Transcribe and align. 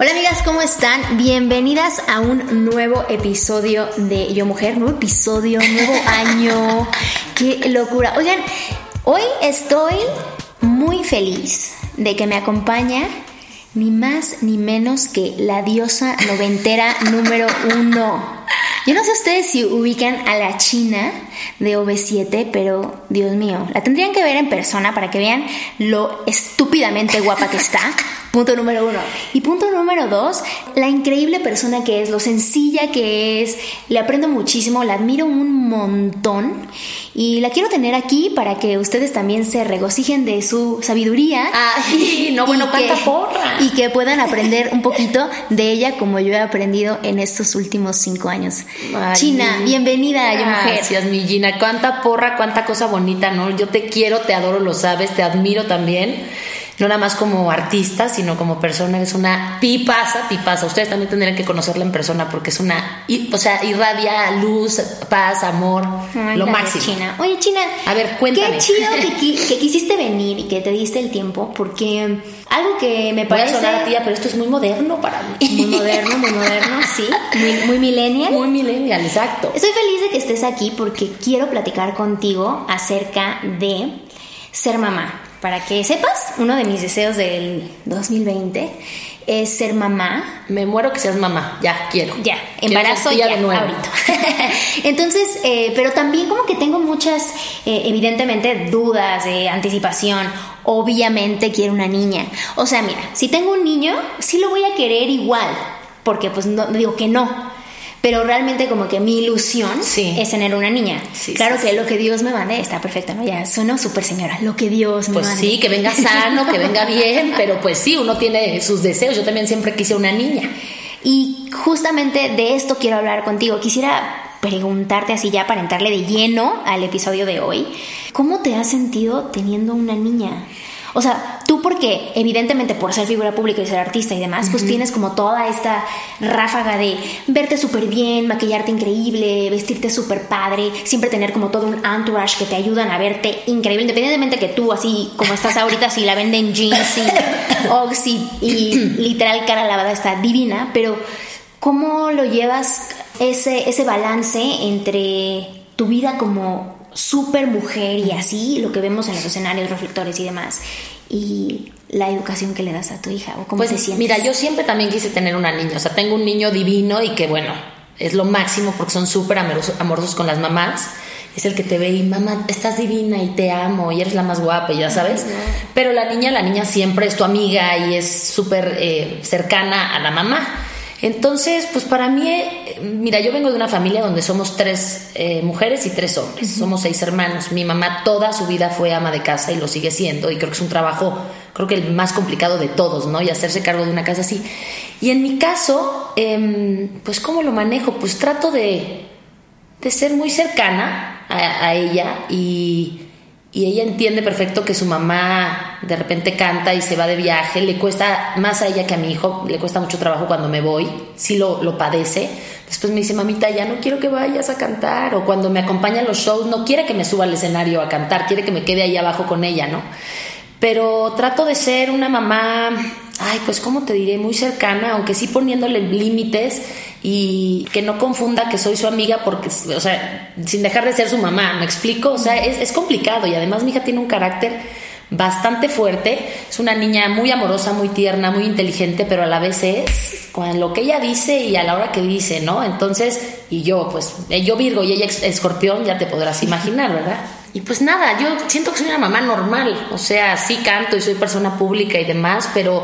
Hola 0.00 0.12
amigas, 0.12 0.44
¿cómo 0.44 0.62
están? 0.62 1.16
Bienvenidas 1.16 2.04
a 2.08 2.20
un 2.20 2.64
nuevo 2.64 3.04
episodio 3.08 3.88
de 3.96 4.32
Yo 4.32 4.46
Mujer, 4.46 4.78
nuevo 4.78 4.94
episodio, 4.94 5.58
nuevo 5.58 5.92
año. 6.06 6.86
Qué 7.34 7.68
locura. 7.68 8.14
Oigan, 8.16 8.38
hoy 9.02 9.22
estoy 9.42 9.94
muy 10.60 11.02
feliz 11.02 11.74
de 11.96 12.14
que 12.14 12.28
me 12.28 12.36
acompaña 12.36 13.08
ni 13.74 13.90
más 13.90 14.44
ni 14.44 14.56
menos 14.56 15.08
que 15.08 15.34
la 15.36 15.62
diosa 15.62 16.16
noventera 16.28 16.94
número 17.10 17.48
uno. 17.76 18.37
Yo 18.86 18.94
no 18.94 19.04
sé 19.04 19.12
ustedes 19.12 19.46
si 19.46 19.64
ubican 19.64 20.26
a 20.26 20.36
la 20.36 20.56
China 20.56 21.12
de 21.58 21.76
OV7, 21.76 22.48
pero 22.52 23.04
Dios 23.08 23.32
mío, 23.32 23.66
la 23.74 23.82
tendrían 23.82 24.12
que 24.12 24.22
ver 24.22 24.36
en 24.36 24.48
persona 24.48 24.94
para 24.94 25.10
que 25.10 25.18
vean 25.18 25.46
lo 25.78 26.24
estúpidamente 26.26 27.20
guapa 27.20 27.48
que 27.48 27.56
está. 27.56 27.80
Punto 28.30 28.54
número 28.54 28.86
uno. 28.86 28.98
Y 29.32 29.40
punto 29.40 29.70
número 29.70 30.06
dos, 30.06 30.42
la 30.76 30.86
increíble 30.86 31.40
persona 31.40 31.82
que 31.82 32.02
es, 32.02 32.10
lo 32.10 32.20
sencilla 32.20 32.92
que 32.92 33.42
es, 33.42 33.56
le 33.88 33.98
aprendo 33.98 34.28
muchísimo, 34.28 34.84
la 34.84 34.94
admiro 34.94 35.24
un 35.24 35.68
montón 35.68 36.68
y 37.14 37.40
la 37.40 37.50
quiero 37.50 37.70
tener 37.70 37.94
aquí 37.94 38.30
para 38.36 38.58
que 38.58 38.76
ustedes 38.76 39.14
también 39.14 39.44
se 39.44 39.64
regocijen 39.64 40.26
de 40.26 40.42
su 40.42 40.80
sabiduría. 40.82 41.48
Ay, 41.52 42.30
no, 42.36 42.46
bueno, 42.46 42.70
cuánta 42.70 42.96
porra. 42.96 43.56
Y 43.60 43.70
que 43.70 43.88
puedan 43.88 44.20
aprender 44.20 44.70
un 44.72 44.82
poquito 44.82 45.28
de 45.48 45.72
ella 45.72 45.96
como 45.96 46.20
yo 46.20 46.34
he 46.34 46.38
aprendido 46.38 46.98
en 47.02 47.18
estos 47.18 47.54
últimos 47.54 47.96
cinco 47.96 48.28
años. 48.28 48.37
Ay, 48.44 49.14
China, 49.14 49.60
bienvenida 49.64 50.30
a 50.30 50.34
Yo 50.34 50.46
Mujer. 50.46 50.74
Gracias, 50.74 51.04
mi 51.04 51.26
Gina. 51.26 51.58
Cuánta 51.58 52.02
porra, 52.02 52.36
cuánta 52.36 52.64
cosa 52.64 52.86
bonita, 52.86 53.30
¿no? 53.30 53.50
Yo 53.56 53.68
te 53.68 53.86
quiero, 53.86 54.20
te 54.20 54.34
adoro, 54.34 54.60
lo 54.60 54.74
sabes, 54.74 55.14
te 55.14 55.22
admiro 55.22 55.64
también. 55.64 56.28
No 56.78 56.86
nada 56.86 56.98
más 56.98 57.14
como 57.16 57.50
artista, 57.50 58.08
sino 58.08 58.36
como 58.36 58.60
persona. 58.60 59.00
Es 59.02 59.12
una 59.14 59.58
tipaza, 59.60 60.28
tipaza. 60.28 60.66
Ustedes 60.66 60.88
también 60.88 61.10
tendrían 61.10 61.34
que 61.34 61.44
conocerla 61.44 61.84
en 61.84 61.90
persona 61.90 62.28
porque 62.30 62.50
es 62.50 62.60
una. 62.60 63.04
O 63.32 63.36
sea, 63.38 63.64
irradia 63.64 64.30
luz, 64.40 64.80
paz, 65.08 65.42
amor. 65.42 65.84
Ay, 66.14 66.36
lo 66.36 66.46
máximo. 66.46 66.84
China. 66.84 67.16
Oye, 67.18 67.36
China. 67.40 67.60
A 67.86 67.94
ver, 67.94 68.16
cuéntame. 68.20 68.52
Qué 68.52 68.58
chido 68.58 68.90
que, 69.00 69.16
qui- 69.16 69.48
que 69.48 69.58
quisiste 69.58 69.96
venir 69.96 70.38
y 70.38 70.44
que 70.44 70.60
te 70.60 70.70
diste 70.70 71.00
el 71.00 71.10
tiempo, 71.10 71.52
porque 71.52 72.20
algo 72.48 72.78
que 72.78 73.12
me 73.12 73.24
Voy 73.24 73.38
a 73.38 73.42
parece. 73.44 73.54
sonar 73.56 73.74
a 73.74 73.84
tía, 73.84 74.00
pero 74.04 74.14
esto 74.14 74.28
es 74.28 74.36
muy 74.36 74.46
moderno 74.46 75.00
para 75.00 75.20
mí. 75.22 75.48
Muy 75.58 75.66
moderno, 75.66 76.16
muy 76.18 76.30
moderno, 76.30 76.80
sí. 76.96 77.04
Muy, 77.34 77.52
muy 77.66 77.78
millennial. 77.80 78.32
Muy 78.32 78.48
millennial, 78.48 79.04
exacto. 79.04 79.50
Estoy 79.54 79.70
feliz 79.70 80.00
de 80.02 80.08
que 80.10 80.18
estés 80.18 80.44
aquí 80.44 80.72
porque 80.76 81.10
quiero 81.22 81.50
platicar 81.50 81.94
contigo 81.94 82.64
acerca 82.68 83.40
de 83.58 83.94
ser 84.52 84.78
mamá. 84.78 85.22
Para 85.40 85.64
que 85.64 85.84
sepas, 85.84 86.34
uno 86.38 86.56
de 86.56 86.64
mis 86.64 86.80
deseos 86.82 87.16
del 87.16 87.70
2020 87.84 88.70
es 89.26 89.50
ser 89.58 89.74
mamá 89.74 90.44
Me 90.48 90.64
muero 90.64 90.90
que 90.92 90.98
seas 90.98 91.16
mamá. 91.16 91.58
Ya, 91.62 91.88
quiero. 91.90 92.14
ya, 92.22 92.38
Quiero 92.58 92.78
embarazo 92.78 93.10
tía 93.10 93.28
ya, 93.28 93.36
de 93.36 93.40
nuevo. 93.42 93.60
ahorita. 93.60 93.90
Entonces, 94.84 95.40
eh, 95.44 95.72
pero 95.76 95.92
también 95.92 96.28
como 96.28 96.44
que 96.44 96.54
tengo 96.54 96.78
muchas, 96.80 97.34
eh, 97.66 97.82
evidentemente, 97.84 98.68
dudas 98.70 99.24
de 99.26 99.48
anticipación. 99.48 100.26
Obviamente 100.64 101.52
quiero 101.52 101.72
una 101.74 101.86
niña. 101.86 102.24
O 102.56 102.64
sea, 102.66 102.82
mira, 102.82 103.00
si 103.12 103.28
tengo 103.28 103.52
un 103.52 103.64
niño, 103.64 103.94
sí 104.18 104.38
lo 104.38 104.48
voy 104.50 104.64
a 104.64 104.74
querer 104.74 105.08
igual, 105.10 105.48
porque 106.02 106.30
pues 106.30 106.46
no 106.46 106.66
digo 106.66 106.96
que 106.96 107.06
no. 107.08 107.28
Pero 108.00 108.22
realmente 108.22 108.68
como 108.68 108.86
que 108.88 109.00
mi 109.00 109.18
ilusión 109.24 109.70
Sí. 109.82 110.14
es 110.18 110.30
tener 110.30 110.54
una 110.54 110.70
niña. 110.70 111.02
Sí, 111.12 111.34
claro 111.34 111.56
sí, 111.60 111.66
que 111.66 111.72
lo 111.72 111.84
que 111.84 111.98
Dios 111.98 112.22
me 112.22 112.30
mande 112.32 112.60
está 112.60 112.80
perfecto, 112.80 113.12
¿no? 113.14 113.24
Ya 113.24 113.44
sueno 113.44 113.76
súper 113.76 114.04
señora. 114.04 114.38
Lo 114.42 114.54
que 114.54 114.68
Dios 114.70 115.08
me 115.08 115.14
Pues 115.14 115.26
mande. 115.26 115.40
sí, 115.42 115.58
que 115.58 115.68
venga 115.68 115.92
sano, 115.94 116.46
que 116.50 116.58
venga 116.58 116.84
bien, 116.84 117.32
pero 117.36 117.60
pues 117.60 117.76
sí, 117.78 117.96
uno 117.96 118.16
tiene 118.16 118.60
sus 118.60 118.82
deseos. 118.82 119.16
Yo 119.16 119.24
también 119.24 119.48
siempre 119.48 119.74
quise 119.74 119.96
una 119.96 120.12
niña. 120.12 120.48
Y 121.02 121.48
justamente 121.64 122.30
de 122.36 122.54
esto 122.54 122.76
quiero 122.78 122.96
hablar 122.98 123.24
contigo. 123.24 123.58
Quisiera 123.60 124.36
preguntarte 124.40 125.12
así 125.12 125.30
ya 125.30 125.46
para 125.48 125.60
entrarle 125.60 125.90
de 125.90 126.04
lleno 126.04 126.62
al 126.66 126.84
episodio 126.84 127.26
de 127.26 127.40
hoy. 127.40 127.66
¿Cómo 128.12 128.38
te 128.40 128.54
has 128.54 128.70
sentido 128.70 129.24
teniendo 129.32 129.74
una 129.74 129.94
niña? 129.94 130.44
O 130.94 131.02
sea, 131.02 131.37
tú 131.58 131.62
porque 131.62 132.12
evidentemente 132.14 132.74
por 132.74 132.92
ser 132.92 133.06
figura 133.06 133.32
pública 133.32 133.62
y 133.62 133.66
ser 133.66 133.78
artista 133.78 134.14
y 134.14 134.20
demás, 134.20 134.48
pues 134.50 134.66
tienes 134.66 134.92
como 134.92 135.12
toda 135.12 135.48
esta 135.48 135.84
ráfaga 136.20 136.76
de 136.76 136.96
verte 137.26 137.56
súper 137.56 137.86
bien, 137.86 138.26
maquillarte 138.26 138.70
increíble, 138.70 139.50
vestirte 139.50 139.90
súper 139.90 140.28
padre, 140.28 140.70
siempre 140.84 141.10
tener 141.10 141.32
como 141.32 141.48
todo 141.48 141.66
un 141.66 141.84
entourage 141.84 142.38
que 142.38 142.44
te 142.44 142.56
ayudan 142.56 142.90
a 142.90 142.98
verte 142.98 143.42
increíble, 143.46 143.82
independientemente 143.82 144.38
que 144.38 144.48
tú 144.48 144.72
así 144.72 145.10
como 145.16 145.34
estás 145.34 145.56
ahorita, 145.56 145.90
si 145.90 146.02
la 146.02 146.14
venden 146.14 146.54
jeans 146.54 146.98
y 146.98 147.68
Oxy 147.70 148.28
y 148.40 148.74
literal 148.98 149.44
cara 149.46 149.66
lavada 149.66 149.92
está 149.92 150.20
divina, 150.20 150.70
pero 150.72 150.96
¿cómo 151.60 152.10
lo 152.10 152.24
llevas 152.24 152.90
ese, 153.20 153.68
ese 153.68 153.84
balance 153.84 154.40
entre 154.40 155.48
tu 155.76 155.86
vida 155.86 156.18
como 156.18 156.77
super 156.98 157.46
mujer 157.46 157.98
y 157.98 158.10
así, 158.10 158.58
lo 158.60 158.72
que 158.72 158.80
vemos 158.80 159.08
en 159.08 159.14
los 159.14 159.24
escenarios, 159.24 159.70
reflectores 159.70 160.18
y 160.18 160.24
demás, 160.24 160.60
y 161.08 161.72
la 161.90 162.10
educación 162.10 162.54
que 162.54 162.62
le 162.64 162.72
das 162.72 162.90
a 162.90 163.00
tu 163.00 163.10
hija? 163.10 163.34
¿O 163.38 163.44
cómo 163.46 163.58
Pues 163.60 163.70
te 163.70 163.78
sientes? 163.78 163.98
mira, 163.98 164.18
yo 164.18 164.34
siempre 164.34 164.64
también 164.64 164.90
quise 164.90 165.08
tener 165.10 165.36
una 165.36 165.52
niña. 165.52 165.76
O 165.76 165.80
sea, 165.80 165.94
tengo 165.94 166.16
un 166.16 166.24
niño 166.24 166.50
divino 166.50 167.00
y 167.02 167.10
que 167.10 167.26
bueno, 167.28 167.54
es 167.98 168.14
lo 168.14 168.24
máximo 168.24 168.74
porque 168.76 168.92
son 168.92 169.06
súper 169.06 169.38
amorosos, 169.38 169.74
amorosos 169.78 170.14
con 170.14 170.26
las 170.26 170.38
mamás. 170.38 170.90
Es 171.36 171.44
el 171.44 171.54
que 171.54 171.62
te 171.62 171.78
ve 171.78 171.90
y 171.90 172.02
mamá, 172.02 172.44
estás 172.48 172.78
divina 172.78 173.22
y 173.22 173.28
te 173.28 173.52
amo 173.52 173.92
y 173.92 174.00
eres 174.00 174.14
la 174.14 174.24
más 174.24 174.40
guapa, 174.40 174.72
ya 174.72 174.90
sabes. 174.90 175.24
Pero 175.72 175.92
la 175.92 176.12
niña, 176.12 176.32
la 176.32 176.42
niña 176.42 176.64
siempre 176.64 177.06
es 177.06 177.16
tu 177.16 177.22
amiga 177.22 177.78
y 177.78 177.94
es 177.94 178.10
súper 178.34 178.76
eh, 178.80 179.20
cercana 179.22 179.94
a 179.94 180.00
la 180.00 180.10
mamá. 180.10 180.64
Entonces, 181.00 181.68
pues 181.72 181.84
para 181.84 182.08
mí, 182.08 182.28
eh, 182.28 182.80
mira, 182.82 183.20
yo 183.20 183.32
vengo 183.32 183.50
de 183.50 183.56
una 183.56 183.68
familia 183.68 184.02
donde 184.02 184.20
somos 184.20 184.56
tres 184.56 185.10
eh, 185.14 185.42
mujeres 185.42 185.86
y 185.86 185.90
tres 185.90 186.18
hombres, 186.18 186.50
somos 186.50 186.82
seis 186.82 187.00
hermanos. 187.02 187.52
Mi 187.52 187.64
mamá 187.64 188.02
toda 188.04 188.32
su 188.32 188.46
vida 188.46 188.70
fue 188.70 188.92
ama 188.92 189.12
de 189.12 189.22
casa 189.22 189.52
y 189.52 189.56
lo 189.56 189.68
sigue 189.68 189.90
siendo, 189.92 190.30
y 190.30 190.36
creo 190.36 190.50
que 190.50 190.56
es 190.56 190.60
un 190.60 190.68
trabajo, 190.68 191.16
creo 191.52 191.68
que 191.68 191.76
el 191.76 191.92
más 191.92 192.12
complicado 192.12 192.58
de 192.58 192.66
todos, 192.66 193.06
¿no? 193.06 193.22
Y 193.22 193.30
hacerse 193.30 193.62
cargo 193.62 193.84
de 193.84 193.92
una 193.92 194.02
casa 194.02 194.22
así. 194.22 194.42
Y 195.00 195.10
en 195.10 195.22
mi 195.22 195.38
caso, 195.38 196.12
em, 196.16 196.88
pues 197.04 197.20
¿cómo 197.20 197.42
lo 197.42 197.52
manejo? 197.52 197.92
Pues 197.92 198.18
trato 198.18 198.50
de, 198.50 199.06
de 199.80 199.90
ser 199.92 200.14
muy 200.14 200.30
cercana 200.30 201.26
a, 201.28 201.66
a 201.66 201.74
ella 201.74 202.26
y, 202.28 203.07
y 203.58 203.66
ella 203.66 203.82
entiende 203.82 204.22
perfecto 204.22 204.64
que 204.64 204.72
su 204.72 204.84
mamá 204.84 205.80
de 205.82 205.96
repente 205.96 206.36
canta 206.36 206.74
y 206.74 206.80
se 206.80 206.94
va 206.94 207.08
de 207.08 207.16
viaje, 207.16 207.60
le 207.60 207.76
cuesta 207.76 208.34
más 208.36 208.62
a 208.62 208.68
ella 208.68 208.86
que 208.86 208.94
a 208.94 208.98
mi 208.98 209.10
hijo, 209.10 209.44
le 209.48 209.58
cuesta 209.58 209.80
mucho 209.80 209.98
trabajo 209.98 210.28
cuando 210.28 210.48
me 210.48 210.60
voy, 210.60 210.88
sí 211.16 211.36
lo, 211.36 211.60
lo 211.64 211.76
padece. 211.76 212.30
Después 212.68 212.92
me 212.92 213.00
dice, 213.00 213.14
mamita, 213.14 213.50
ya 213.50 213.64
no 213.64 213.80
quiero 213.80 213.98
que 213.98 214.06
vayas 214.06 214.48
a 214.48 214.56
cantar. 214.56 215.16
O 215.16 215.24
cuando 215.24 215.50
me 215.50 215.58
acompaña 215.58 216.02
a 216.02 216.04
los 216.04 216.18
shows, 216.18 216.46
no 216.46 216.64
quiere 216.64 216.86
que 216.86 216.94
me 216.94 217.04
suba 217.04 217.24
al 217.24 217.34
escenario 217.34 217.82
a 217.82 217.88
cantar, 217.88 218.26
quiere 218.26 218.44
que 218.44 218.52
me 218.52 218.62
quede 218.62 218.82
ahí 218.82 218.96
abajo 218.96 219.26
con 219.26 219.42
ella, 219.42 219.66
¿no? 219.66 219.82
Pero 220.60 221.14
trato 221.16 221.44
de 221.44 221.56
ser 221.56 221.90
una 221.90 222.08
mamá, 222.08 222.70
ay, 223.18 223.40
pues, 223.44 223.60
¿cómo 223.60 223.84
te 223.84 223.92
diré? 223.92 224.18
Muy 224.18 224.34
cercana, 224.34 224.92
aunque 224.92 225.14
sí 225.14 225.28
poniéndole 225.28 225.80
límites 225.80 226.62
y 227.02 227.66
que 227.72 227.82
no 227.82 227.98
confunda 227.98 228.48
que 228.48 228.58
soy 228.58 228.76
su 228.76 228.86
amiga 228.86 229.20
porque, 229.24 229.48
o 229.48 229.80
sea, 229.80 230.32
sin 230.44 230.62
dejar 230.62 230.84
de 230.84 230.92
ser 230.92 231.08
su 231.08 231.18
mamá, 231.18 231.54
¿me 231.54 231.64
explico? 231.64 232.12
O 232.12 232.18
sea, 232.18 232.36
es, 232.44 232.58
es 232.58 232.72
complicado 232.72 233.26
y 233.26 233.34
además 233.34 233.62
mi 233.62 233.70
hija 233.70 233.84
tiene 233.84 234.00
un 234.00 234.06
carácter 234.06 234.60
bastante 235.10 235.68
fuerte. 235.68 236.18
Es 236.48 236.58
una 236.58 236.74
niña 236.74 237.08
muy 237.08 237.30
amorosa, 237.30 237.72
muy 237.72 237.88
tierna, 237.88 238.30
muy 238.30 238.44
inteligente, 238.44 239.06
pero 239.08 239.22
a 239.22 239.26
la 239.26 239.38
vez 239.38 239.62
es 239.62 240.28
con 240.32 240.60
lo 240.60 240.72
que 240.72 240.82
ella 240.82 241.00
dice 241.00 241.38
y 241.38 241.56
a 241.56 241.64
la 241.64 241.74
hora 241.74 241.92
que 241.92 242.02
dice, 242.02 242.40
¿no? 242.40 242.62
Entonces, 242.62 243.38
y 243.50 243.62
yo, 243.62 243.88
pues, 243.90 244.14
eh, 244.28 244.44
yo 244.44 244.56
Virgo 244.56 244.84
y 244.84 244.92
ella 244.92 245.06
escorpión, 245.06 245.84
ya 245.84 245.98
te 245.98 246.06
podrás 246.06 246.42
imaginar, 246.42 246.92
¿verdad? 246.92 247.18
Y 247.54 247.62
pues 247.62 247.80
nada, 247.80 248.20
yo 248.20 248.28
siento 248.46 248.72
que 248.72 248.78
soy 248.78 248.88
una 248.88 248.98
mamá 248.98 249.20
normal, 249.22 249.88
o 249.90 249.98
sea, 249.98 250.36
sí 250.36 250.56
canto 250.56 250.96
y 250.96 251.00
soy 251.00 251.14
persona 251.14 251.56
pública 251.56 251.98
y 251.98 252.04
demás, 252.04 252.50
pero 252.52 252.82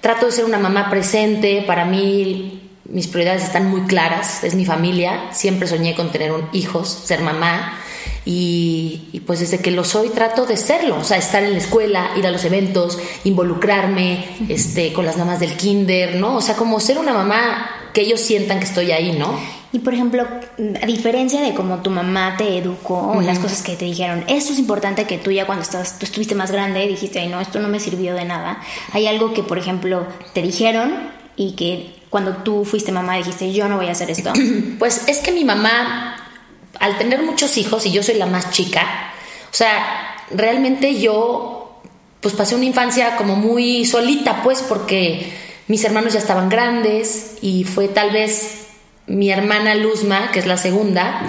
trato 0.00 0.26
de 0.26 0.32
ser 0.32 0.44
una 0.44 0.58
mamá 0.58 0.90
presente, 0.90 1.62
para 1.66 1.84
mí 1.84 2.62
mis 2.88 3.08
prioridades 3.08 3.44
están 3.44 3.68
muy 3.68 3.82
claras, 3.82 4.44
es 4.44 4.54
mi 4.54 4.64
familia, 4.64 5.32
siempre 5.32 5.68
soñé 5.68 5.94
con 5.94 6.10
tener 6.12 6.32
un 6.32 6.48
hijos, 6.52 6.88
ser 6.88 7.20
mamá. 7.20 7.80
Y, 8.28 9.22
pues 9.24 9.38
desde 9.38 9.58
que 9.58 9.70
lo 9.70 9.84
soy 9.84 10.08
trato 10.08 10.46
de 10.46 10.56
serlo, 10.56 10.98
o 10.98 11.04
sea, 11.04 11.16
estar 11.16 11.44
en 11.44 11.52
la 11.52 11.58
escuela, 11.58 12.10
ir 12.16 12.26
a 12.26 12.32
los 12.32 12.44
eventos, 12.44 12.98
involucrarme 13.22 14.24
este, 14.48 14.92
con 14.92 15.06
las 15.06 15.16
mamás 15.16 15.38
del 15.38 15.56
kinder, 15.56 16.16
¿no? 16.16 16.36
O 16.36 16.40
sea, 16.40 16.56
como 16.56 16.80
ser 16.80 16.98
una 16.98 17.12
mamá 17.12 17.70
que 17.92 18.00
ellos 18.00 18.20
sientan 18.20 18.58
que 18.58 18.64
estoy 18.64 18.90
ahí, 18.90 19.12
¿no? 19.12 19.38
Y 19.76 19.80
por 19.80 19.92
ejemplo, 19.92 20.26
a 20.80 20.86
diferencia 20.86 21.42
de 21.42 21.52
cómo 21.52 21.82
tu 21.82 21.90
mamá 21.90 22.36
te 22.38 22.56
educó, 22.56 23.20
las 23.20 23.38
cosas 23.38 23.60
que 23.60 23.76
te 23.76 23.84
dijeron, 23.84 24.24
esto 24.26 24.54
es 24.54 24.58
importante 24.58 25.04
que 25.04 25.18
tú 25.18 25.30
ya 25.30 25.44
cuando 25.44 25.62
estás, 25.62 25.98
tú 25.98 26.06
estuviste 26.06 26.34
más 26.34 26.50
grande 26.50 26.88
dijiste, 26.88 27.20
ay 27.20 27.28
no, 27.28 27.42
esto 27.42 27.60
no 27.60 27.68
me 27.68 27.78
sirvió 27.78 28.14
de 28.14 28.24
nada. 28.24 28.58
Hay 28.94 29.06
algo 29.06 29.34
que, 29.34 29.42
por 29.42 29.58
ejemplo, 29.58 30.06
te 30.32 30.40
dijeron 30.40 31.10
y 31.36 31.56
que 31.56 31.94
cuando 32.08 32.38
tú 32.38 32.64
fuiste 32.64 32.90
mamá 32.90 33.18
dijiste, 33.18 33.52
yo 33.52 33.68
no 33.68 33.76
voy 33.76 33.88
a 33.88 33.92
hacer 33.92 34.10
esto? 34.10 34.32
Pues 34.78 35.06
es 35.08 35.18
que 35.18 35.30
mi 35.30 35.44
mamá, 35.44 36.26
al 36.80 36.96
tener 36.96 37.22
muchos 37.22 37.58
hijos 37.58 37.84
y 37.84 37.92
yo 37.92 38.02
soy 38.02 38.14
la 38.14 38.24
más 38.24 38.48
chica, 38.52 39.12
o 39.50 39.54
sea, 39.54 40.16
realmente 40.30 40.98
yo 40.98 41.82
pues 42.22 42.32
pasé 42.32 42.54
una 42.54 42.64
infancia 42.64 43.16
como 43.16 43.36
muy 43.36 43.84
solita, 43.84 44.42
pues 44.42 44.62
porque 44.62 45.34
mis 45.68 45.84
hermanos 45.84 46.14
ya 46.14 46.18
estaban 46.18 46.48
grandes 46.48 47.36
y 47.42 47.64
fue 47.64 47.88
tal 47.88 48.10
vez 48.10 48.65
mi 49.06 49.30
hermana 49.30 49.74
Luzma, 49.74 50.30
que 50.32 50.38
es 50.38 50.46
la 50.46 50.56
segunda, 50.56 51.22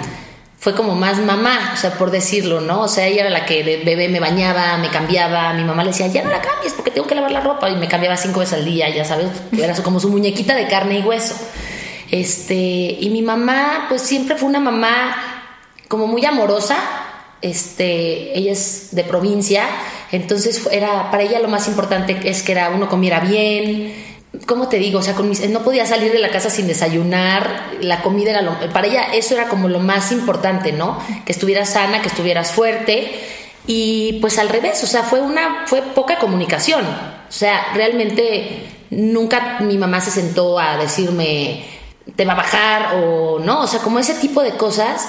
fue 0.58 0.74
como 0.74 0.96
más 0.96 1.18
mamá, 1.18 1.72
o 1.74 1.76
sea, 1.76 1.92
por 1.92 2.10
decirlo, 2.10 2.60
¿no? 2.60 2.82
O 2.82 2.88
sea, 2.88 3.06
ella 3.06 3.22
era 3.22 3.30
la 3.30 3.46
que 3.46 3.62
de 3.62 3.76
bebé 3.84 4.08
me 4.08 4.18
bañaba, 4.18 4.76
me 4.78 4.90
cambiaba, 4.90 5.52
mi 5.52 5.62
mamá 5.62 5.84
le 5.84 5.90
decía, 5.90 6.08
ya 6.08 6.24
no 6.24 6.30
la 6.30 6.40
cambies 6.40 6.72
porque 6.72 6.90
tengo 6.90 7.06
que 7.06 7.14
lavar 7.14 7.30
la 7.30 7.40
ropa 7.40 7.70
y 7.70 7.76
me 7.76 7.86
cambiaba 7.86 8.16
cinco 8.16 8.40
veces 8.40 8.54
al 8.54 8.64
día, 8.64 8.88
ya 8.88 9.04
sabes, 9.04 9.28
era 9.56 9.74
como 9.82 10.00
su 10.00 10.08
muñequita 10.08 10.56
de 10.56 10.66
carne 10.66 10.98
y 10.98 11.02
hueso. 11.02 11.36
Este, 12.10 12.54
y 12.54 13.08
mi 13.10 13.22
mamá, 13.22 13.86
pues 13.88 14.02
siempre 14.02 14.34
fue 14.34 14.48
una 14.48 14.58
mamá 14.58 15.44
como 15.86 16.08
muy 16.08 16.24
amorosa, 16.24 16.76
este, 17.40 18.36
ella 18.36 18.50
es 18.50 18.88
de 18.90 19.04
provincia, 19.04 19.64
entonces 20.10 20.66
era, 20.72 21.12
para 21.12 21.22
ella 21.22 21.38
lo 21.38 21.48
más 21.48 21.68
importante 21.68 22.18
es 22.24 22.42
que 22.42 22.52
era 22.52 22.70
uno 22.70 22.88
comiera 22.88 23.20
bien, 23.20 24.07
¿cómo 24.46 24.68
te 24.68 24.78
digo? 24.78 24.98
O 24.98 25.02
sea, 25.02 25.14
con 25.14 25.30
no 25.30 25.62
podía 25.62 25.86
salir 25.86 26.12
de 26.12 26.18
la 26.18 26.30
casa 26.30 26.50
sin 26.50 26.66
desayunar, 26.66 27.70
la 27.80 28.02
comida 28.02 28.30
era 28.30 28.42
lo, 28.42 28.58
para 28.72 28.86
ella 28.86 29.04
eso 29.14 29.34
era 29.34 29.48
como 29.48 29.68
lo 29.68 29.80
más 29.80 30.12
importante, 30.12 30.72
¿no? 30.72 30.98
Que 31.24 31.32
estuvieras 31.32 31.70
sana, 31.70 32.02
que 32.02 32.08
estuvieras 32.08 32.52
fuerte 32.52 33.12
y 33.66 34.18
pues 34.20 34.38
al 34.38 34.48
revés, 34.48 34.82
o 34.82 34.86
sea, 34.86 35.02
fue 35.02 35.20
una 35.20 35.64
fue 35.66 35.82
poca 35.82 36.18
comunicación. 36.18 36.84
O 36.84 37.32
sea, 37.32 37.72
realmente 37.74 38.66
nunca 38.90 39.58
mi 39.60 39.76
mamá 39.76 40.00
se 40.00 40.10
sentó 40.10 40.58
a 40.58 40.76
decirme 40.78 41.64
te 42.16 42.24
va 42.24 42.32
a 42.32 42.36
bajar 42.36 42.94
o 42.96 43.38
no, 43.38 43.62
o 43.62 43.66
sea, 43.66 43.80
como 43.80 43.98
ese 43.98 44.14
tipo 44.14 44.42
de 44.42 44.52
cosas 44.52 45.08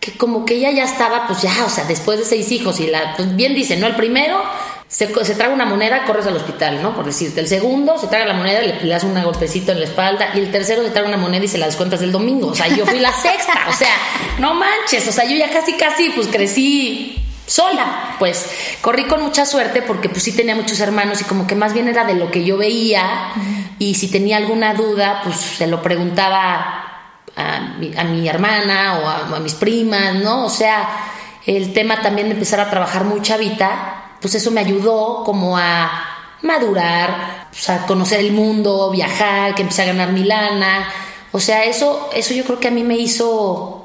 que 0.00 0.12
como 0.16 0.44
que 0.44 0.54
ella 0.54 0.70
ya 0.70 0.84
estaba, 0.84 1.26
pues 1.26 1.42
ya, 1.42 1.64
o 1.64 1.68
sea, 1.68 1.84
después 1.84 2.18
de 2.18 2.24
seis 2.24 2.52
hijos 2.52 2.78
y 2.80 2.86
la, 2.86 3.16
pues 3.16 3.34
bien 3.34 3.54
dice, 3.54 3.76
¿no? 3.76 3.86
El 3.86 3.96
primero 3.96 4.40
se, 4.88 5.06
traga 5.06 5.52
una 5.52 5.66
moneda, 5.66 6.04
corres 6.06 6.26
al 6.26 6.36
hospital, 6.36 6.82
¿no? 6.82 6.94
Por 6.94 7.04
decirte. 7.04 7.40
El 7.40 7.46
segundo 7.46 7.98
se 7.98 8.06
traga 8.06 8.24
la 8.24 8.32
moneda, 8.32 8.62
le, 8.62 8.80
le 8.80 8.88
das 8.88 9.04
un 9.04 9.22
golpecito 9.22 9.72
en 9.72 9.80
la 9.80 9.84
espalda. 9.84 10.30
Y 10.34 10.38
el 10.38 10.50
tercero 10.50 10.82
se 10.82 10.90
traga 10.90 11.08
una 11.08 11.18
moneda 11.18 11.44
y 11.44 11.48
se 11.48 11.58
la 11.58 11.66
descuentas 11.66 12.00
del 12.00 12.10
domingo. 12.10 12.48
O 12.48 12.54
sea, 12.54 12.68
yo 12.68 12.86
fui 12.86 12.98
la 12.98 13.12
sexta. 13.12 13.66
O 13.68 13.72
sea, 13.72 13.94
no 14.38 14.54
manches. 14.54 15.06
O 15.06 15.12
sea, 15.12 15.26
yo 15.26 15.36
ya 15.36 15.50
casi, 15.50 15.74
casi, 15.74 16.08
pues 16.10 16.28
crecí 16.28 17.22
sola. 17.46 18.16
Pues 18.18 18.50
corrí 18.80 19.04
con 19.04 19.22
mucha 19.22 19.44
suerte 19.44 19.82
porque 19.82 20.08
pues 20.08 20.22
sí 20.22 20.32
tenía 20.32 20.54
muchos 20.54 20.80
hermanos 20.80 21.20
y 21.20 21.24
como 21.24 21.46
que 21.46 21.54
más 21.54 21.74
bien 21.74 21.88
era 21.88 22.04
de 22.04 22.14
lo 22.14 22.30
que 22.30 22.44
yo 22.44 22.56
veía. 22.56 23.32
Y 23.78 23.94
si 23.96 24.10
tenía 24.10 24.38
alguna 24.38 24.72
duda, 24.72 25.20
pues 25.22 25.36
se 25.36 25.66
lo 25.66 25.82
preguntaba 25.82 26.84
a 27.36 28.04
mi, 28.04 28.26
hermana 28.26 28.98
o 28.98 29.06
a, 29.06 29.36
a 29.36 29.40
mis 29.40 29.54
primas, 29.54 30.14
¿no? 30.14 30.46
O 30.46 30.50
sea, 30.50 30.88
el 31.44 31.74
tema 31.74 32.00
también 32.00 32.28
de 32.28 32.34
empezar 32.34 32.58
a 32.58 32.70
trabajar 32.70 33.04
mucha 33.04 33.36
vida 33.36 34.07
pues 34.20 34.34
eso 34.34 34.50
me 34.50 34.60
ayudó 34.60 35.22
como 35.24 35.56
a 35.56 35.90
madurar, 36.42 37.48
pues 37.50 37.68
a 37.70 37.86
conocer 37.86 38.20
el 38.20 38.32
mundo, 38.32 38.90
viajar, 38.90 39.54
que 39.54 39.62
empecé 39.62 39.82
a 39.82 39.86
ganar 39.86 40.12
mi 40.12 40.24
lana. 40.24 40.88
O 41.32 41.40
sea, 41.40 41.64
eso, 41.64 42.10
eso 42.14 42.34
yo 42.34 42.44
creo 42.44 42.60
que 42.60 42.68
a 42.68 42.72
mí 42.72 42.84
me 42.84 42.96
hizo 42.96 43.78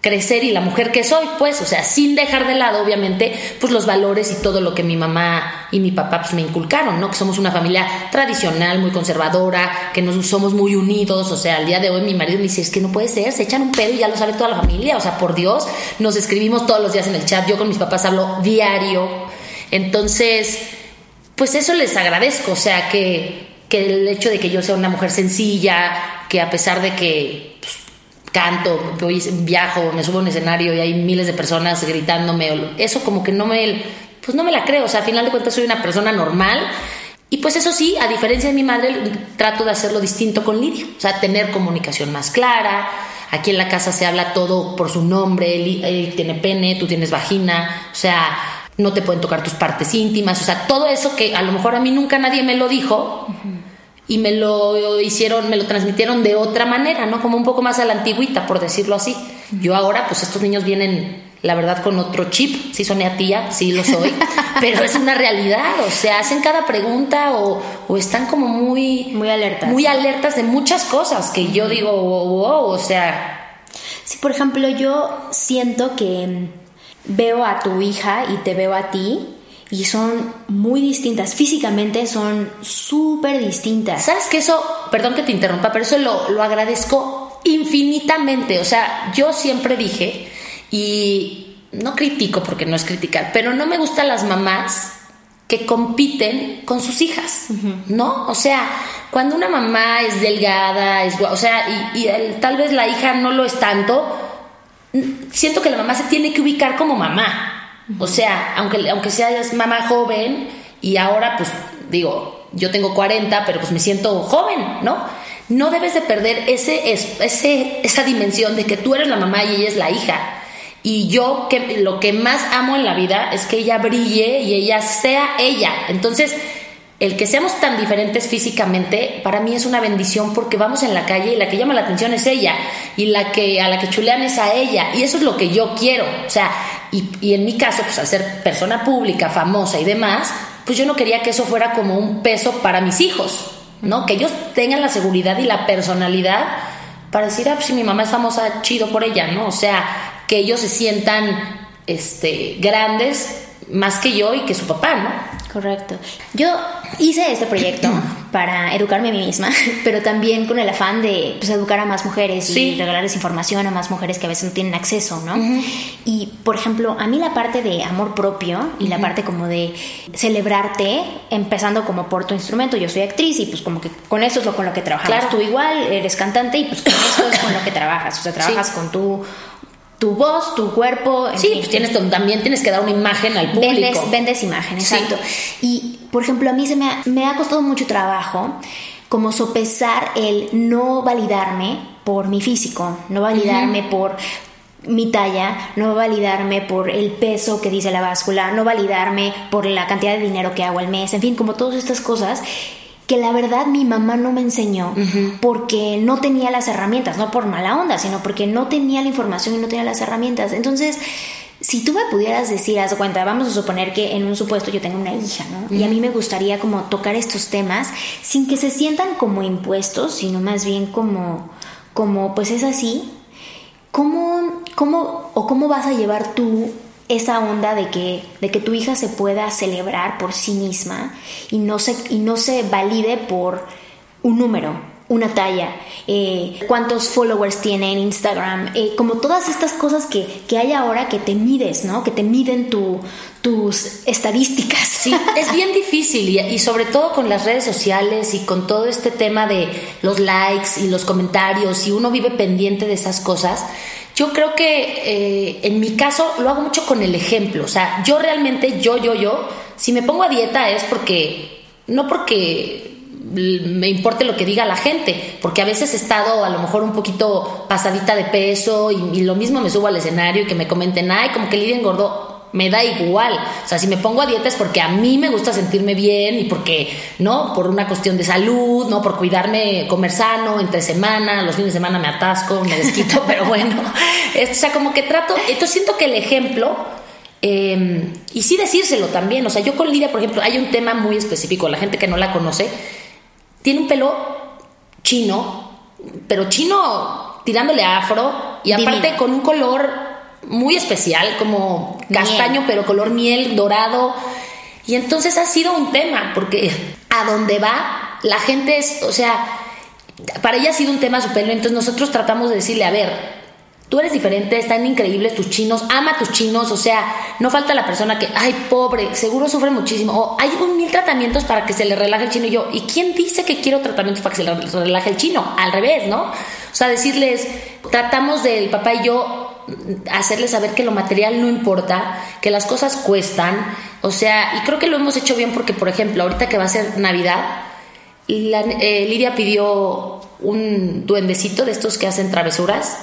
crecer 0.00 0.44
y 0.44 0.52
la 0.52 0.62
mujer 0.62 0.92
que 0.92 1.04
soy, 1.04 1.26
pues, 1.38 1.60
o 1.60 1.66
sea, 1.66 1.84
sin 1.84 2.14
dejar 2.14 2.46
de 2.46 2.54
lado, 2.54 2.82
obviamente, 2.82 3.38
pues 3.60 3.70
los 3.70 3.84
valores 3.84 4.32
y 4.32 4.42
todo 4.42 4.62
lo 4.62 4.74
que 4.74 4.82
mi 4.82 4.96
mamá 4.96 5.68
y 5.70 5.78
mi 5.78 5.92
papá 5.92 6.22
pues 6.22 6.32
me 6.32 6.40
inculcaron, 6.40 6.98
¿no? 7.00 7.10
Que 7.10 7.16
somos 7.16 7.38
una 7.38 7.52
familia 7.52 7.86
tradicional, 8.10 8.78
muy 8.78 8.92
conservadora, 8.92 9.90
que 9.92 10.00
nos 10.00 10.26
somos 10.26 10.54
muy 10.54 10.74
unidos, 10.74 11.30
o 11.30 11.36
sea, 11.36 11.58
al 11.58 11.66
día 11.66 11.80
de 11.80 11.90
hoy 11.90 12.00
mi 12.00 12.14
marido 12.14 12.38
me 12.38 12.44
dice, 12.44 12.62
es 12.62 12.70
que 12.70 12.80
no 12.80 12.90
puede 12.90 13.08
ser, 13.08 13.30
se 13.32 13.42
echan 13.42 13.60
un 13.60 13.72
pedo 13.72 13.92
y 13.92 13.98
ya 13.98 14.08
lo 14.08 14.16
sabe 14.16 14.32
toda 14.32 14.48
la 14.48 14.56
familia, 14.56 14.96
o 14.96 15.00
sea, 15.00 15.18
por 15.18 15.34
Dios, 15.34 15.66
nos 15.98 16.16
escribimos 16.16 16.66
todos 16.66 16.80
los 16.80 16.94
días 16.94 17.06
en 17.06 17.16
el 17.16 17.26
chat, 17.26 17.46
yo 17.46 17.58
con 17.58 17.68
mis 17.68 17.78
papás 17.78 18.06
hablo 18.06 18.38
diario, 18.42 19.28
entonces, 19.70 20.58
pues 21.36 21.54
eso 21.54 21.74
les 21.74 21.96
agradezco, 21.96 22.52
o 22.52 22.56
sea, 22.56 22.88
que, 22.88 23.48
el 23.70 24.08
hecho 24.08 24.30
de 24.30 24.40
que 24.40 24.50
yo 24.50 24.62
sea 24.62 24.74
una 24.74 24.88
mujer 24.88 25.10
sencilla, 25.10 26.24
que 26.28 26.40
a 26.40 26.50
pesar 26.50 26.82
de 26.82 26.94
que 26.96 27.56
pues, 27.60 27.76
canto, 28.32 28.96
viajo, 29.44 29.92
me 29.92 30.02
subo 30.02 30.18
a 30.18 30.22
un 30.22 30.28
escenario 30.28 30.74
y 30.74 30.80
hay 30.80 30.94
miles 30.94 31.26
de 31.26 31.32
personas 31.32 31.84
gritándome, 31.86 32.72
eso 32.78 33.04
como 33.04 33.22
que 33.22 33.30
no 33.30 33.46
me, 33.46 33.82
pues 34.24 34.34
no 34.34 34.42
me 34.42 34.50
la 34.50 34.64
creo, 34.64 34.84
o 34.84 34.88
sea, 34.88 35.00
al 35.00 35.06
final 35.06 35.24
de 35.24 35.30
cuentas 35.30 35.54
soy 35.54 35.64
una 35.64 35.82
persona 35.82 36.12
normal. 36.12 36.58
Y 37.32 37.36
pues 37.36 37.54
eso 37.54 37.72
sí, 37.72 37.96
a 38.00 38.08
diferencia 38.08 38.48
de 38.48 38.56
mi 38.56 38.64
madre, 38.64 38.92
trato 39.36 39.64
de 39.64 39.70
hacerlo 39.70 40.00
distinto 40.00 40.44
con 40.44 40.60
Lidia, 40.60 40.84
o 40.96 41.00
sea, 41.00 41.20
tener 41.20 41.52
comunicación 41.52 42.10
más 42.10 42.32
clara. 42.32 42.90
Aquí 43.30 43.52
en 43.52 43.58
la 43.58 43.68
casa 43.68 43.92
se 43.92 44.04
habla 44.04 44.32
todo 44.32 44.74
por 44.74 44.90
su 44.90 45.04
nombre, 45.04 45.54
él 45.54 46.12
tiene 46.16 46.34
pene, 46.34 46.74
tú 46.74 46.88
tienes 46.88 47.12
vagina, 47.12 47.86
o 47.92 47.94
sea, 47.94 48.59
no 48.80 48.92
te 48.92 49.02
pueden 49.02 49.20
tocar 49.20 49.42
tus 49.42 49.54
partes 49.54 49.94
íntimas, 49.94 50.40
o 50.40 50.44
sea, 50.44 50.66
todo 50.66 50.86
eso 50.86 51.14
que 51.16 51.34
a 51.34 51.42
lo 51.42 51.52
mejor 51.52 51.74
a 51.74 51.80
mí 51.80 51.90
nunca 51.90 52.18
nadie 52.18 52.42
me 52.42 52.56
lo 52.56 52.68
dijo 52.68 53.26
y 54.10 54.18
me 54.18 54.32
lo 54.32 55.00
hicieron, 55.00 55.48
me 55.48 55.56
lo 55.56 55.66
transmitieron 55.66 56.24
de 56.24 56.34
otra 56.34 56.66
manera, 56.66 57.06
¿no? 57.06 57.22
Como 57.22 57.36
un 57.36 57.44
poco 57.44 57.62
más 57.62 57.78
a 57.78 57.84
la 57.84 57.92
antigüita, 57.92 58.44
por 58.46 58.58
decirlo 58.58 58.96
así. 58.96 59.14
Yo 59.60 59.76
ahora, 59.76 60.06
pues 60.08 60.24
estos 60.24 60.42
niños 60.42 60.64
vienen, 60.64 61.30
la 61.42 61.54
verdad, 61.54 61.80
con 61.80 61.96
otro 61.96 62.28
chip, 62.28 62.74
sí 62.74 62.84
soné 62.84 63.06
a 63.06 63.16
tía, 63.16 63.52
sí 63.52 63.70
lo 63.70 63.84
soy, 63.84 64.12
pero 64.60 64.82
es 64.82 64.96
una 64.96 65.14
realidad, 65.14 65.80
o 65.86 65.90
sea, 65.90 66.18
hacen 66.18 66.40
cada 66.40 66.66
pregunta 66.66 67.36
o, 67.36 67.62
o 67.86 67.96
están 67.96 68.26
como 68.26 68.48
muy... 68.48 69.12
Muy 69.12 69.30
alertas. 69.30 69.70
Muy 69.70 69.86
alertas 69.86 70.34
de 70.34 70.42
muchas 70.42 70.84
cosas 70.84 71.30
que 71.30 71.52
yo 71.52 71.68
digo, 71.68 71.92
wow, 71.92 72.64
o 72.64 72.78
sea... 72.78 73.62
Sí, 74.02 74.18
por 74.18 74.32
ejemplo, 74.32 74.68
yo 74.68 75.28
siento 75.30 75.94
que 75.94 76.48
veo 77.04 77.44
a 77.44 77.60
tu 77.60 77.80
hija 77.80 78.24
y 78.32 78.36
te 78.38 78.54
veo 78.54 78.74
a 78.74 78.90
ti 78.90 79.26
y 79.70 79.84
son 79.84 80.34
muy 80.48 80.80
distintas. 80.80 81.34
Físicamente 81.34 82.06
son 82.06 82.50
súper 82.60 83.44
distintas. 83.44 84.04
¿Sabes 84.04 84.26
que 84.26 84.38
eso, 84.38 84.62
perdón 84.90 85.14
que 85.14 85.22
te 85.22 85.32
interrumpa, 85.32 85.72
pero 85.72 85.84
eso 85.84 85.98
lo, 85.98 86.30
lo 86.30 86.42
agradezco 86.42 87.40
infinitamente? 87.44 88.58
O 88.58 88.64
sea, 88.64 89.12
yo 89.14 89.32
siempre 89.32 89.76
dije, 89.76 90.28
y 90.70 91.56
no 91.72 91.94
critico 91.94 92.42
porque 92.42 92.66
no 92.66 92.76
es 92.76 92.84
criticar, 92.84 93.30
pero 93.32 93.54
no 93.54 93.66
me 93.66 93.78
gustan 93.78 94.08
las 94.08 94.24
mamás 94.24 94.94
que 95.50 95.66
compiten 95.66 96.62
con 96.64 96.80
sus 96.80 97.00
hijas, 97.00 97.48
¿no? 97.88 98.28
O 98.28 98.36
sea, 98.36 98.68
cuando 99.10 99.34
una 99.34 99.48
mamá 99.48 100.00
es 100.02 100.20
delgada, 100.20 101.02
es, 101.02 101.20
o 101.20 101.36
sea, 101.36 101.90
y, 101.92 102.06
tal 102.40 102.56
vez 102.56 102.72
la 102.72 102.86
hija 102.86 103.14
no 103.14 103.32
lo 103.32 103.44
es 103.44 103.58
tanto, 103.58 104.16
siento 105.32 105.62
que 105.62 105.70
la 105.70 105.76
mamá 105.76 105.94
se 105.94 106.04
tiene 106.04 106.32
que 106.32 106.40
ubicar 106.40 106.76
como 106.76 106.96
mamá. 106.96 107.84
O 107.98 108.06
sea, 108.06 108.54
aunque, 108.56 108.88
aunque 108.90 109.10
seas 109.10 109.52
mamá 109.54 109.88
joven 109.88 110.48
y 110.80 110.96
ahora 110.96 111.36
pues 111.36 111.50
digo, 111.90 112.48
yo 112.52 112.70
tengo 112.70 112.94
40, 112.94 113.44
pero 113.46 113.60
pues 113.60 113.72
me 113.72 113.80
siento 113.80 114.20
joven, 114.22 114.58
¿no? 114.82 114.98
No 115.48 115.70
debes 115.70 115.94
de 115.94 116.02
perder 116.02 116.44
ese, 116.48 116.92
ese, 116.92 117.80
esa 117.82 118.04
dimensión 118.04 118.54
de 118.54 118.64
que 118.64 118.76
tú 118.76 118.94
eres 118.94 119.08
la 119.08 119.16
mamá 119.16 119.42
y 119.44 119.56
ella 119.56 119.68
es 119.68 119.76
la 119.76 119.90
hija. 119.90 120.18
Y 120.82 121.08
yo 121.08 121.48
que 121.50 121.78
lo 121.78 122.00
que 122.00 122.12
más 122.12 122.40
amo 122.52 122.76
en 122.76 122.84
la 122.84 122.94
vida 122.94 123.30
es 123.32 123.46
que 123.46 123.58
ella 123.58 123.78
brille 123.78 124.40
y 124.40 124.54
ella 124.54 124.80
sea 124.80 125.36
ella. 125.38 125.72
Entonces, 125.88 126.34
el 127.00 127.16
que 127.16 127.26
seamos 127.26 127.58
tan 127.60 127.78
diferentes 127.78 128.28
físicamente, 128.28 129.20
para 129.24 129.40
mí 129.40 129.54
es 129.54 129.66
una 129.66 129.80
bendición 129.80 130.32
porque 130.32 130.56
vamos 130.56 130.82
en 130.82 130.94
la 130.94 131.06
calle 131.06 131.34
y 131.34 131.36
la 131.36 131.48
que 131.48 131.56
llama 131.56 131.74
la 131.74 131.82
atención 131.82 132.14
es 132.14 132.26
ella 132.26 132.54
y 132.96 133.06
la 133.06 133.32
que 133.32 133.60
a 133.60 133.68
la 133.68 133.78
que 133.78 133.88
chulean 133.88 134.22
es 134.22 134.38
a 134.38 134.54
ella 134.54 134.94
y 134.94 135.02
eso 135.02 135.16
es 135.16 135.22
lo 135.22 135.36
que 135.36 135.50
yo 135.50 135.74
quiero. 135.74 136.04
O 136.26 136.30
sea, 136.30 136.50
Y, 136.92 137.08
y 137.20 137.34
en 137.34 137.44
mi 137.44 137.56
caso, 137.56 137.82
pues 137.84 137.98
al 138.00 138.06
ser 138.06 138.42
persona 138.42 138.82
pública, 138.82 139.30
famosa 139.30 139.78
y 139.78 139.84
demás, 139.84 140.32
pues 140.64 140.76
yo 140.76 140.86
no 140.86 140.96
quería 140.96 141.22
que 141.22 141.30
eso 141.30 141.44
fuera 141.44 141.72
como 141.72 141.96
un 141.96 142.22
peso 142.22 142.50
para 142.62 142.80
mis 142.80 143.00
hijos, 143.00 143.50
¿no? 143.80 144.06
Que 144.06 144.14
ellos 144.14 144.32
tengan 144.54 144.80
la 144.80 144.88
seguridad 144.88 145.38
y 145.38 145.44
la 145.44 145.66
personalidad 145.66 146.46
para 147.10 147.26
decir, 147.26 147.48
ah, 147.48 147.54
pues 147.54 147.66
si 147.66 147.72
mi 147.72 147.84
mamá 147.84 148.04
es 148.04 148.08
famosa, 148.08 148.62
chido 148.62 148.88
por 148.88 149.04
ella, 149.04 149.28
¿no? 149.28 149.46
O 149.46 149.52
sea, 149.52 149.84
que 150.26 150.38
ellos 150.38 150.60
se 150.60 150.68
sientan 150.68 151.68
este, 151.86 152.56
grandes 152.60 153.48
más 153.72 153.96
que 153.98 154.16
yo 154.16 154.34
y 154.34 154.40
que 154.40 154.54
su 154.54 154.66
papá, 154.66 154.94
¿no? 154.94 155.10
Correcto. 155.52 155.96
Yo 156.34 156.56
hice 156.98 157.32
este 157.32 157.46
proyecto 157.46 157.88
para 158.32 158.74
educarme 158.74 159.08
a 159.08 159.12
mí 159.12 159.26
misma, 159.26 159.48
pero 159.84 160.02
también 160.02 160.46
con 160.46 160.58
el 160.58 160.68
afán 160.68 161.02
de 161.02 161.36
pues, 161.38 161.50
educar 161.50 161.80
a 161.80 161.84
más 161.84 162.04
mujeres 162.04 162.48
y 162.56 162.76
regalarles 162.76 163.14
información 163.14 163.66
a 163.66 163.70
más 163.70 163.90
mujeres 163.90 164.18
que 164.18 164.26
a 164.26 164.28
veces 164.28 164.44
no 164.44 164.50
tienen 164.50 164.74
acceso, 164.74 165.22
¿no? 165.24 165.34
Y, 166.04 166.32
por 166.44 166.56
ejemplo, 166.56 166.96
a 166.98 167.06
mí 167.06 167.18
la 167.18 167.34
parte 167.34 167.62
de 167.62 167.82
amor 167.82 168.14
propio 168.14 168.70
y 168.78 168.88
la 168.88 168.98
parte 168.98 169.24
como 169.24 169.46
de 169.46 169.74
celebrarte, 170.14 171.02
empezando 171.30 171.84
como 171.84 172.08
por 172.08 172.24
tu 172.24 172.34
instrumento, 172.34 172.76
yo 172.76 172.88
soy 172.88 173.02
actriz 173.02 173.38
y 173.40 173.46
pues 173.46 173.62
como 173.62 173.80
que 173.80 173.90
con 174.08 174.22
eso 174.22 174.40
es 174.40 174.46
lo 174.46 174.54
con 174.54 174.66
lo 174.66 174.72
que 174.72 174.82
trabajamos. 174.82 175.18
Claro. 175.18 175.36
Tú 175.36 175.40
igual 175.40 175.92
eres 175.92 176.16
cantante 176.16 176.58
y 176.58 176.64
pues 176.64 176.82
con 176.82 176.92
eso 176.92 177.28
es 177.30 177.38
con 177.38 177.52
lo 177.52 177.62
que 177.64 177.70
trabajas, 177.70 178.18
o 178.18 178.22
sea, 178.22 178.32
trabajas 178.32 178.70
con 178.70 178.90
tu 178.90 179.24
tu 180.00 180.12
voz, 180.16 180.56
tu 180.56 180.72
cuerpo. 180.72 181.28
en 181.28 181.38
Sí, 181.38 181.46
fin. 181.48 181.58
pues 181.58 181.68
tienes, 181.70 182.10
también 182.10 182.40
tienes 182.42 182.62
que 182.64 182.72
dar 182.72 182.80
una 182.80 182.90
imagen 182.90 183.36
al 183.36 183.52
público. 183.52 183.70
Vendes, 183.72 184.10
vendes 184.10 184.42
imagen, 184.42 184.80
Sí. 184.80 184.94
exacto. 184.96 185.16
Y, 185.62 186.00
por 186.10 186.24
ejemplo, 186.24 186.50
a 186.50 186.52
mí 186.54 186.66
se 186.66 186.74
me 186.74 186.86
ha, 186.90 187.02
me 187.04 187.26
ha 187.26 187.36
costado 187.36 187.62
mucho 187.62 187.86
trabajo 187.86 188.54
como 189.08 189.30
sopesar 189.30 190.10
el 190.16 190.48
no 190.52 191.02
validarme 191.02 191.78
por 192.04 192.26
mi 192.28 192.40
físico, 192.40 192.96
no 193.10 193.20
validarme 193.20 193.82
por 193.84 194.16
mi 194.86 195.10
talla, 195.10 195.72
no 195.76 195.94
validarme 195.94 196.62
por 196.62 196.88
el 196.88 197.10
peso 197.12 197.60
que 197.60 197.68
dice 197.70 197.90
la 197.90 198.00
báscula, 198.00 198.52
no 198.52 198.64
validarme 198.64 199.34
por 199.50 199.66
la 199.66 199.86
cantidad 199.86 200.14
de 200.16 200.20
dinero 200.22 200.54
que 200.54 200.64
hago 200.64 200.78
al 200.78 200.88
mes, 200.88 201.12
en 201.12 201.20
fin, 201.20 201.34
como 201.34 201.54
todas 201.54 201.74
estas 201.76 202.00
cosas 202.00 202.42
que 203.10 203.16
la 203.16 203.32
verdad 203.32 203.66
mi 203.66 203.84
mamá 203.84 204.14
no 204.14 204.30
me 204.30 204.40
enseñó 204.40 204.94
porque 205.40 205.98
no 206.00 206.20
tenía 206.20 206.48
las 206.52 206.68
herramientas, 206.68 207.18
no 207.18 207.32
por 207.32 207.44
mala 207.44 207.76
onda, 207.76 207.98
sino 207.98 208.22
porque 208.22 208.46
no 208.46 208.68
tenía 208.68 209.02
la 209.02 209.08
información 209.08 209.56
y 209.56 209.58
no 209.58 209.66
tenía 209.66 209.82
las 209.82 210.00
herramientas. 210.00 210.52
Entonces, 210.52 210.96
si 211.60 211.82
tú 211.82 211.92
me 211.92 212.04
pudieras 212.08 212.50
decir, 212.50 212.78
haz 212.78 212.92
de 212.92 212.96
cuenta, 212.96 213.24
vamos 213.24 213.48
a 213.48 213.50
suponer 213.50 213.92
que 213.92 214.14
en 214.14 214.26
un 214.26 214.36
supuesto 214.36 214.70
yo 214.70 214.80
tengo 214.80 214.96
una 214.96 215.12
hija, 215.12 215.44
¿no? 215.50 215.76
Y 215.76 215.82
a 215.82 215.88
mí 215.88 215.98
me 215.98 216.10
gustaría 216.10 216.60
como 216.60 216.82
tocar 216.82 217.16
estos 217.16 217.48
temas 217.48 217.88
sin 218.22 218.46
que 218.46 218.56
se 218.56 218.70
sientan 218.70 219.16
como 219.18 219.42
impuestos, 219.42 220.14
sino 220.14 220.40
más 220.40 220.64
bien 220.64 220.86
como, 220.86 221.50
como 221.94 222.36
pues 222.36 222.52
es 222.52 222.62
así. 222.62 223.10
¿Cómo, 223.90 224.62
cómo 224.76 225.32
o 225.34 225.48
cómo 225.48 225.66
vas 225.66 225.84
a 225.86 225.94
llevar 225.94 226.32
tú 226.34 226.70
esa 227.10 227.40
onda 227.40 227.74
de 227.74 227.90
que, 227.90 228.22
de 228.40 228.50
que 228.50 228.60
tu 228.60 228.72
hija 228.72 228.94
se 228.94 229.08
pueda 229.08 229.50
celebrar 229.50 230.16
por 230.16 230.32
sí 230.32 230.52
misma 230.52 231.12
y 231.50 231.58
no 231.58 231.78
se, 231.78 231.96
y 232.08 232.18
no 232.18 232.36
se 232.36 232.62
valide 232.62 233.16
por 233.16 233.66
un 234.22 234.38
número, 234.38 234.80
una 235.08 235.34
talla, 235.34 235.74
eh, 236.06 236.60
cuántos 236.68 237.08
followers 237.08 237.60
tiene 237.60 237.92
en 237.92 237.98
Instagram, 237.98 238.70
eh, 238.76 238.92
como 238.96 239.14
todas 239.14 239.48
estas 239.48 239.72
cosas 239.72 240.06
que, 240.06 240.24
que 240.46 240.56
hay 240.56 240.72
ahora 240.72 241.08
que 241.08 241.18
te 241.18 241.34
mides, 241.34 241.84
¿no? 241.84 242.04
Que 242.04 242.12
te 242.12 242.22
miden 242.22 242.70
tu, 242.70 243.00
tus 243.42 244.06
estadísticas. 244.06 244.86
Sí, 244.86 245.12
es 245.36 245.52
bien 245.52 245.72
difícil 245.72 246.28
y, 246.28 246.38
y 246.38 246.58
sobre 246.60 246.84
todo 246.84 247.12
con 247.12 247.28
las 247.28 247.44
redes 247.44 247.64
sociales 247.64 248.34
y 248.34 248.40
con 248.40 248.68
todo 248.68 248.86
este 248.86 249.10
tema 249.10 249.48
de 249.48 249.68
los 250.02 250.20
likes 250.20 250.80
y 250.80 250.88
los 250.88 251.04
comentarios 251.04 251.88
y 251.88 251.90
uno 251.90 252.12
vive 252.12 252.30
pendiente 252.30 252.86
de 252.86 252.92
esas 252.92 253.18
cosas. 253.18 253.64
Yo 254.20 254.34
creo 254.34 254.54
que 254.54 254.82
eh, 255.06 255.60
en 255.62 255.80
mi 255.80 255.96
caso 255.96 256.34
lo 256.40 256.50
hago 256.50 256.60
mucho 256.60 256.84
con 256.84 257.00
el 257.00 257.14
ejemplo. 257.14 257.64
O 257.64 257.68
sea, 257.68 258.02
yo 258.04 258.18
realmente, 258.18 258.78
yo, 258.78 258.98
yo, 258.98 259.14
yo, 259.14 259.48
si 259.76 259.94
me 259.94 260.02
pongo 260.02 260.24
a 260.24 260.28
dieta 260.28 260.68
es 260.68 260.84
porque, 260.84 261.62
no 261.86 262.06
porque 262.06 262.98
me 263.32 263.88
importe 263.88 264.26
lo 264.26 264.36
que 264.36 264.44
diga 264.44 264.66
la 264.66 264.76
gente, 264.76 265.38
porque 265.40 265.62
a 265.62 265.64
veces 265.64 265.94
he 265.94 265.96
estado 265.96 266.44
a 266.44 266.50
lo 266.50 266.58
mejor 266.58 266.82
un 266.82 266.92
poquito 266.92 267.64
pasadita 267.66 268.14
de 268.14 268.24
peso 268.24 268.90
y, 268.90 269.20
y 269.20 269.22
lo 269.22 269.36
mismo 269.36 269.62
me 269.62 269.70
subo 269.70 269.86
al 269.86 269.96
escenario 269.96 270.42
y 270.42 270.46
que 270.46 270.54
me 270.54 270.68
comenten, 270.68 271.10
ay, 271.10 271.30
como 271.30 271.48
que 271.48 271.56
Lidia 271.56 271.76
engordó 271.76 272.39
me 272.52 272.70
da 272.70 272.82
igual. 272.82 273.32
O 273.64 273.68
sea, 273.68 273.78
si 273.78 273.86
me 273.86 273.96
pongo 273.96 274.22
a 274.22 274.26
dieta 274.26 274.48
es 274.48 274.56
porque 274.56 274.80
a 274.80 274.88
mí 274.88 275.18
me 275.18 275.28
gusta 275.28 275.52
sentirme 275.52 275.94
bien 275.94 276.38
y 276.38 276.44
porque, 276.44 276.88
¿no? 277.18 277.52
Por 277.54 277.68
una 277.68 277.86
cuestión 277.86 278.16
de 278.16 278.24
salud, 278.24 278.88
¿no? 278.88 279.02
Por 279.02 279.16
cuidarme, 279.16 279.86
comer 279.88 280.10
sano, 280.10 280.60
entre 280.60 280.82
semana, 280.82 281.42
los 281.42 281.54
fines 281.54 281.72
de 281.72 281.78
semana 281.78 281.98
me 281.98 282.08
atasco, 282.08 282.62
me 282.64 282.76
desquito, 282.76 283.22
pero 283.26 283.44
bueno. 283.44 283.76
O 283.80 284.54
sea, 284.54 284.72
como 284.72 284.92
que 284.92 285.02
trato, 285.02 285.34
entonces 285.48 285.70
siento 285.70 285.96
que 285.96 286.06
el 286.06 286.14
ejemplo, 286.14 286.76
eh, 287.42 288.12
y 288.32 288.42
sí 288.42 288.56
decírselo 288.56 289.06
también, 289.06 289.46
o 289.46 289.50
sea, 289.50 289.62
yo 289.62 289.76
con 289.76 289.90
Lidia, 289.90 290.10
por 290.10 290.20
ejemplo, 290.20 290.42
hay 290.42 290.58
un 290.58 290.70
tema 290.70 290.94
muy 290.94 291.16
específico, 291.16 291.68
la 291.68 291.78
gente 291.78 291.98
que 291.98 292.08
no 292.08 292.16
la 292.16 292.32
conoce, 292.32 292.68
tiene 293.62 293.80
un 293.80 293.88
pelo 293.88 294.14
chino, 295.02 295.70
pero 296.26 296.48
chino 296.48 297.40
tirándole 297.44 297.84
afro 297.84 298.32
y 298.64 298.72
aparte 298.72 299.08
Divino. 299.08 299.16
con 299.16 299.30
un 299.32 299.40
color 299.40 300.09
muy 300.46 300.76
especial, 300.76 301.36
como 301.38 301.98
Miel. 302.08 302.22
castaño, 302.22 302.64
pero 302.66 302.84
color 302.84 303.10
miel, 303.10 303.56
dorado. 303.56 304.14
Y 304.86 304.94
entonces 304.94 305.38
ha 305.38 305.46
sido 305.46 305.76
un 305.76 305.92
tema, 305.92 306.32
porque 306.34 306.70
a 307.10 307.24
donde 307.24 307.58
va, 307.58 308.18
la 308.22 308.38
gente 308.38 308.78
es, 308.78 309.02
o 309.02 309.12
sea, 309.12 309.46
para 310.42 310.56
ella 310.56 310.70
ha 310.70 310.74
sido 310.74 310.92
un 310.92 311.00
tema 311.00 311.20
su 311.20 311.32
pelo, 311.32 311.52
entonces 311.52 311.72
nosotros 311.72 312.10
tratamos 312.10 312.50
de 312.50 312.56
decirle, 312.56 312.84
a 312.84 312.90
ver, 312.90 313.40
tú 313.88 313.98
eres 313.98 314.12
diferente, 314.12 314.58
están 314.58 314.86
increíbles 314.86 315.34
tus 315.34 315.50
chinos, 315.50 315.84
ama 315.90 316.12
a 316.12 316.18
tus 316.18 316.30
chinos, 316.30 316.70
o 316.70 316.76
sea, 316.76 317.04
no 317.40 317.50
falta 317.50 317.74
la 317.74 317.84
persona 317.84 318.18
que, 318.18 318.28
ay, 318.34 318.66
pobre, 318.70 319.14
seguro 319.14 319.48
sufre 319.48 319.70
muchísimo, 319.70 320.12
o 320.12 320.36
hay 320.40 320.50
un 320.60 320.76
mil 320.76 320.90
tratamientos 320.90 321.44
para 321.44 321.66
que 321.66 321.72
se 321.72 321.84
le 321.84 321.96
relaje 321.96 322.24
el 322.24 322.30
chino 322.30 322.46
y 322.46 322.50
yo, 322.50 322.68
¿y 322.72 322.82
quién 322.82 323.14
dice 323.14 323.44
que 323.44 323.60
quiero 323.60 323.80
tratamientos 323.80 324.22
para 324.22 324.34
que 324.34 324.42
se 324.42 324.44
le 324.44 324.54
relaje 324.54 325.10
el 325.10 325.16
chino? 325.16 325.54
Al 325.58 325.72
revés, 325.72 326.06
¿no? 326.06 326.22
O 326.22 326.32
sea, 326.72 326.88
decirles, 326.88 327.46
tratamos 327.90 328.42
del 328.42 328.70
papá 328.70 328.94
y 328.94 329.04
yo 329.04 329.39
hacerles 330.10 330.50
saber 330.52 330.74
que 330.74 330.84
lo 330.84 330.90
material 330.92 331.40
no 331.40 331.48
importa, 331.48 332.18
que 332.40 332.50
las 332.50 332.66
cosas 332.66 332.96
cuestan, 332.96 333.56
o 334.02 334.10
sea, 334.10 334.56
y 334.56 334.60
creo 334.66 334.78
que 334.78 334.86
lo 334.86 334.96
hemos 334.96 335.16
hecho 335.16 335.34
bien 335.36 335.52
porque, 335.52 335.72
por 335.72 335.88
ejemplo, 335.88 336.22
ahorita 336.22 336.48
que 336.48 336.58
va 336.58 336.64
a 336.64 336.68
ser 336.68 336.98
Navidad, 336.98 337.62
la- 338.28 338.60
eh, 338.60 339.06
Lidia 339.08 339.34
pidió 339.34 340.20
un 340.40 341.06
duendecito 341.06 341.64
de 341.64 341.72
estos 341.72 341.98
que 341.98 342.06
hacen 342.06 342.30
travesuras 342.30 342.98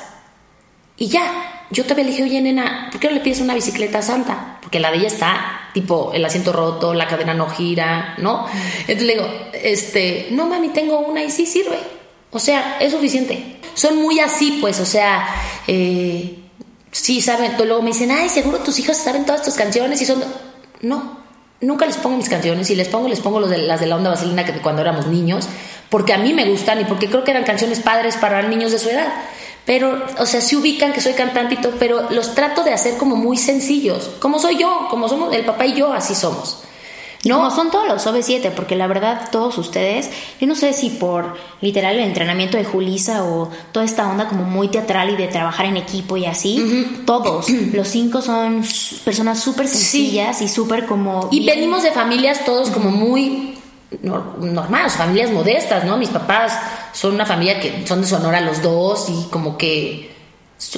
y 0.97 1.07
ya, 1.09 1.65
yo 1.69 1.83
todavía 1.83 2.05
le 2.05 2.11
dije, 2.11 2.23
oye, 2.23 2.41
nena, 2.41 2.87
¿por 2.91 2.99
qué 2.99 3.07
no 3.09 3.13
le 3.15 3.19
pides 3.19 3.41
una 3.41 3.53
bicicleta 3.53 4.01
Santa? 4.01 4.57
Porque 4.61 4.79
la 4.79 4.89
de 4.89 4.97
ella 4.97 5.07
está, 5.07 5.69
tipo, 5.73 6.11
el 6.13 6.23
asiento 6.25 6.53
roto, 6.53 6.93
la 6.93 7.07
cadena 7.07 7.33
no 7.33 7.49
gira, 7.49 8.15
¿no? 8.19 8.47
Entonces 8.87 9.03
le 9.03 9.13
digo, 9.13 9.27
este, 9.53 10.29
no, 10.31 10.47
mami, 10.47 10.69
tengo 10.69 10.99
una 10.99 11.21
y 11.23 11.29
sí 11.29 11.45
sirve. 11.45 11.77
O 12.31 12.39
sea, 12.39 12.77
es 12.79 12.91
suficiente. 12.93 13.57
Son 13.73 13.97
muy 14.01 14.19
así, 14.19 14.57
pues, 14.61 14.79
o 14.79 14.85
sea, 14.85 15.27
eh, 15.67 16.39
sí 17.01 17.21
saben, 17.21 17.53
luego 17.57 17.81
me 17.81 17.91
dicen, 17.91 18.11
ay, 18.11 18.29
seguro 18.29 18.59
tus 18.59 18.79
hijos 18.79 18.97
saben 18.97 19.25
todas 19.25 19.43
tus 19.43 19.53
canciones 19.53 20.01
y 20.01 20.05
son... 20.05 20.23
No, 20.81 21.19
nunca 21.61 21.85
les 21.85 21.97
pongo 21.97 22.17
mis 22.17 22.29
canciones. 22.29 22.67
Si 22.67 22.75
les 22.75 22.87
pongo, 22.87 23.07
les 23.07 23.19
pongo 23.19 23.39
los 23.39 23.49
de, 23.49 23.59
las 23.59 23.79
de 23.79 23.87
la 23.87 23.95
onda 23.95 24.09
vaselina 24.09 24.45
que 24.45 24.53
cuando 24.61 24.81
éramos 24.81 25.07
niños, 25.07 25.47
porque 25.89 26.13
a 26.13 26.17
mí 26.17 26.33
me 26.33 26.49
gustan 26.49 26.81
y 26.81 26.85
porque 26.85 27.07
creo 27.07 27.23
que 27.23 27.31
eran 27.31 27.43
canciones 27.43 27.79
padres 27.79 28.17
para 28.17 28.41
niños 28.43 28.71
de 28.71 28.79
su 28.79 28.89
edad. 28.89 29.07
Pero, 29.65 30.05
o 30.17 30.25
sea, 30.25 30.39
sí 30.41 30.55
ubican 30.55 30.93
que 30.93 31.01
soy 31.01 31.13
cantante 31.13 31.55
y 31.55 31.67
pero 31.77 32.09
los 32.09 32.35
trato 32.35 32.63
de 32.63 32.73
hacer 32.73 32.97
como 32.97 33.15
muy 33.15 33.37
sencillos. 33.37 34.09
Como 34.19 34.39
soy 34.39 34.57
yo, 34.57 34.87
como 34.89 35.09
somos 35.09 35.33
el 35.33 35.45
papá 35.45 35.65
y 35.65 35.75
yo, 35.75 35.91
así 35.91 36.15
somos. 36.15 36.59
No, 37.25 37.37
como 37.37 37.51
son 37.51 37.71
todos 37.71 37.87
los 37.87 38.05
OV7, 38.07 38.51
porque 38.51 38.75
la 38.75 38.87
verdad 38.87 39.29
todos 39.31 39.57
ustedes, 39.57 40.09
yo 40.39 40.47
no 40.47 40.55
sé 40.55 40.71
si 40.73 40.89
por 40.91 41.35
literal 41.61 41.95
el 41.95 42.01
entrenamiento 42.05 42.57
de 42.57 42.63
Julisa 42.63 43.23
o 43.25 43.49
toda 43.71 43.85
esta 43.85 44.07
onda 44.09 44.27
como 44.27 44.43
muy 44.43 44.67
teatral 44.69 45.09
y 45.09 45.15
de 45.17 45.27
trabajar 45.27 45.65
en 45.65 45.77
equipo 45.77 46.15
y 46.15 46.25
así, 46.25 47.01
todos, 47.05 47.49
los 47.73 47.87
cinco 47.87 48.21
son 48.21 48.63
personas 49.03 49.39
súper 49.39 49.67
sencillas 49.67 50.41
y 50.41 50.47
súper 50.47 50.85
como... 50.85 51.27
Y 51.31 51.39
bien- 51.39 51.55
venimos 51.55 51.83
de 51.83 51.91
familias 51.91 52.45
todos 52.45 52.69
como 52.69 52.91
muy 52.91 53.57
nor- 54.03 54.37
normales, 54.37 54.93
familias 54.93 55.31
modestas, 55.31 55.83
¿no? 55.85 55.97
Mis 55.97 56.09
papás 56.09 56.53
son 56.93 57.15
una 57.15 57.25
familia 57.25 57.59
que 57.59 57.85
son 57.87 58.01
de 58.01 58.07
Sonora 58.07 58.41
los 58.41 58.61
dos 58.61 59.07
y 59.09 59.29
como 59.31 59.57
que 59.57 60.15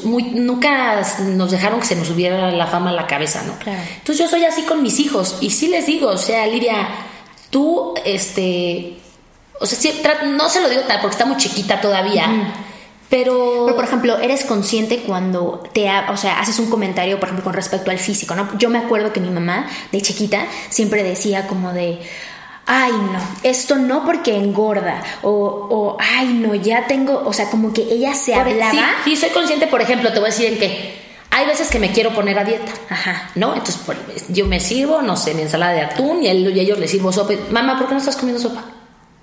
muy, 0.03 0.24
nunca 0.24 1.01
nos 1.21 1.51
dejaron 1.51 1.79
que 1.79 1.86
se 1.86 1.95
nos 1.95 2.07
subiera 2.07 2.51
la 2.51 2.67
fama 2.67 2.89
a 2.89 2.93
la 2.93 3.07
cabeza, 3.07 3.43
¿no? 3.48 3.57
Claro. 3.59 3.79
Entonces 3.98 4.17
yo 4.25 4.29
soy 4.29 4.43
así 4.45 4.63
con 4.63 4.83
mis 4.83 5.00
hijos 5.00 5.38
y 5.41 5.50
sí 5.51 5.67
les 5.69 5.86
digo, 5.86 6.09
o 6.09 6.17
sea, 6.17 6.45
Lidia, 6.48 6.88
tú, 7.50 7.93
este, 8.05 8.98
o 9.59 9.65
sea, 9.65 9.79
sí, 9.79 10.01
no 10.27 10.50
se 10.50 10.62
lo 10.62 10.69
digo 10.69 10.81
tal 10.83 11.00
porque 11.01 11.13
está 11.15 11.25
muy 11.25 11.38
chiquita 11.38 11.79
todavía, 11.81 12.25
pero... 13.09 13.63
Pero, 13.65 13.75
por 13.75 13.83
ejemplo, 13.86 14.19
eres 14.19 14.45
consciente 14.45 15.00
cuando 15.00 15.63
te, 15.74 15.89
ha- 15.89 16.12
o 16.12 16.17
sea, 16.17 16.39
haces 16.39 16.59
un 16.59 16.69
comentario, 16.69 17.19
por 17.19 17.29
ejemplo, 17.29 17.43
con 17.43 17.53
respecto 17.53 17.89
al 17.89 17.98
físico, 17.98 18.36
¿no? 18.36 18.55
Yo 18.59 18.69
me 18.69 18.77
acuerdo 18.77 19.12
que 19.13 19.19
mi 19.19 19.29
mamá, 19.31 19.67
de 19.91 20.00
chiquita, 20.01 20.45
siempre 20.69 21.01
decía 21.03 21.48
como 21.48 21.74
de, 21.74 22.00
ay, 22.71 22.91
no, 22.91 23.19
esto 23.43 23.75
no 23.77 24.05
porque 24.05 24.35
engorda, 24.38 25.01
o, 25.23 25.31
o 25.31 25.97
ay, 25.99 26.27
no, 26.27 26.53
ya 26.53 26.85
tengo, 26.88 27.23
o 27.25 27.33
sea, 27.33 27.49
como 27.49 27.73
que 27.73 27.81
ella 27.81 28.13
se 28.13 28.31
Por- 28.33 28.47
hablaba. 28.47 28.71
Sí, 28.71 28.79
sí, 29.05 29.15
soy 29.17 29.29
consciente, 29.31 29.65
por 29.67 29.81
ejemplo, 29.81 30.13
te 30.13 30.19
voy 30.19 30.27
a 30.29 30.31
decir 30.31 30.53
en 30.53 30.59
qué. 30.59 30.99
hay 31.31 31.45
veces 31.45 31.69
que 31.69 31.79
me 31.79 31.91
quiero 31.91 32.11
poner 32.13 32.38
a 32.39 32.43
dieta. 32.43 32.71
Ajá. 32.89 33.29
¿No? 33.35 33.53
Entonces 33.53 33.77
por- 33.85 33.95
yo 34.29 34.45
me 34.45 34.59
sirvo, 34.59 35.01
no 35.01 35.15
sé, 35.17 35.33
mi 35.33 35.41
ensalada 35.43 35.73
de 35.73 35.81
atún 35.81 36.23
y 36.23 36.27
a, 36.27 36.31
él- 36.31 36.55
y 36.55 36.59
a 36.59 36.63
ellos 36.63 36.79
les 36.79 36.91
sirvo 36.91 37.11
sopa. 37.11 37.33
Mamá, 37.51 37.77
¿por 37.77 37.88
qué 37.88 37.93
no 37.93 37.99
estás 37.99 38.15
comiendo 38.17 38.41
sopa? 38.41 38.63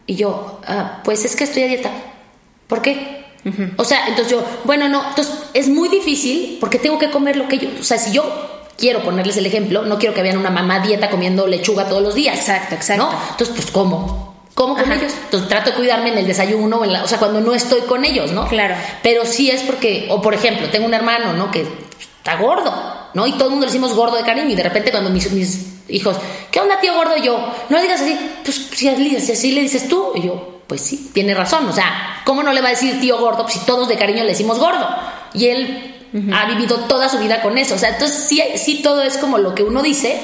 Y 0.07 0.15
yo, 0.17 0.61
"Ah, 0.67 1.00
pues 1.05 1.25
es 1.25 1.35
que 1.37 1.45
estoy 1.45 1.62
a 1.65 1.67
dieta. 1.69 1.91
¿Por 2.69 2.81
qué? 2.83 3.25
O 3.76 3.85
sea, 3.85 4.09
entonces 4.09 4.33
yo, 4.33 4.45
bueno, 4.65 4.88
no, 4.88 5.05
entonces 5.09 5.33
es 5.55 5.69
muy 5.69 5.88
difícil 5.88 6.57
porque 6.61 6.79
tengo 6.81 6.99
que 6.99 7.11
comer 7.12 7.37
lo 7.37 7.47
que 7.47 7.59
yo, 7.59 7.69
o 7.81 7.85
sea, 7.85 7.97
si 7.97 8.11
yo 8.11 8.25
quiero 8.78 9.02
ponerles 9.02 9.37
el 9.37 9.47
ejemplo, 9.47 9.83
no 9.85 9.99
quiero 9.99 10.14
que 10.14 10.23
vean 10.23 10.37
una 10.38 10.50
mamá 10.50 10.80
dieta 10.80 11.11
comiendo 11.11 11.47
lechuga 11.47 11.88
todos 11.88 12.02
los 12.02 12.14
días. 12.14 12.37
Exacto, 12.38 12.75
exacto. 12.75 13.04
¿no? 13.04 13.18
Entonces, 13.30 13.54
pues, 13.56 13.71
¿cómo? 13.71 14.35
¿Cómo 14.54 14.75
con 14.75 14.85
Ajá. 14.85 14.95
ellos? 14.95 15.12
Entonces 15.25 15.49
trato 15.49 15.71
de 15.71 15.76
cuidarme 15.76 16.09
en 16.11 16.18
el 16.18 16.26
desayuno, 16.26 16.83
en 16.85 16.92
la- 16.92 17.04
o 17.04 17.09
sea, 17.09 17.18
cuando 17.18 17.40
no 17.40 17.52
estoy 17.54 17.83
con 17.83 18.04
ellos, 18.04 18.33
¿no? 18.33 18.47
Claro. 18.49 18.75
Pero 19.02 19.26
sí 19.26 19.50
es 19.50 19.62
porque, 19.62 20.06
o 20.11 20.23
por 20.23 20.33
ejemplo, 20.35 20.68
tengo 20.71 20.87
un 20.87 20.95
hermano, 20.95 21.35
¿no? 21.35 21.50
Que 21.50 21.66
está 22.00 22.37
gordo, 22.37 22.73
¿no? 23.12 23.26
Y 23.26 23.33
todo 23.33 23.45
el 23.45 23.50
mundo 23.50 23.66
le 23.66 23.73
decimos 23.73 23.95
gordo 23.95 24.16
de 24.16 24.23
cariño 24.23 24.49
y 24.49 24.54
de 24.54 24.62
repente 24.62 24.90
cuando 24.90 25.11
mis, 25.11 25.30
mis 25.33 25.66
hijos, 25.88 26.16
¿qué 26.50 26.59
onda 26.61 26.80
tío 26.80 26.95
gordo? 26.95 27.16
Yo, 27.18 27.38
no 27.68 27.76
le 27.76 27.83
digas 27.83 28.00
así, 28.00 28.18
pues 28.42 28.68
si 28.73 28.88
así, 28.88 29.21
si 29.21 29.33
así 29.33 29.52
le 29.52 29.61
dices 29.61 29.88
tú, 29.88 30.12
y 30.14 30.23
yo, 30.23 30.61
pues 30.66 30.80
sí, 30.80 31.11
tiene 31.12 31.35
razón, 31.35 31.68
o 31.68 31.73
sea, 31.73 32.23
¿cómo 32.25 32.42
no 32.42 32.52
le 32.52 32.61
va 32.62 32.68
a 32.68 32.71
decir 32.71 32.99
tío 32.99 33.18
gordo 33.18 33.42
pues, 33.42 33.54
si 33.54 33.61
todos 33.66 33.88
de 33.88 33.97
cariño 33.97 34.25
le 34.25 34.30
decimos 34.30 34.59
gordo? 34.59 34.88
Y 35.35 35.49
él 35.49 35.96
ha 36.33 36.47
vivido 36.47 36.81
toda 36.81 37.09
su 37.09 37.19
vida 37.19 37.43
con 37.43 37.59
eso, 37.59 37.75
o 37.75 37.79
sea, 37.79 37.91
entonces 37.91 38.27
sí, 38.29 38.43
sí 38.57 38.81
todo 38.83 39.03
es 39.03 39.17
como 39.19 39.39
lo 39.39 39.55
que 39.55 39.63
uno 39.63 39.83
dice, 39.83 40.19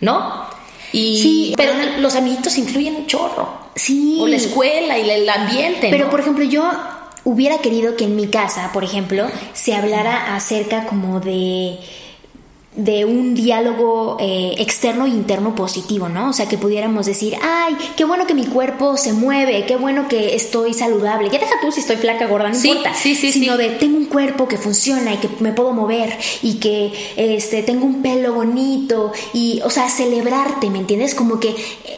¿no? 0.00 0.48
Y, 0.92 1.22
Sí, 1.22 1.54
pero 1.56 1.72
los 1.98 2.16
amiguitos 2.16 2.58
influyen 2.58 2.96
un 2.96 3.06
chorro. 3.06 3.48
Sí. 3.76 4.18
O 4.20 4.26
la 4.26 4.36
escuela 4.36 4.98
y 4.98 5.08
el 5.08 5.28
ambiente. 5.28 5.88
Pero, 5.90 6.06
¿no? 6.06 6.10
por 6.10 6.20
ejemplo, 6.20 6.44
yo 6.44 6.68
hubiera 7.24 7.58
querido 7.58 7.96
que 7.96 8.04
en 8.04 8.16
mi 8.16 8.28
casa, 8.28 8.70
por 8.72 8.84
ejemplo, 8.84 9.28
se 9.52 9.74
hablara 9.74 10.34
acerca 10.34 10.86
como 10.86 11.20
de 11.20 11.78
de 12.76 13.04
un 13.04 13.34
diálogo 13.34 14.16
eh, 14.20 14.54
externo 14.58 15.04
e 15.04 15.08
interno 15.08 15.56
positivo, 15.56 16.08
¿no? 16.08 16.30
O 16.30 16.32
sea, 16.32 16.48
que 16.48 16.56
pudiéramos 16.56 17.04
decir, 17.06 17.34
ay, 17.42 17.76
qué 17.96 18.04
bueno 18.04 18.28
que 18.28 18.34
mi 18.34 18.44
cuerpo 18.46 18.96
se 18.96 19.12
mueve, 19.12 19.66
qué 19.66 19.74
bueno 19.74 20.06
que 20.06 20.36
estoy 20.36 20.72
saludable. 20.72 21.30
Ya 21.30 21.40
deja 21.40 21.54
tú 21.60 21.72
si 21.72 21.80
estoy 21.80 21.96
flaca, 21.96 22.28
gorda, 22.28 22.48
no 22.48 22.54
Sí, 22.54 22.68
importa. 22.68 22.94
sí, 22.94 23.16
sí, 23.16 23.32
Sino 23.32 23.56
de 23.56 23.70
tengo 23.70 23.96
un 23.96 24.06
cuerpo 24.06 24.46
que 24.46 24.56
funciona 24.56 25.12
y 25.14 25.16
que 25.16 25.28
me 25.40 25.52
puedo 25.52 25.72
mover 25.72 26.16
y 26.42 26.54
que 26.60 26.92
este 27.16 27.64
tengo 27.64 27.86
un 27.86 28.02
pelo 28.02 28.34
bonito 28.34 29.12
y, 29.34 29.60
o 29.64 29.70
sea, 29.70 29.88
celebrarte, 29.90 30.70
¿me 30.70 30.78
entiendes? 30.78 31.16
Como 31.16 31.40
que 31.40 31.56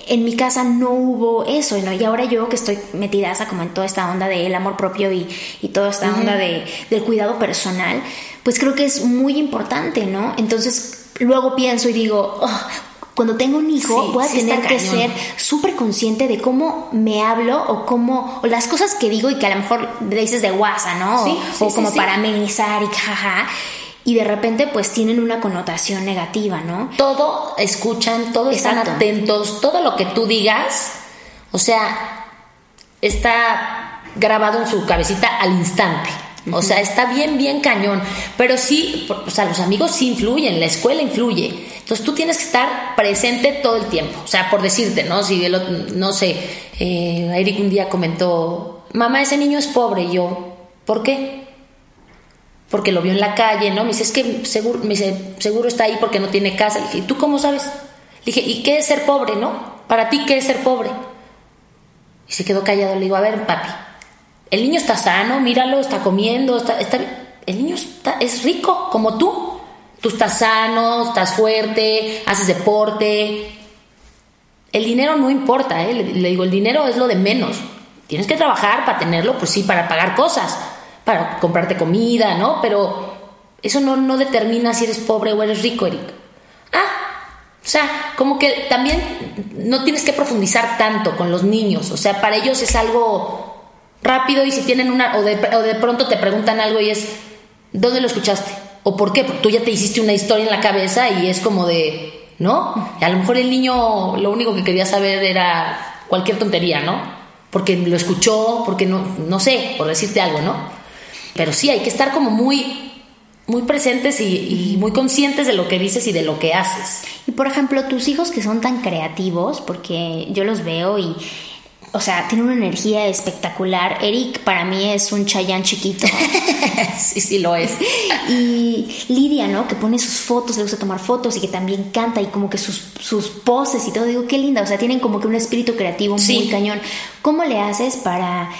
en 0.09 0.25
mi 0.25 0.37
casa 0.37 0.65
no 0.65 0.91
hubo 0.91 1.45
eso, 1.45 1.77
¿no? 1.83 1.93
Y 1.93 2.03
ahora 2.03 2.25
yo 2.25 2.49
que 2.49 2.57
estoy 2.57 2.79
metidaza 2.95 3.47
como 3.47 3.61
en 3.63 3.75
toda 3.75 3.87
esta 3.87 4.11
onda 4.11 4.27
del 4.27 4.55
amor 4.55 4.79
propio 4.79 5.13
y, 5.13 5.29
y 5.61 5.69
toda 5.69 5.91
esta 5.91 6.15
onda 6.15 6.35
de, 6.37 6.65
del 6.89 7.03
cuidado 7.03 7.39
personal, 7.39 8.03
pues 8.43 8.59
creo 8.59 8.75
que 8.75 8.85
es 8.85 9.05
muy 9.05 9.39
importante, 9.39 10.07
¿no? 10.07 10.35
Entonces, 10.37 11.07
luego 11.21 11.55
pienso 11.55 11.89
y 11.89 11.93
digo, 11.93 12.39
"Oh, 12.41 12.61
cuando 13.15 13.37
tengo 13.37 13.59
un 13.59 13.71
hijo, 13.71 14.03
Sí, 14.07 14.11
voy 14.13 14.25
a 14.25 14.29
sí 14.29 14.39
tener 14.39 14.67
que 14.67 14.81
ser 14.81 15.11
súper 15.37 15.77
consciente 15.77 16.29
de 16.29 16.41
cómo 16.41 16.89
me 16.93 17.23
hablo 17.23 17.63
o 17.69 17.85
cómo, 17.85 18.41
o 18.43 18.47
las 18.47 18.67
cosas 18.69 18.95
que 18.95 19.11
digo 19.11 19.29
y 19.31 19.39
que 19.39 19.47
a 19.47 19.51
lo 19.51 19.57
mejor 19.57 19.89
le 20.09 20.21
dices 20.21 20.41
de 20.43 20.51
guasa, 20.51 20.95
¿no? 20.95 21.25
Sí, 21.25 21.31
o 21.31 21.57
sí, 21.59 21.65
o 21.65 21.75
como 21.75 21.95
para 21.95 22.15
amenizar 22.15 22.83
y 22.83 22.87
jaja. 22.87 23.47
Y 24.05 24.15
de 24.15 24.25
repente, 24.25 24.67
pues 24.67 24.91
tienen 24.91 25.21
una 25.21 25.41
connotación 25.41 26.05
negativa, 26.05 26.61
¿no? 26.61 26.91
todo 26.97 27.55
escuchan, 27.59 28.33
todo 28.33 28.51
están 28.51 28.79
atentos, 28.79 29.61
todo 29.61 29.83
lo 29.83 29.95
que 29.95 30.07
tú 30.07 30.27
digas, 30.27 30.93
o 31.53 31.59
sea, 31.59 32.27
está 33.01 34.01
grabado 34.17 34.61
en 34.61 34.67
su 34.67 34.85
cabecita 34.87 35.39
al 35.39 35.53
instante. 35.53 36.11
O 36.51 36.61
sea, 36.63 36.81
está 36.81 37.07
bien, 37.13 37.39
bien 37.39 37.61
cañón. 37.61 38.03
Pero 38.37 38.59
sí, 38.59 39.07
o 39.27 39.31
sea, 39.31 39.45
los 39.45 39.61
amigos 39.61 39.93
sí 39.93 40.09
influyen, 40.09 40.59
la 40.59 40.67
escuela 40.67 41.01
influye. 41.03 41.67
Entonces 41.79 42.05
tú 42.05 42.15
tienes 42.15 42.39
que 42.39 42.45
estar 42.45 42.97
presente 42.97 43.53
todo 43.63 43.77
el 43.77 43.87
tiempo. 43.87 44.21
O 44.25 44.27
sea, 44.27 44.51
por 44.51 44.61
decirte, 44.63 45.05
¿no? 45.05 45.23
Si 45.23 45.45
el 45.45 45.55
otro- 45.55 45.71
no 45.95 46.13
sé, 46.13 46.37
eh, 46.81 47.31
Eric 47.37 47.61
un 47.61 47.71
día 47.71 47.89
comentó, 47.89 48.85
mamá, 48.93 49.23
ese 49.23 49.37
niño 49.37 49.59
es 49.59 49.69
pobre. 49.69 50.03
Y 50.03 50.13
yo, 50.13 50.57
¿por 50.85 51.03
qué? 51.03 51.41
porque 52.71 52.91
lo 52.91 53.03
vio 53.03 53.13
en 53.13 53.21
la 53.21 53.35
calle, 53.35 53.71
¿no? 53.71 53.83
Me 53.83 53.89
dice, 53.91 54.03
es 54.03 54.13
que 54.13 54.47
seguro, 54.47 54.79
me 54.79 54.89
dice, 54.95 55.35
seguro 55.41 55.69
está 55.69 55.85
ahí 55.85 55.99
porque 56.01 56.19
no 56.21 56.29
tiene 56.29 56.57
casa. 56.57 56.79
Le 56.79 56.87
dije, 56.87 56.99
¿y 56.99 57.03
tú 57.03 57.19
cómo 57.19 57.39
sabes? 57.39 57.65
Le 57.65 58.33
dije, 58.33 58.41
¿y 58.41 58.63
qué 58.63 58.79
es 58.79 58.87
ser 58.87 59.05
pobre, 59.05 59.37
no? 59.37 59.53
Para 59.89 60.09
ti, 60.09 60.25
¿qué 60.27 60.39
es 60.39 60.45
ser 60.47 60.57
pobre? 60.63 60.89
Y 62.27 62.33
se 62.33 62.47
quedó 62.47 62.65
callado. 62.65 62.95
Le 62.95 63.03
digo, 63.03 63.15
a 63.17 63.21
ver, 63.21 63.45
papi, 63.47 63.69
el 64.53 64.63
niño 64.63 64.77
está 64.77 64.99
sano, 64.99 65.41
míralo, 65.41 65.81
está 65.81 66.01
comiendo, 66.01 66.59
está, 66.59 66.79
está. 66.79 66.99
El 67.47 67.57
niño 67.57 67.75
está, 67.75 68.19
es 68.21 68.45
rico, 68.45 68.91
como 68.93 69.17
tú. 69.17 69.59
Tú 69.99 70.11
estás 70.11 70.41
sano, 70.41 71.09
estás 71.09 71.35
fuerte, 71.35 72.23
haces 72.27 72.49
deporte. 72.49 73.51
El 74.71 74.85
dinero 74.85 75.17
no 75.17 75.31
importa, 75.31 75.83
¿eh? 75.83 75.95
Le, 75.95 76.05
le 76.05 76.29
digo, 76.29 76.45
el 76.45 76.51
dinero 76.51 76.87
es 76.87 76.99
lo 76.99 77.09
de 77.09 77.17
menos. 77.17 77.57
Tienes 78.07 78.27
que 78.27 78.37
trabajar 78.37 78.85
para 78.85 78.99
tenerlo, 78.99 79.39
pues 79.39 79.51
sí, 79.51 79.63
para 79.63 79.89
pagar 79.89 80.15
cosas, 80.15 80.59
para 81.03 81.39
comprarte 81.39 81.79
comida, 81.79 82.35
¿no? 82.35 82.61
Pero 82.61 83.15
eso 83.63 83.81
no, 83.81 83.97
no 83.97 84.19
determina 84.19 84.75
si 84.75 84.85
eres 84.85 84.99
pobre 84.99 85.33
o 85.33 85.43
eres 85.43 85.63
rico, 85.63 85.87
Eric. 85.87 86.13
Ah, 86.75 87.31
o 87.65 87.67
sea, 87.67 88.13
como 88.19 88.39
que 88.39 88.67
también 88.69 89.01
no 89.57 89.83
tienes 89.83 90.03
que 90.03 90.13
profundizar 90.13 90.77
tanto 90.77 91.17
con 91.17 91.31
los 91.31 91.43
niños. 91.43 91.91
O 91.91 91.97
sea, 91.97 92.21
para 92.21 92.37
ellos 92.37 92.61
es 92.61 92.77
algo 92.77 93.52
rápido 94.03 94.45
y 94.45 94.53
si 94.53 94.63
tienen 94.63 94.91
una, 94.91 95.17
o 95.17 95.23
de, 95.23 95.35
o 95.55 95.63
de 95.63 95.75
pronto 95.77 96.07
te 96.07 96.17
preguntan 96.17 96.61
algo 96.61 96.81
y 96.81 96.91
es, 96.91 97.09
¿dónde 97.73 98.01
lo 98.01 98.07
escuchaste? 98.07 98.53
¿O 98.83 98.97
por 98.97 99.13
qué? 99.13 99.25
Porque 99.25 99.41
tú 99.41 99.51
ya 99.51 99.63
te 99.63 99.71
hiciste 99.71 100.01
una 100.01 100.13
historia 100.13 100.45
en 100.45 100.51
la 100.51 100.61
cabeza 100.61 101.09
y 101.09 101.29
es 101.29 101.41
como 101.41 101.67
de, 101.67 102.29
¿no? 102.39 102.93
Y 103.01 103.05
a 103.05 103.09
lo 103.09 103.19
mejor 103.19 103.37
el 103.37 103.51
niño 103.51 104.17
lo 104.17 104.31
único 104.31 104.55
que 104.55 104.65
quería 104.65 104.87
saber 104.87 105.23
era 105.23 106.05
cualquier 106.09 106.39
tontería, 106.39 106.81
¿no? 106.81 107.01
Porque 107.51 107.77
lo 107.77 107.97
escuchó, 107.97 108.63
porque 108.65 108.87
no, 108.87 109.05
no 109.27 109.39
sé, 109.39 109.75
por 109.79 109.87
decirte 109.87 110.21
algo, 110.21 110.41
¿no? 110.41 110.57
Pero 111.35 111.53
sí, 111.53 111.71
hay 111.71 111.81
que 111.81 111.89
estar 111.89 112.13
como 112.13 112.31
muy, 112.31 112.93
muy 113.47 113.63
presentes 113.63 114.21
y, 114.21 114.73
y 114.73 114.77
muy 114.79 114.93
conscientes 114.93 115.47
de 115.47 115.53
lo 115.53 115.69
que 115.69 115.79
dices 115.79 116.07
y 116.09 116.13
de 116.13 116.23
lo 116.23 116.39
que 116.39 116.55
haces. 116.55 117.05
Y 117.27 117.33
por 117.33 117.47
ejemplo, 117.47 117.85
tus 117.85 118.09
hijos 118.09 118.33
que 118.33 118.43
son 118.43 118.61
tan 118.61 118.81
creativos, 118.81 119.61
porque 119.61 120.27
yo 120.33 120.43
los 120.45 120.65
veo 120.65 120.99
y, 120.99 121.15
o 121.95 122.01
sea, 122.01 122.27
tienen 122.29 122.47
una 122.47 122.57
energía 122.57 123.07
espectacular. 123.07 123.99
Eric 124.03 124.41
para 124.41 124.65
mí 124.65 124.91
es 124.91 125.13
un 125.13 125.27
chayán 125.27 125.63
chiquito. 125.63 126.07
sí, 126.99 127.21
sí 127.21 127.39
lo 127.39 127.55
es. 127.55 127.73
y 128.29 129.05
Lidia, 129.09 129.47
¿no? 129.49 129.69
Que 129.69 129.75
pone 129.75 129.99
sus 129.99 130.21
fotos, 130.21 130.57
le 130.57 130.63
gusta 130.63 130.79
tomar 130.79 130.99
fotos 130.99 131.37
y 131.37 131.41
que 131.41 131.49
también 131.49 131.91
canta 131.93 132.21
y 132.23 132.27
como 132.27 132.49
que 132.49 132.57
sus, 132.59 132.83
sus 132.99 133.29
poses 133.29 133.87
y 133.87 133.93
todo. 133.93 134.05
Digo, 134.07 134.27
qué 134.27 134.39
linda. 134.39 134.63
O 134.63 134.67
sea, 134.67 134.79
tienen 134.79 135.01
como 135.01 135.21
que 135.21 135.27
un 135.27 135.35
espíritu 135.35 135.77
creativo 135.77 136.15
muy 136.17 136.25
Sí. 136.25 136.49
cañón. 136.51 136.81
¿Cómo 137.21 137.45
le 137.45 137.61
haces 137.61 137.97
para 137.97 138.51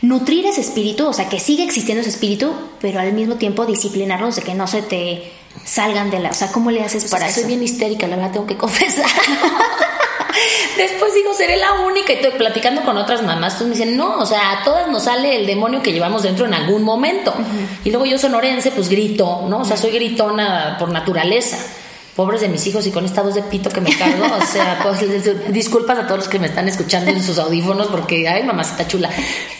nutrir 0.00 0.46
ese 0.46 0.62
espíritu? 0.62 1.06
O 1.06 1.12
sea, 1.12 1.28
que 1.28 1.40
siga 1.40 1.64
existiendo 1.64 2.00
ese 2.00 2.10
espíritu, 2.10 2.52
pero 2.80 3.00
al 3.00 3.12
mismo 3.12 3.34
tiempo 3.34 3.66
disciplinarlos 3.66 4.36
de 4.36 4.42
que 4.42 4.54
no 4.54 4.66
se 4.66 4.80
te 4.82 5.30
salgan 5.64 6.10
de 6.10 6.20
la... 6.20 6.30
O 6.30 6.34
sea, 6.34 6.50
¿cómo 6.52 6.70
le 6.70 6.82
haces 6.82 7.04
para 7.04 7.24
Para 7.24 7.32
soy 7.34 7.42
eso? 7.42 7.48
bien 7.48 7.62
histérica, 7.62 8.06
la 8.06 8.16
verdad, 8.16 8.32
tengo 8.32 8.46
que 8.46 8.56
confesar. 8.56 9.04
Después 10.76 11.14
digo, 11.14 11.34
seré 11.34 11.56
la 11.56 11.72
única 11.72 12.12
y 12.12 12.16
estoy 12.16 12.32
platicando 12.32 12.82
con 12.82 12.96
otras 12.96 13.22
mamás. 13.22 13.58
Tú 13.58 13.64
me 13.64 13.70
dicen, 13.70 13.96
no, 13.96 14.18
o 14.18 14.26
sea, 14.26 14.52
a 14.52 14.64
todas 14.64 14.88
nos 14.88 15.04
sale 15.04 15.36
el 15.36 15.46
demonio 15.46 15.82
que 15.82 15.92
llevamos 15.92 16.22
dentro 16.22 16.46
en 16.46 16.54
algún 16.54 16.82
momento. 16.82 17.34
Y 17.84 17.90
luego 17.90 18.06
yo 18.06 18.18
sonorense, 18.18 18.70
pues 18.70 18.88
grito, 18.88 19.46
¿no? 19.48 19.60
O 19.60 19.64
sea, 19.64 19.76
soy 19.76 19.90
gritona 19.90 20.76
por 20.78 20.90
naturaleza. 20.90 21.58
Pobres 22.14 22.40
de 22.40 22.48
mis 22.48 22.66
hijos 22.66 22.86
y 22.86 22.90
con 22.90 23.04
esta 23.04 23.22
voz 23.22 23.34
de 23.34 23.42
pito 23.42 23.70
que 23.70 23.80
me 23.80 23.96
cargo, 23.96 24.24
o 24.24 24.44
sea, 24.44 24.80
pues, 24.82 24.98
disculpas 25.52 25.98
a 26.00 26.06
todos 26.06 26.18
los 26.18 26.28
que 26.28 26.40
me 26.40 26.48
están 26.48 26.66
escuchando 26.66 27.12
en 27.12 27.22
sus 27.22 27.38
audífonos 27.38 27.86
porque, 27.86 28.28
ay, 28.28 28.42
mamacita 28.42 28.88
chula. 28.88 29.08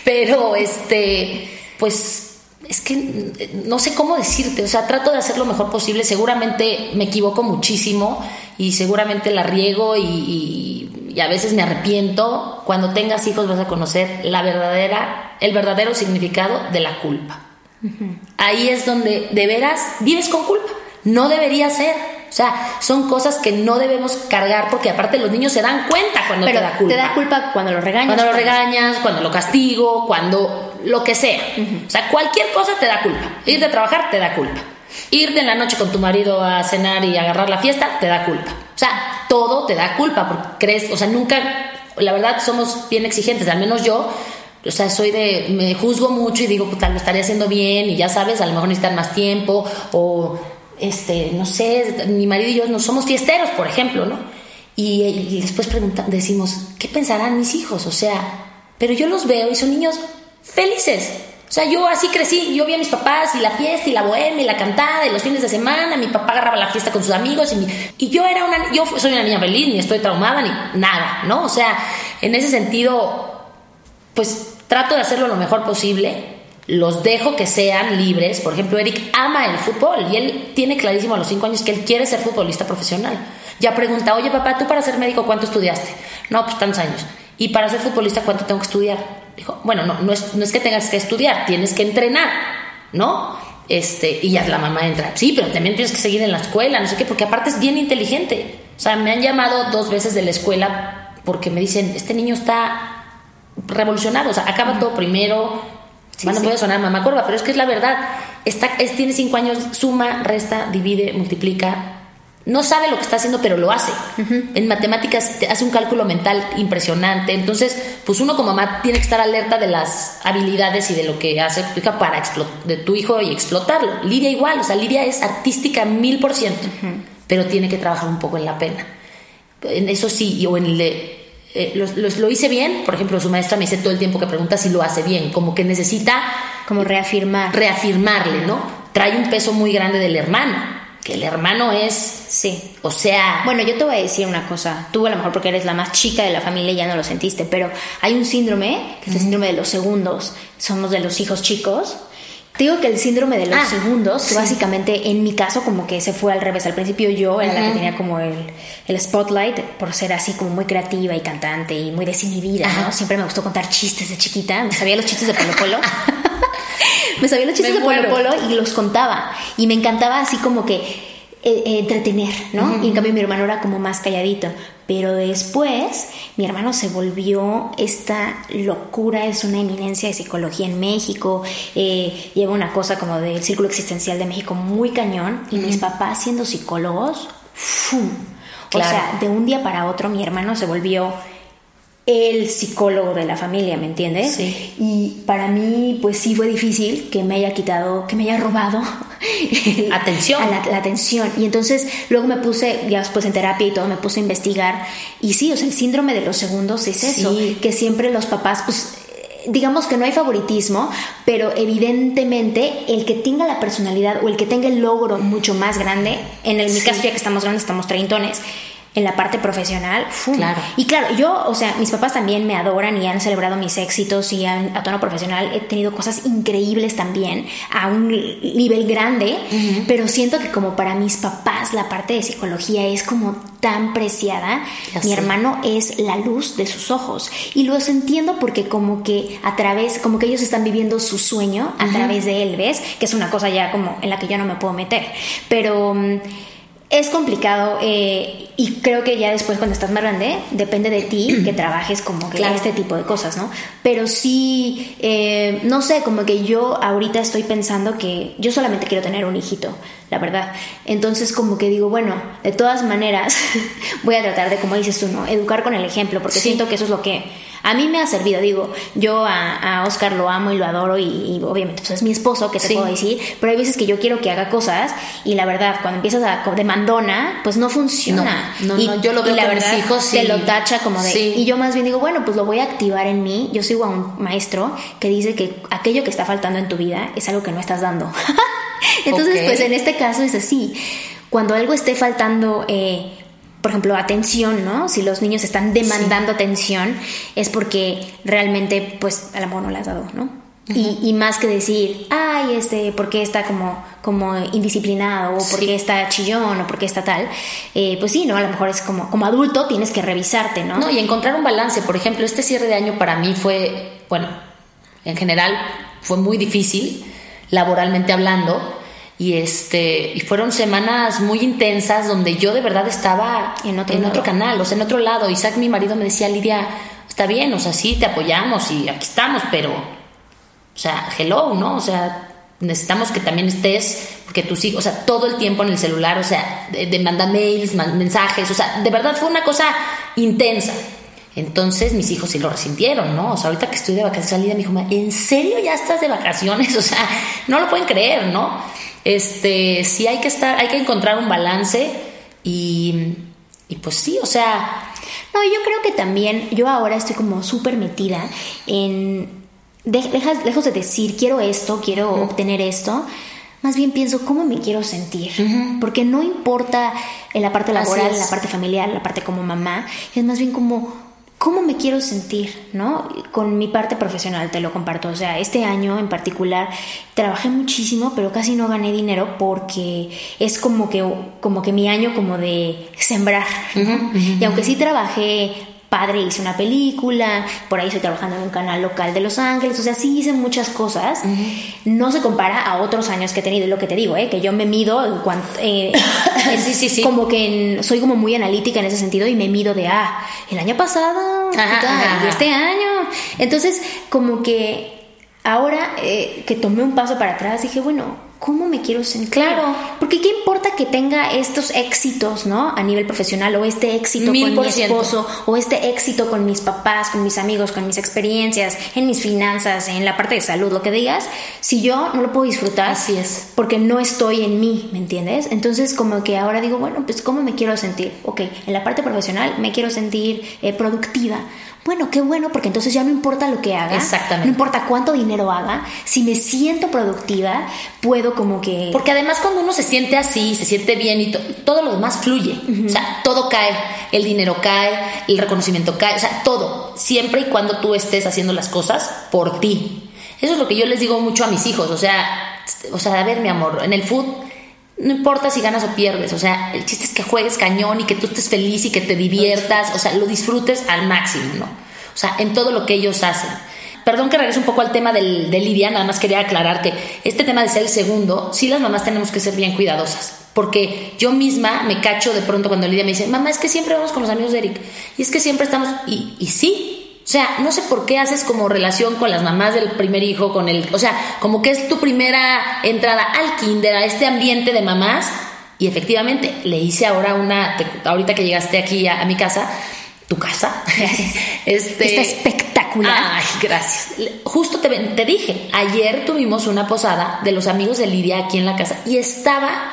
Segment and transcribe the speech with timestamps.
[0.04, 2.28] Pero, este, pues
[2.68, 6.04] es que mm, no sé cómo decirte, o sea, trato de hacer lo mejor posible,
[6.04, 8.24] seguramente me equivoco muchísimo
[8.58, 12.62] y seguramente la riego y, y- y a veces me arrepiento.
[12.66, 17.40] Cuando tengas hijos vas a conocer la verdadera, el verdadero significado de la culpa.
[18.36, 20.70] Ahí es donde de veras vives con culpa.
[21.04, 21.94] No debería ser.
[22.28, 26.24] O sea, son cosas que no debemos cargar porque aparte los niños se dan cuenta
[26.28, 26.94] cuando Pero te da culpa.
[26.94, 28.14] te da culpa cuando lo regañas.
[28.14, 31.40] Cuando lo regañas, cuando lo castigo, cuando lo que sea.
[31.86, 33.26] O sea, cualquier cosa te da culpa.
[33.46, 34.60] Ir de trabajar te da culpa.
[35.11, 38.24] Irte en la noche con tu marido a cenar y agarrar la fiesta te da
[38.24, 38.51] culpa.
[38.74, 43.05] O sea, todo te da culpa porque crees, o sea, nunca, la verdad somos bien
[43.07, 44.09] exigentes, al menos yo.
[44.64, 47.96] O sea, soy de, me juzgo mucho y digo, puta, lo estaría haciendo bien y
[47.96, 50.38] ya sabes, a lo mejor necesitan más tiempo o
[50.81, 54.18] este, no sé, mi marido y yo no somos fiesteros, por ejemplo, ¿no?
[54.77, 57.87] Y, y después preguntamos, decimos, ¿qué pensarán mis hijos?
[57.87, 58.48] O sea,
[58.79, 59.98] pero yo los veo y son niños
[60.42, 61.11] felices.
[61.48, 64.02] O sea, yo así crecí, yo vi a mis papás y la fiesta y la
[64.02, 67.02] bohemia y la cantada y los fines de semana, mi papá agarraba la fiesta con
[67.02, 70.42] sus amigos y, y yo era una, yo soy una niña feliz, ni estoy traumada,
[70.42, 71.44] ni nada, ¿no?
[71.44, 71.78] O sea,
[72.20, 73.44] en ese sentido,
[74.12, 79.11] pues trato de hacerlo lo mejor posible, los dejo que sean libres, por ejemplo, Eric
[79.14, 82.20] ama el fútbol y él tiene clarísimo a los cinco años que él quiere ser
[82.20, 83.16] futbolista profesional.
[83.58, 85.88] Ya pregunta, oye papá, tú para ser médico, ¿cuánto estudiaste?
[86.28, 87.06] No, pues tantos años.
[87.38, 88.98] ¿Y para ser futbolista cuánto tengo que estudiar?
[89.38, 92.29] Dijo, bueno, no, no, es, no es que tengas que estudiar, tienes que entrenar,
[92.92, 93.38] ¿no?
[93.68, 96.81] Este, y ya la mamá entra, sí, pero también tienes que seguir en la escuela,
[96.81, 98.59] no sé qué, porque aparte es bien inteligente.
[98.77, 102.35] O sea, me han llamado dos veces de la escuela porque me dicen, este niño
[102.35, 103.05] está
[103.68, 105.62] revolucionado, o sea, acaba todo primero.
[106.24, 107.96] bueno, voy a sonar mamá curva, pero es que es la verdad.
[108.44, 111.97] Está, es, tiene cinco años, suma, resta, divide, multiplica,
[112.48, 113.92] no sabe lo que está haciendo, pero lo hace.
[114.55, 117.35] En matemáticas hace un cálculo mental impresionante.
[117.35, 121.18] Entonces, pues uno como mamá tiene que estar alerta de las habilidades y de lo
[121.18, 122.22] que hace tu hija para
[122.64, 124.03] de tu hijo y explotarlo.
[124.05, 126.66] Lidia igual, o sea, Lidia es artística mil por ciento,
[127.27, 128.87] pero tiene que trabajar un poco en la pena.
[129.62, 131.18] En eso sí, o en el de
[131.55, 134.57] eh, lo, hice bien, por ejemplo, su maestra me dice todo el tiempo que pregunta
[134.57, 136.22] si lo hace bien, como que necesita
[136.66, 138.62] como reafirmar, reafirmarle, ¿no?
[138.92, 140.77] Trae un peso muy grande del hermano
[141.08, 143.40] que el hermano es, sí, o sea...
[143.46, 145.72] Bueno, yo te voy a decir una cosa, tú a lo mejor porque eres la
[145.72, 147.70] más chica de la familia ya no lo sentiste, pero
[148.02, 151.96] hay un síndrome, que es el síndrome de los segundos, somos de los hijos chicos.
[152.58, 155.86] Te digo que el síndrome de los ah, segundos, que básicamente en mi caso como
[155.86, 156.66] que se fue al revés.
[156.66, 158.34] Al principio yo era la que tenía como el,
[158.86, 162.92] el, spotlight por ser así como muy creativa y cantante y muy desinhibida, ¿no?
[162.92, 165.78] Siempre me gustó contar chistes de chiquita, me sabía los chistes de Polo Polo.
[167.20, 169.32] me sabía los chistes de Polo Polo y los contaba.
[169.56, 172.82] Y me encantaba así como que eh, eh, entretener, ¿no?
[172.82, 174.48] Y en cambio mi hermano era como más calladito.
[174.88, 181.42] Pero después mi hermano se volvió esta locura, es una eminencia de psicología en México,
[181.74, 185.46] eh, lleva una cosa como del círculo existencial de México muy cañón.
[185.50, 188.10] Y mis papás siendo psicólogos, ¡fum!
[188.74, 191.14] O sea, de un día para otro mi hermano se volvió
[192.08, 194.36] el psicólogo de la familia, ¿me entiendes?
[194.36, 194.72] Sí.
[194.78, 198.80] Y para mí, pues sí fue difícil que me haya quitado, que me haya robado
[199.92, 200.40] atención.
[200.70, 201.30] la, atención.
[201.36, 204.86] Y entonces luego me puse, ya después en terapia y todo, me puse a investigar.
[205.20, 208.62] Y sí, o sea, el síndrome de los segundos es eso, que siempre los papás,
[208.64, 208.94] pues
[209.46, 210.90] digamos que no hay favoritismo,
[211.26, 215.76] pero evidentemente el que tenga la personalidad o el que tenga el logro mucho más
[215.76, 218.40] grande, en el, mi caso ya que estamos grandes, estamos treintones,
[218.94, 220.07] en la parte profesional.
[220.24, 220.61] Claro.
[220.77, 224.33] Y claro, yo, o sea, mis papás también me adoran y han celebrado mis éxitos
[224.33, 229.37] y a tono profesional he tenido cosas increíbles también a un nivel grande,
[229.87, 234.64] pero siento que como para mis papás la parte de psicología es como tan preciada,
[235.05, 239.57] mi hermano es la luz de sus ojos y los entiendo porque como que a
[239.57, 242.83] través, como que ellos están viviendo su sueño a través de él, ¿ves?
[242.98, 245.07] Que es una cosa ya como en la que yo no me puedo meter,
[245.48, 245.94] pero...
[246.90, 251.42] Es complicado eh, y creo que ya después cuando estás más grande depende de ti
[251.44, 253.51] que trabajes como que este tipo de cosas, ¿no?
[253.83, 259.05] Pero sí, eh, no sé, como que yo ahorita estoy pensando que yo solamente quiero
[259.05, 259.77] tener un hijito,
[260.11, 260.55] la verdad.
[260.87, 263.37] Entonces como que digo, bueno, de todas maneras
[264.03, 265.27] voy a tratar de, como dices tú, ¿no?
[265.27, 267.24] Educar con el ejemplo, porque siento que eso es lo que
[267.62, 271.40] a mí me ha servido, digo, yo a, Oscar lo amo y lo adoro y,
[271.44, 274.20] obviamente pues es mi esposo, que te puedo decir, pero hay veces que yo quiero
[274.20, 274.92] que haga cosas
[275.24, 278.54] y la verdad, cuando empiezas a de mandona, pues no funciona.
[278.60, 281.02] No, no, y, yo lo veo la con verdad, mis hijos se lo tacha como
[281.02, 281.18] de...
[281.18, 283.50] Y yo más bien digo, bueno, pues lo voy a activar en mí.
[283.52, 287.10] Yo sigo a un maestro que dice que aquello que está faltando en tu vida
[287.16, 288.10] es algo que no estás dando.
[289.04, 290.74] Entonces, pues en este caso es así.
[291.30, 292.64] Cuando algo esté faltando...
[292.68, 293.17] Eh,
[293.60, 294.88] por ejemplo, atención, ¿no?
[294.88, 296.96] Si los niños están demandando atención,
[297.34, 300.48] es porque realmente, pues, a la mejor no le has dado, ¿no?
[300.74, 305.38] y, más que decir, ay, este, ¿por qué está como, como indisciplinado?
[305.38, 306.60] O ¿por qué está chillón?
[306.60, 307.26] O ¿por qué está tal?
[307.74, 308.36] Eh, pues sí, ¿no?
[308.36, 310.78] A lo mejor es como, como adulto tienes que revisarte, ¿no?
[310.78, 311.80] No, y encontrar un balance.
[311.82, 314.28] Por ejemplo, este cierre de año para mí fue, bueno,
[315.04, 315.54] en general
[316.02, 317.04] fue muy difícil,
[317.50, 318.77] laboralmente hablando
[319.18, 324.04] y este y fueron semanas muy intensas donde yo de verdad estaba en otro, en
[324.04, 325.28] otro canal, o sea, en otro lado.
[325.28, 326.68] Isaac, mi marido, me decía, Lidia,
[327.09, 331.76] está bien, o sea, sí, te apoyamos y aquí estamos, pero, o sea, hello, ¿no?
[331.76, 332.28] O sea,
[332.61, 336.18] necesitamos que también estés, porque tus hijos, o sea, todo el tiempo en el celular,
[336.18, 339.64] o sea, de, de mandar mails, mensajes, o sea, de verdad fue una cosa
[340.14, 340.72] intensa.
[341.35, 343.33] Entonces mis hijos sí lo resintieron, ¿no?
[343.33, 346.09] O sea, ahorita que estoy de vacaciones, Lidia me dijo, ¿en serio ya estás de
[346.09, 346.76] vacaciones?
[346.76, 347.09] O sea,
[347.46, 348.61] no lo pueden creer, ¿no?
[349.08, 351.90] Este, sí hay que estar, hay que encontrar un balance
[352.44, 353.14] y,
[353.68, 354.84] y pues sí, o sea...
[355.32, 358.28] No, yo creo que también, yo ahora estoy como súper metida
[358.66, 359.28] en,
[359.84, 363.04] dejas, lejos de decir, quiero esto, quiero obtener esto,
[363.62, 365.30] más bien pienso cómo me quiero sentir,
[365.80, 366.92] porque no importa
[367.34, 370.52] en la parte laboral, en la parte familiar, la parte como mamá, es más bien
[370.52, 370.92] como
[371.38, 373.09] cómo me quiero sentir, ¿no?
[373.31, 375.09] Con mi parte profesional te lo comparto.
[375.09, 376.68] O sea, este año en particular
[377.14, 381.05] trabajé muchísimo, pero casi no gané dinero porque es como que,
[381.40, 383.46] como que mi año como de sembrar.
[384.40, 385.53] Y aunque sí trabajé
[385.88, 389.79] padre hice una película, por ahí estoy trabajando en un canal local de Los Ángeles,
[389.81, 391.22] o sea, sí hice muchas cosas.
[391.85, 394.29] No se compara a otros años que he tenido, lo que te digo, ¿eh?
[394.29, 395.46] que yo me mido en cuanto...
[395.61, 395.92] Eh,
[396.64, 397.03] sí, sí, sí.
[397.03, 400.20] Como que soy como muy analítica en ese sentido y me mido de, ah,
[400.51, 401.51] el año pasado,
[402.29, 403.09] este año.
[403.38, 404.98] Entonces, como que
[405.42, 409.31] ahora eh, que tomé un paso para atrás, dije, bueno, ¿cómo me quiero sentir?
[409.31, 409.74] Claro.
[409.98, 412.72] Porque qué importa que tenga estos éxitos, ¿no?
[412.77, 417.11] A nivel profesional, o este éxito con mi esposo, o este éxito con mis papás,
[417.11, 420.83] con mis amigos, con mis experiencias, en mis finanzas, en la parte de salud, lo
[420.83, 421.29] que digas,
[421.61, 422.90] si yo no lo puedo disfrutar.
[422.90, 423.48] Así es.
[423.55, 425.48] Porque no estoy en mí, ¿me entiendes?
[425.51, 428.12] Entonces, como que ahora digo, bueno, pues, ¿cómo me quiero sentir?
[428.24, 431.40] Ok, en la parte profesional me quiero sentir eh, productiva
[431.84, 433.96] bueno, qué bueno, porque entonces ya no importa lo que haga.
[433.96, 434.46] Exactamente.
[434.46, 435.86] No importa cuánto dinero haga.
[436.04, 437.66] Si me siento productiva,
[438.00, 438.90] puedo como que.
[438.92, 441.32] Porque además, cuando uno se siente así, se siente bien y
[441.64, 442.60] todo lo demás fluye.
[442.86, 443.70] O sea, todo cae.
[444.12, 446.16] El dinero cae, el reconocimiento cae.
[446.16, 446.92] O sea, todo.
[446.96, 450.10] Siempre y cuando tú estés haciendo las cosas por ti.
[450.40, 451.90] Eso es lo que yo les digo mucho a mis hijos.
[451.90, 452.60] O sea,
[452.92, 454.47] o sea, a ver, mi amor, en el fútbol
[455.00, 458.04] no importa si ganas o pierdes, o sea, el chiste es que juegues cañón y
[458.04, 461.64] que tú estés feliz y que te diviertas, o sea, lo disfrutes al máximo, ¿no?
[461.64, 463.50] O sea, en todo lo que ellos hacen.
[464.04, 466.92] Perdón que regrese un poco al tema del, de Lidia, nada más quería aclarar que
[467.22, 471.14] este tema de ser el segundo, sí las mamás tenemos que ser bien cuidadosas, porque
[471.18, 474.11] yo misma me cacho de pronto cuando Lidia me dice, mamá, es que siempre vamos
[474.12, 474.80] con los amigos de Eric,
[475.16, 476.97] y es que siempre estamos, y, y sí,
[477.28, 480.50] o sea, no sé por qué haces como relación con las mamás del primer hijo,
[480.50, 484.72] con el, o sea, como que es tu primera entrada al kinder, a este ambiente
[484.72, 485.30] de mamás.
[485.76, 489.70] Y efectivamente, le hice ahora una, ahorita que llegaste aquí a, mi casa,
[490.26, 490.82] tu casa,
[491.66, 493.22] este, está espectacular.
[493.34, 494.30] Ay, gracias.
[494.44, 498.64] Justo te, te dije, ayer tuvimos una posada de los amigos de Lidia aquí en
[498.64, 499.92] la casa y estaba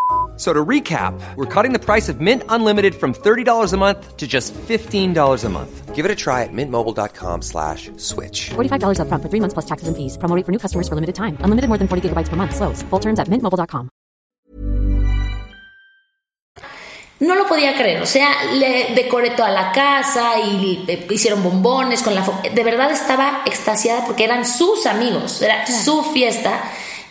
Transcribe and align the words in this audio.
So 0.41 0.51
to 0.51 0.65
recap, 0.65 1.13
we're 1.35 1.45
cutting 1.45 1.71
the 1.71 1.77
price 1.77 2.09
of 2.09 2.19
Mint 2.19 2.43
Unlimited 2.49 2.95
from 2.95 3.13
$30 3.13 3.73
a 3.73 3.77
month 3.77 4.17
to 4.17 4.27
just 4.27 4.55
$15 4.55 5.13
a 5.45 5.49
month. 5.49 5.93
Give 5.93 6.03
it 6.03 6.09
a 6.09 6.15
try 6.15 6.41
at 6.41 6.49
mintmobile.com 6.51 7.43
slash 7.43 7.91
switch. 7.97 8.49
$45 8.49 9.01
up 9.01 9.07
front 9.07 9.21
for 9.21 9.29
three 9.29 9.39
months 9.39 9.53
plus 9.53 9.67
taxes 9.67 9.87
and 9.87 9.95
fees. 9.95 10.17
Promoting 10.17 10.43
for 10.43 10.51
new 10.51 10.57
customers 10.57 10.89
for 10.89 10.95
limited 10.95 11.13
time. 11.13 11.37
Unlimited 11.41 11.69
more 11.69 11.77
than 11.77 11.87
40 11.87 12.09
gigabytes 12.09 12.27
per 12.27 12.35
month. 12.37 12.55
Slows. 12.55 12.81
Full 12.89 12.99
terms 12.99 13.19
at 13.19 13.27
mintmobile.com. 13.27 13.89
No 17.19 17.35
lo 17.35 17.45
podía 17.45 17.75
creer. 17.75 18.01
O 18.01 18.07
sea, 18.07 18.31
le 18.51 18.95
decoré 18.95 19.29
toda 19.37 19.51
la 19.51 19.71
casa 19.71 20.39
y 20.39 20.87
hicieron 21.11 21.43
bombones 21.43 22.01
con 22.01 22.15
la... 22.15 22.25
De 22.51 22.63
verdad 22.63 22.89
estaba 22.89 23.43
extasiada 23.45 24.07
porque 24.07 24.23
eran 24.23 24.43
sus 24.43 24.87
amigos. 24.87 25.39
Era 25.43 25.65
claro. 25.65 25.83
su 25.83 26.03
fiesta 26.13 26.63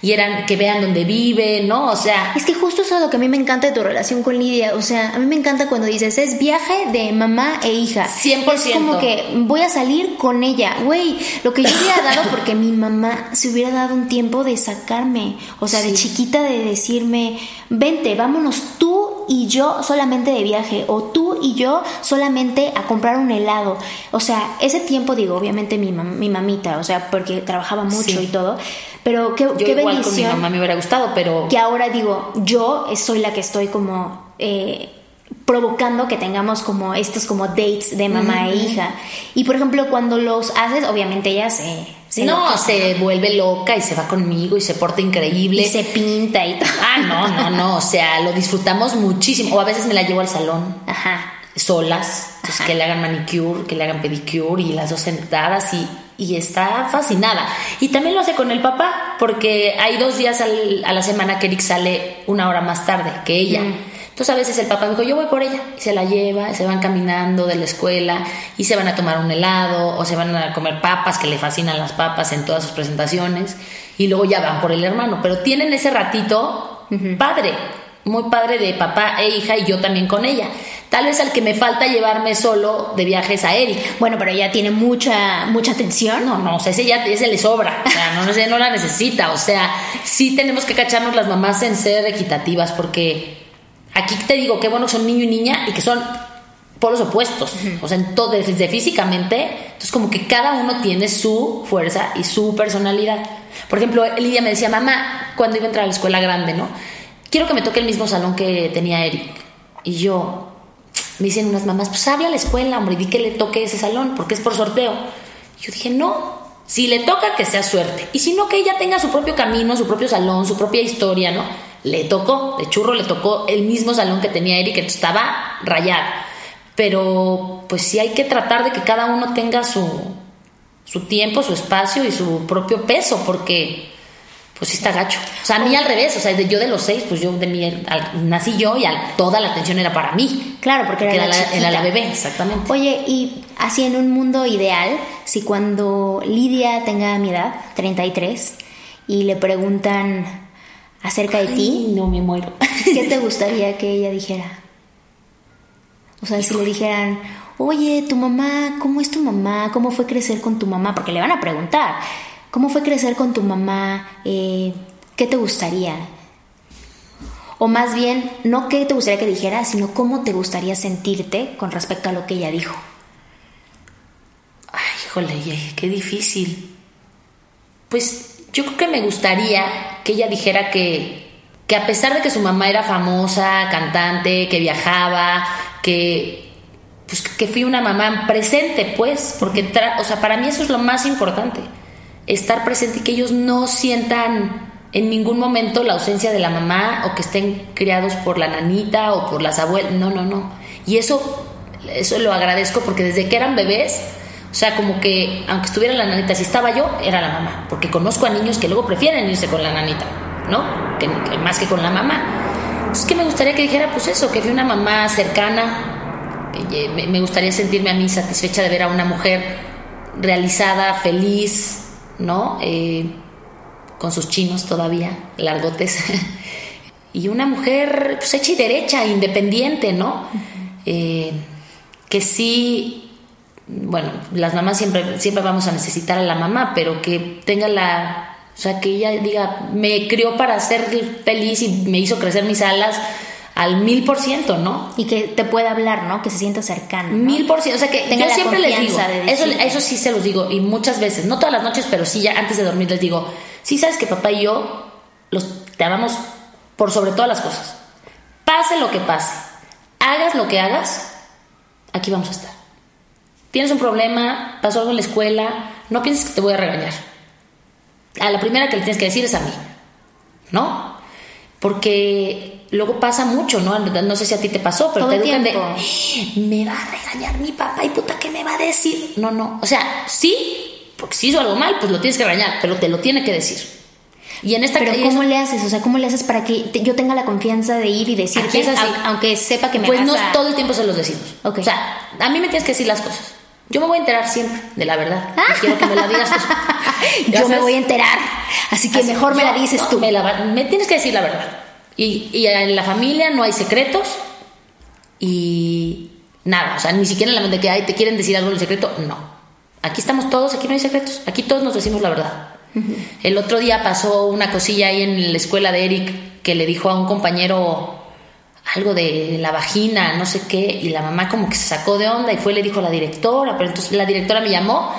y 0.03 0.13
eran 0.13 0.47
que 0.47 0.57
vean 0.57 0.81
dónde 0.81 1.05
vive, 1.05 1.63
¿no? 1.65 1.91
O 1.91 1.97
sea... 1.97 2.33
Es 2.35 2.45
que 2.45 2.55
justo 2.55 2.83
eso 2.83 2.95
es 2.95 3.03
lo 3.03 3.11
que 3.11 3.17
a 3.17 3.21
mí 3.21 3.29
me 3.29 3.37
encanta 3.37 3.67
de 3.67 3.75
tu 3.75 3.83
relación 3.83 4.23
con 4.23 4.39
Lidia. 4.39 4.75
O 4.75 4.81
sea, 4.81 5.15
a 5.15 5.19
mí 5.19 5.27
me 5.27 5.37
encanta 5.37 5.69
cuando 5.69 5.87
dices, 5.87 6.17
es 6.17 6.39
viaje 6.39 6.87
de 6.91 7.13
mamá 7.13 7.61
e 7.63 7.73
hija. 7.73 8.09
100%. 8.09 8.53
Es 8.55 8.73
como 8.73 8.99
que 8.99 9.25
voy 9.37 9.61
a 9.61 9.69
salir 9.69 10.17
con 10.17 10.43
ella. 10.43 10.77
Güey, 10.85 11.19
lo 11.45 11.53
que 11.53 11.63
yo 11.65 11.69
hubiera 11.69 12.03
dado 12.15 12.31
porque 12.31 12.55
mi 12.55 12.73
mamá 12.73 13.29
se 13.33 13.51
hubiera 13.51 13.71
dado 13.71 13.95
un 13.95 14.09
tiempo 14.09 14.43
de 14.43 14.57
sacarme. 14.57 15.37
O 15.59 15.69
sea, 15.69 15.83
de 15.83 15.93
chiquita 15.93 16.43
de 16.45 16.65
decirme, 16.65 17.39
vente, 17.69 18.15
vámonos 18.15 18.79
tú 18.79 19.27
y 19.29 19.49
yo 19.49 19.83
solamente 19.83 20.31
de 20.31 20.43
viaje. 20.43 20.85
O 20.89 21.03
tú 21.03 21.39
y 21.43 21.55
yo 21.55 21.83
solamente 22.01 22.73
a 22.75 22.85
comprar 22.85 23.19
un 23.19 23.31
helado. 23.31 23.77
O 24.13 24.21
sea, 24.21 24.57
ese 24.63 24.81
tiempo 24.81 25.15
digo, 25.15 25.37
obviamente 25.37 25.77
mi, 25.77 25.93
mi 25.93 26.31
mamita, 26.31 26.79
o 26.79 26.85
sea, 26.85 27.11
porque 27.11 27.43
trabajaba 27.43 27.85
mucho 27.85 28.19
y 28.23 28.27
todo 28.27 28.57
pero 29.03 29.35
qué, 29.35 29.49
qué 29.59 29.75
bendición. 29.75 30.03
Con 30.03 30.15
mi 30.15 30.23
mamá 30.25 30.51
me 30.51 30.59
hubiera 30.59 30.75
gustado, 30.75 31.11
pero. 31.15 31.49
Que 31.49 31.59
ahora 31.59 31.89
digo, 31.89 32.33
yo 32.37 32.87
soy 32.97 33.21
la 33.21 33.33
que 33.33 33.41
estoy 33.41 33.69
como. 33.69 34.31
Eh, 34.39 34.89
provocando 35.45 36.07
que 36.07 36.17
tengamos 36.17 36.63
como 36.63 36.95
estos 36.95 37.25
como 37.27 37.49
dates 37.49 37.97
de 37.97 38.09
mamá 38.09 38.51
e 38.51 38.57
hija. 38.57 38.95
Y 39.35 39.45
por 39.45 39.57
ejemplo, 39.57 39.89
cuando 39.91 40.19
los 40.19 40.53
haces, 40.57 40.85
obviamente 40.89 41.31
ella 41.31 41.51
se... 41.51 41.87
se 42.09 42.25
no, 42.25 42.57
se 42.57 42.95
vuelve 42.95 43.35
loca 43.35 43.77
y 43.77 43.81
se 43.81 43.95
va 43.95 44.07
conmigo 44.07 44.57
y 44.57 44.61
se 44.61 44.75
porta 44.75 45.01
increíble. 45.01 45.63
Y 45.63 45.65
se 45.65 45.85
pinta 45.85 46.47
y 46.47 46.59
todo. 46.59 46.69
Ah, 46.81 46.99
no, 47.01 47.29
no, 47.29 47.51
no, 47.51 47.77
o 47.77 47.81
sea, 47.81 48.21
lo 48.21 48.33
disfrutamos 48.33 48.95
muchísimo. 48.95 49.57
O 49.57 49.61
a 49.61 49.65
veces 49.65 49.87
me 49.87 49.95
la 49.95 50.03
llevo 50.03 50.21
al 50.21 50.29
salón. 50.29 50.77
Ajá. 50.87 51.33
Solas, 51.57 52.35
entonces 52.37 52.65
que 52.65 52.75
le 52.77 52.85
hagan 52.85 53.01
manicure, 53.01 53.65
que 53.67 53.75
le 53.75 53.85
hagan 53.85 54.01
pedicure 54.01 54.63
y 54.63 54.73
las 54.73 54.91
dos 54.91 55.01
sentadas 55.01 55.75
y 55.75 55.87
y 56.21 56.37
está 56.37 56.89
fascinada. 56.93 57.49
Y 57.81 57.89
también 57.89 58.15
lo 58.15 58.21
hace 58.21 58.35
con 58.35 58.51
el 58.51 58.61
papá, 58.61 59.17
porque 59.19 59.77
hay 59.81 59.97
dos 59.97 60.19
días 60.19 60.43
a 60.43 60.93
la 60.93 61.03
semana 61.03 61.39
que 61.39 61.47
Eric 61.47 61.61
sale 61.61 62.19
una 62.27 62.49
hora 62.49 62.61
más 62.61 62.85
tarde 62.85 63.11
que 63.25 63.35
ella. 63.35 63.63
Mm. 63.63 63.75
Entonces 64.11 64.35
a 64.35 64.37
veces 64.37 64.59
el 64.59 64.67
papá 64.67 64.87
dijo, 64.91 65.03
yo 65.03 65.17
voy 65.17 65.27
por 65.27 65.43
ella, 65.43 65.59
y 65.79 65.81
se 65.81 65.95
la 65.95 66.05
lleva, 66.05 66.53
se 66.53 66.67
van 66.67 66.81
caminando 66.81 67.47
de 67.47 67.55
la 67.55 67.65
escuela, 67.65 68.23
y 68.59 68.65
se 68.65 68.77
van 68.77 68.87
a 68.87 68.95
tomar 68.95 69.19
un 69.19 69.31
helado, 69.31 69.97
o 69.97 70.05
se 70.05 70.15
van 70.15 70.37
a 70.37 70.53
comer 70.53 70.83
papas, 70.83 71.17
que 71.17 71.27
le 71.27 71.39
fascinan 71.39 71.79
las 71.79 71.93
papas 71.93 72.33
en 72.33 72.45
todas 72.45 72.65
sus 72.65 72.73
presentaciones, 72.73 73.57
y 73.97 74.09
luego 74.09 74.27
ya 74.27 74.41
van 74.41 74.61
por 74.61 74.73
el 74.73 74.85
hermano. 74.85 75.21
Pero 75.23 75.39
tienen 75.39 75.73
ese 75.73 75.91
ratito 75.91 76.87
padre, 77.17 77.55
muy 78.05 78.25
padre 78.25 78.59
de 78.59 78.75
papá 78.75 79.23
e 79.23 79.31
hija, 79.31 79.57
y 79.57 79.65
yo 79.65 79.81
también 79.81 80.07
con 80.07 80.27
ella. 80.27 80.49
Tal 80.91 81.05
vez 81.05 81.21
al 81.21 81.31
que 81.33 81.41
me 81.41 81.55
falta 81.55 81.87
llevarme 81.87 82.35
solo 82.35 82.93
de 82.97 83.05
viajes 83.05 83.45
a 83.45 83.55
Eric. 83.55 83.99
Bueno, 84.01 84.17
pero 84.19 84.33
ella 84.33 84.51
tiene 84.51 84.73
mucha 84.73 85.47
mucha 85.47 85.73
atención. 85.73 86.27
No, 86.27 86.39
no, 86.39 86.57
o 86.57 86.61
sea, 86.61 86.73
ese 86.73 86.85
ya 86.85 87.05
ese 87.07 87.29
le 87.29 87.39
sobra. 87.39 87.83
O 87.87 87.91
sea, 87.91 88.15
no, 88.15 88.27
no, 88.27 88.33
no 88.49 88.59
la 88.59 88.71
necesita. 88.71 89.33
O 89.33 89.39
sea, 89.39 89.71
sí 90.05 90.35
tenemos 90.35 90.65
que 90.65 90.75
cacharnos 90.75 91.15
las 91.15 91.29
mamás 91.29 91.63
en 91.63 91.77
ser 91.77 92.05
equitativas 92.07 92.73
porque 92.73 93.39
aquí 93.95 94.17
te 94.27 94.35
digo 94.35 94.59
qué 94.59 94.69
bueno 94.69 94.89
son 94.89 95.07
niño 95.07 95.25
y 95.25 95.29
niña 95.29 95.65
y 95.69 95.73
que 95.73 95.81
son 95.81 96.03
polos 96.81 97.01
opuestos, 97.01 97.53
o 97.83 97.89
sea, 97.89 97.99
en 97.99 98.15
todo, 98.15 98.31
desde 98.31 98.67
físicamente, 98.67 99.43
entonces 99.67 99.93
como 99.93 100.09
que 100.09 100.27
cada 100.27 100.55
uno 100.55 100.81
tiene 100.81 101.09
su 101.09 101.65
fuerza 101.69 102.13
y 102.17 102.25
su 102.25 102.57
personalidad. 102.57 103.19
Por 103.69 103.79
ejemplo, 103.79 104.03
Lidia 104.17 104.41
me 104.41 104.49
decía, 104.49 104.71
mamá, 104.71 105.35
cuando 105.37 105.59
iba 105.59 105.67
a 105.67 105.69
entrar 105.69 105.85
a 105.85 105.87
la 105.87 105.93
escuela 105.93 106.21
grande, 106.21 106.55
¿no? 106.55 106.69
Quiero 107.29 107.47
que 107.47 107.53
me 107.53 107.61
toque 107.61 107.81
el 107.81 107.87
mismo 107.87 108.09
salón 108.09 108.35
que 108.35 108.71
tenía 108.73 109.05
Eric. 109.05 109.31
Y 109.85 109.97
yo, 109.99 110.50
me 111.21 111.27
dicen 111.27 111.49
unas 111.49 111.67
mamás, 111.67 111.89
pues 111.91 112.09
habla 112.09 112.29
a 112.29 112.31
la 112.31 112.37
escuela, 112.37 112.79
hombre, 112.79 112.95
y 112.95 112.97
di 112.97 113.07
que 113.07 113.19
le 113.19 113.33
toque 113.33 113.63
ese 113.63 113.79
salón, 113.79 114.15
porque 114.17 114.35
es 114.35 114.41
por 114.41 114.55
sorteo. 114.55 114.93
Yo 115.61 115.73
dije, 115.73 115.91
no, 115.91 116.41
si 116.67 116.87
le 116.87 117.01
toca, 117.01 117.37
que 117.37 117.45
sea 117.45 117.63
suerte. 117.63 118.09
Y 118.13 118.21
si 118.21 118.33
no, 118.33 118.49
que 118.49 118.57
ella 118.57 118.79
tenga 118.79 118.99
su 118.99 119.11
propio 119.11 119.35
camino, 119.35 119.77
su 119.77 119.87
propio 119.87 120.09
salón, 120.09 120.47
su 120.47 120.57
propia 120.57 120.81
historia, 120.81 121.31
¿no? 121.31 121.45
Le 121.85 122.05
tocó, 122.05 122.57
de 122.59 122.69
churro 122.71 122.95
le 122.95 123.05
tocó 123.05 123.47
el 123.49 123.63
mismo 123.63 123.93
salón 123.93 124.21
que 124.21 124.29
tenía 124.29 124.59
Eric, 124.59 124.77
que 124.77 124.87
estaba 124.87 125.59
rayado. 125.63 126.07
Pero 126.75 127.65
pues 127.69 127.83
sí 127.83 127.99
hay 127.99 128.11
que 128.11 128.25
tratar 128.25 128.65
de 128.65 128.73
que 128.73 128.83
cada 128.83 129.07
uno 129.07 129.35
tenga 129.35 129.63
su, 129.63 129.87
su 130.85 131.01
tiempo, 131.01 131.43
su 131.43 131.53
espacio 131.53 132.05
y 132.05 132.13
su 132.13 132.47
propio 132.47 132.87
peso, 132.87 133.23
porque 133.27 133.91
pues 134.61 134.73
sí 134.73 134.77
está 134.77 134.93
gacho. 134.93 135.19
O 135.43 135.47
sea, 135.47 135.57
a 135.57 135.59
mí 135.61 135.75
al 135.75 135.87
revés, 135.87 136.15
o 136.19 136.21
sea, 136.21 136.39
yo 136.39 136.59
de 136.59 136.69
los 136.69 136.83
seis, 136.83 137.03
pues 137.09 137.19
yo 137.23 137.33
de 137.33 137.47
mi, 137.47 137.83
nací 138.25 138.59
yo 138.59 138.77
y 138.77 138.85
toda 139.17 139.41
la 139.41 139.53
atención 139.53 139.79
era 139.79 139.91
para 139.91 140.13
mí. 140.13 140.59
Claro, 140.61 140.87
porque 140.87 141.07
era, 141.07 141.27
la, 141.27 141.55
era 141.55 141.71
la 141.71 141.81
bebé, 141.81 142.11
exactamente. 142.11 142.71
Oye, 142.71 143.03
y 143.07 143.43
así 143.57 143.85
en 143.85 143.97
un 143.97 144.11
mundo 144.11 144.45
ideal, 144.45 144.99
si 145.25 145.41
cuando 145.41 146.21
Lidia 146.27 146.85
tenga 146.85 147.17
mi 147.17 147.31
edad, 147.31 147.55
33, 147.75 148.59
y 149.07 149.23
le 149.23 149.37
preguntan 149.37 150.27
acerca 151.03 151.39
de 151.39 151.47
ti, 151.47 151.95
no 151.97 152.09
me 152.09 152.21
muero. 152.21 152.53
¿Qué 152.85 153.05
te 153.05 153.17
gustaría 153.17 153.79
que 153.79 153.91
ella 153.91 154.11
dijera? 154.11 154.59
O 156.23 156.27
sea, 156.27 156.43
si 156.43 156.53
le 156.53 156.67
dijeran, 156.67 157.19
oye, 157.57 158.05
tu 158.07 158.15
mamá, 158.15 158.77
¿cómo 158.79 159.01
es 159.01 159.11
tu 159.11 159.23
mamá? 159.23 159.71
¿Cómo 159.73 159.91
fue 159.91 160.05
crecer 160.05 160.43
con 160.43 160.59
tu 160.59 160.67
mamá? 160.67 160.95
Porque 160.95 161.13
le 161.13 161.21
van 161.23 161.33
a 161.33 161.41
preguntar. 161.41 161.95
¿Cómo 162.51 162.69
fue 162.69 162.83
crecer 162.83 163.15
con 163.15 163.33
tu 163.33 163.43
mamá? 163.43 164.09
Eh, 164.25 164.75
¿Qué 165.15 165.27
te 165.27 165.37
gustaría? 165.37 165.95
O 167.59 167.69
más 167.69 167.95
bien, 167.95 168.29
no 168.43 168.69
qué 168.69 168.85
te 168.87 168.95
gustaría 168.95 169.21
que 169.21 169.27
dijera, 169.27 169.65
sino 169.65 169.95
cómo 169.95 170.25
te 170.25 170.33
gustaría 170.33 170.75
sentirte 170.75 171.57
con 171.59 171.71
respecto 171.71 172.09
a 172.09 172.13
lo 172.13 172.27
que 172.27 172.35
ella 172.35 172.51
dijo. 172.51 172.75
Ay, 174.73 174.81
híjole, 175.07 175.35
qué 175.77 175.89
difícil. 175.89 176.77
Pues 177.89 178.47
yo 178.53 178.65
creo 178.65 178.77
que 178.77 178.89
me 178.89 179.01
gustaría 179.03 179.65
que 180.03 180.13
ella 180.13 180.27
dijera 180.27 180.73
que, 180.73 181.31
que 181.69 181.77
a 181.77 181.87
pesar 181.87 182.15
de 182.15 182.23
que 182.23 182.31
su 182.31 182.41
mamá 182.41 182.69
era 182.69 182.83
famosa, 182.83 183.69
cantante, 183.71 184.49
que 184.49 184.59
viajaba, 184.59 185.47
que, 185.83 186.51
pues, 187.07 187.23
que 187.23 187.47
fui 187.47 187.63
una 187.63 187.81
mamá 187.81 188.25
presente, 188.27 188.95
pues, 188.97 189.37
porque, 189.39 189.71
o 190.01 190.05
sea, 190.05 190.21
para 190.21 190.37
mí 190.37 190.49
eso 190.49 190.65
es 190.65 190.69
lo 190.69 190.79
más 190.79 191.07
importante 191.07 191.61
estar 192.35 192.65
presente 192.65 192.99
y 192.99 193.03
que 193.03 193.13
ellos 193.13 193.33
no 193.33 193.67
sientan 193.67 194.71
en 194.93 195.11
ningún 195.11 195.39
momento 195.39 195.85
la 195.85 195.95
ausencia 195.95 196.33
de 196.33 196.39
la 196.39 196.51
mamá 196.51 197.05
o 197.07 197.15
que 197.15 197.23
estén 197.23 197.67
criados 197.75 198.15
por 198.17 198.39
la 198.39 198.49
nanita 198.49 199.13
o 199.13 199.31
por 199.31 199.43
las 199.43 199.59
abuelas. 199.59 199.93
No, 199.93 200.11
no, 200.11 200.23
no. 200.23 200.51
Y 200.87 200.99
eso, 200.99 201.47
eso 201.93 202.19
lo 202.19 202.33
agradezco 202.33 202.81
porque 202.81 203.03
desde 203.03 203.29
que 203.29 203.37
eran 203.37 203.57
bebés, 203.57 204.01
o 204.51 204.55
sea, 204.55 204.77
como 204.77 205.01
que 205.01 205.45
aunque 205.49 205.67
estuviera 205.67 205.95
la 205.95 206.07
nanita, 206.07 206.35
si 206.35 206.43
estaba 206.43 206.75
yo, 206.75 206.89
era 207.03 207.21
la 207.21 207.29
mamá. 207.29 207.67
Porque 207.69 207.91
conozco 207.91 208.27
a 208.27 208.31
niños 208.31 208.59
que 208.59 208.69
luego 208.69 208.87
prefieren 208.87 209.29
irse 209.29 209.47
con 209.47 209.63
la 209.63 209.73
nanita, 209.73 210.05
¿no? 210.49 210.65
Más 211.43 211.59
que 211.59 211.67
con 211.67 211.83
la 211.83 211.91
mamá. 211.91 212.91
Es 212.93 213.05
que 213.05 213.15
me 213.15 213.25
gustaría 213.25 213.55
que 213.55 213.63
dijera, 213.63 213.91
pues 213.93 214.09
eso, 214.09 214.31
que 214.33 214.41
fui 214.41 214.51
una 214.51 214.65
mamá 214.65 215.09
cercana. 215.09 216.51
Me 217.09 217.21
gustaría 217.21 217.53
sentirme 217.53 217.91
a 217.91 217.95
mí 217.95 218.09
satisfecha 218.09 218.63
de 218.63 218.69
ver 218.69 218.83
a 218.83 218.89
una 218.89 219.05
mujer 219.05 219.59
realizada, 220.21 220.95
feliz, 220.95 221.90
¿no? 222.21 222.59
Eh, 222.63 223.07
con 223.99 224.13
sus 224.13 224.29
chinos 224.29 224.67
todavía, 224.67 225.31
largotes. 225.37 226.05
y 227.13 227.29
una 227.29 227.47
mujer 227.47 228.17
pues, 228.19 228.33
hecha 228.35 228.53
y 228.53 228.55
derecha, 228.55 229.07
independiente, 229.07 229.93
¿no? 229.93 230.29
Eh, 230.87 231.33
que 232.09 232.21
sí, 232.21 233.11
bueno, 233.67 234.11
las 234.35 234.55
mamás 234.55 234.79
siempre, 234.79 235.19
siempre 235.19 235.43
vamos 235.43 235.67
a 235.67 235.73
necesitar 235.73 236.19
a 236.19 236.23
la 236.23 236.35
mamá, 236.35 236.73
pero 236.75 237.03
que 237.03 237.41
tenga 237.45 237.69
la, 237.69 238.37
o 238.57 238.61
sea, 238.61 238.81
que 238.81 238.91
ella 238.91 239.11
diga, 239.11 239.69
me 239.73 240.09
crió 240.09 240.37
para 240.37 240.59
ser 240.61 240.87
feliz 241.25 241.63
y 241.63 241.69
me 241.87 241.99
hizo 241.99 242.19
crecer 242.19 242.45
mis 242.45 242.63
alas 242.63 243.01
al 243.61 243.83
mil 243.83 244.05
por 244.05 244.19
ciento, 244.19 244.57
¿no? 244.57 244.91
Y 244.97 245.05
que 245.05 245.25
te 245.25 245.45
pueda 245.45 245.73
hablar, 245.73 246.05
¿no? 246.05 246.23
Que 246.23 246.31
se 246.31 246.39
sienta 246.39 246.63
cercano. 246.63 247.11
Mil 247.11 247.47
por 247.47 247.61
ciento. 247.61 247.77
O 247.77 247.87
sea, 247.87 247.91
que 247.91 248.09
Tenga 248.09 248.27
yo 248.27 248.35
siempre 248.35 248.59
les 248.59 248.81
digo, 248.81 248.99
eso, 249.27 249.45
eso 249.45 249.81
sí 249.83 249.99
se 249.99 250.13
los 250.13 250.25
digo, 250.25 250.51
y 250.51 250.61
muchas 250.61 250.99
veces, 250.99 251.27
no 251.27 251.39
todas 251.39 251.53
las 251.53 251.63
noches, 251.63 251.87
pero 251.91 252.07
sí 252.07 252.23
ya 252.23 252.39
antes 252.39 252.57
de 252.57 252.65
dormir 252.65 252.89
les 252.89 253.01
digo, 253.01 253.31
sí 253.63 253.77
sabes 253.77 253.99
que 253.99 254.07
papá 254.07 254.33
y 254.33 254.45
yo 254.45 254.87
los, 255.31 255.67
te 255.77 255.85
amamos 255.85 256.15
por 256.75 256.91
sobre 256.91 257.11
todas 257.11 257.29
las 257.29 257.43
cosas. 257.43 257.77
Pase 258.47 258.81
lo 258.81 258.91
que 258.91 258.99
pase, 259.01 259.35
hagas 259.99 260.35
lo 260.35 260.49
que 260.49 260.59
hagas, 260.59 261.13
aquí 261.93 262.11
vamos 262.11 262.29
a 262.29 262.33
estar. 262.33 262.53
Tienes 263.51 263.71
un 263.71 263.79
problema, 263.79 264.59
pasó 264.63 264.79
algo 264.79 264.93
en 264.93 264.97
la 264.97 265.03
escuela, 265.03 265.71
no 265.91 266.03
pienses 266.03 266.31
que 266.31 266.35
te 266.37 266.41
voy 266.41 266.55
a 266.55 266.57
regañar. 266.57 266.95
A 268.23 268.31
la 268.31 268.41
primera 268.41 268.71
que 268.71 268.79
le 268.79 268.85
tienes 268.85 268.99
que 268.99 269.05
decir 269.05 269.27
es 269.27 269.35
a 269.35 269.41
mí, 269.41 269.53
¿no? 270.51 270.97
Porque 271.59 272.60
luego 272.71 273.01
pasa 273.01 273.25
mucho, 273.25 273.61
¿no? 273.61 273.79
No 273.79 274.17
sé 274.17 274.27
si 274.27 274.35
a 274.35 274.41
ti 274.41 274.49
te 274.49 274.61
pasó, 274.61 274.91
pero 274.93 275.09
te 275.09 275.17
educan 275.17 275.43
de, 275.43 275.53
me 276.37 276.65
va 276.65 276.73
a 276.73 276.91
regañar 276.91 277.39
mi 277.39 277.53
papá 277.53 277.85
y 277.85 277.89
puta, 277.91 278.19
¿qué 278.19 278.31
me 278.31 278.45
va 278.45 278.55
a 278.55 278.59
decir? 278.59 279.15
No, 279.17 279.31
no, 279.31 279.59
o 279.63 279.67
sea, 279.67 280.05
sí, 280.07 280.93
porque 280.97 281.15
si 281.15 281.29
hizo 281.29 281.41
algo 281.41 281.57
mal, 281.57 281.77
pues 281.81 281.91
lo 281.91 282.01
tienes 282.01 282.19
que 282.19 282.25
regañar, 282.25 282.59
pero 282.61 282.77
te 282.77 282.89
lo 282.89 282.99
tiene 282.99 283.25
que 283.25 283.33
decir. 283.33 283.81
Y 284.43 284.55
en 284.55 284.65
esta 284.65 284.79
Pero 284.79 284.93
¿cómo 285.03 285.23
le 285.23 285.37
haces? 285.37 285.63
O 285.65 285.69
sea, 285.69 285.81
¿cómo 285.81 285.99
le 285.99 286.07
haces 286.07 286.23
para 286.23 286.45
que 286.45 286.71
yo 286.83 286.95
tenga 286.95 287.15
la 287.15 287.25
confianza 287.25 287.77
de 287.77 287.89
ir 287.89 288.09
y 288.09 288.15
decir 288.15 288.47
que 288.49 288.67
aunque 289.05 289.37
sepa 289.37 289.71
que 289.71 289.79
me 289.79 289.87
Pues 289.87 290.01
no 290.01 290.15
todo 290.33 290.49
el 290.49 290.55
tiempo 290.55 290.73
se 290.73 290.87
los 290.87 290.97
decimos. 290.97 291.23
O 291.43 291.63
sea, 291.63 292.09
a 292.19 292.29
mí 292.31 292.41
me 292.41 292.49
tienes 292.49 292.65
que 292.65 292.73
decir 292.73 292.87
las 292.87 293.03
cosas. 293.03 293.35
Yo 293.69 293.81
me 293.81 293.87
voy 293.87 293.99
a 293.99 294.01
enterar 294.01 294.29
siempre 294.29 294.61
de 294.77 294.85
la 294.85 294.97
verdad. 294.97 295.35
quiero 295.61 295.79
que 295.79 295.87
me 295.87 295.95
la 295.95 296.09
digas 296.09 296.31
yo 297.29 297.49
me 297.49 297.61
voy 297.61 297.75
a 297.75 297.79
enterar. 297.79 298.19
Así 298.71 298.91
que 298.91 299.03
mejor 299.03 299.35
me 299.35 299.45
la 299.45 299.53
dices 299.53 299.89
tú. 299.89 300.01
me 300.01 300.65
tienes 300.65 300.89
que 300.89 300.95
decir 300.95 301.13
la 301.13 301.21
verdad. 301.21 301.60
Y, 302.03 302.47
en 302.47 302.75
la 302.75 302.83
familia 302.83 303.29
no 303.29 303.43
hay 303.43 303.53
secretos 303.53 304.09
y 305.19 306.09
nada, 306.45 306.77
o 306.77 306.81
sea, 306.81 306.93
ni 306.93 307.05
siquiera 307.05 307.31
en 307.31 307.35
la 307.35 307.43
mente 307.43 307.61
que 307.61 307.69
hay, 307.69 307.83
te 307.83 307.95
quieren 307.95 308.17
decir 308.17 308.39
algo 308.39 308.51
en 308.51 308.59
secreto, 308.59 308.91
no. 309.07 309.19
Aquí 309.83 310.01
estamos 310.01 310.31
todos, 310.31 310.55
aquí 310.55 310.67
no 310.67 310.73
hay 310.73 310.81
secretos, 310.81 311.21
aquí 311.27 311.43
todos 311.43 311.63
nos 311.63 311.75
decimos 311.75 312.01
la 312.01 312.09
verdad. 312.09 312.49
El 313.23 313.37
otro 313.37 313.59
día 313.59 313.83
pasó 313.83 314.29
una 314.29 314.51
cosilla 314.51 314.87
ahí 314.87 315.03
en 315.03 315.31
la 315.31 315.37
escuela 315.37 315.73
de 315.73 315.85
Eric 315.85 316.43
que 316.43 316.55
le 316.55 316.65
dijo 316.65 316.89
a 316.89 316.99
un 316.99 317.07
compañero 317.07 318.03
algo 318.75 318.95
de 318.95 319.37
la 319.39 319.51
vagina, 319.51 320.17
no 320.17 320.25
sé 320.25 320.47
qué, 320.49 320.81
y 320.83 320.89
la 320.89 321.03
mamá 321.03 321.29
como 321.29 321.51
que 321.51 321.57
se 321.57 321.69
sacó 321.69 321.99
de 321.99 322.09
onda 322.09 322.33
y 322.33 322.39
fue 322.39 322.53
y 322.53 322.55
le 322.55 322.63
dijo 322.63 322.79
a 322.79 322.83
la 322.83 322.91
directora, 322.91 323.59
pero 323.59 323.69
entonces 323.69 323.93
la 323.93 324.07
directora 324.07 324.41
me 324.41 324.49
llamó 324.49 324.95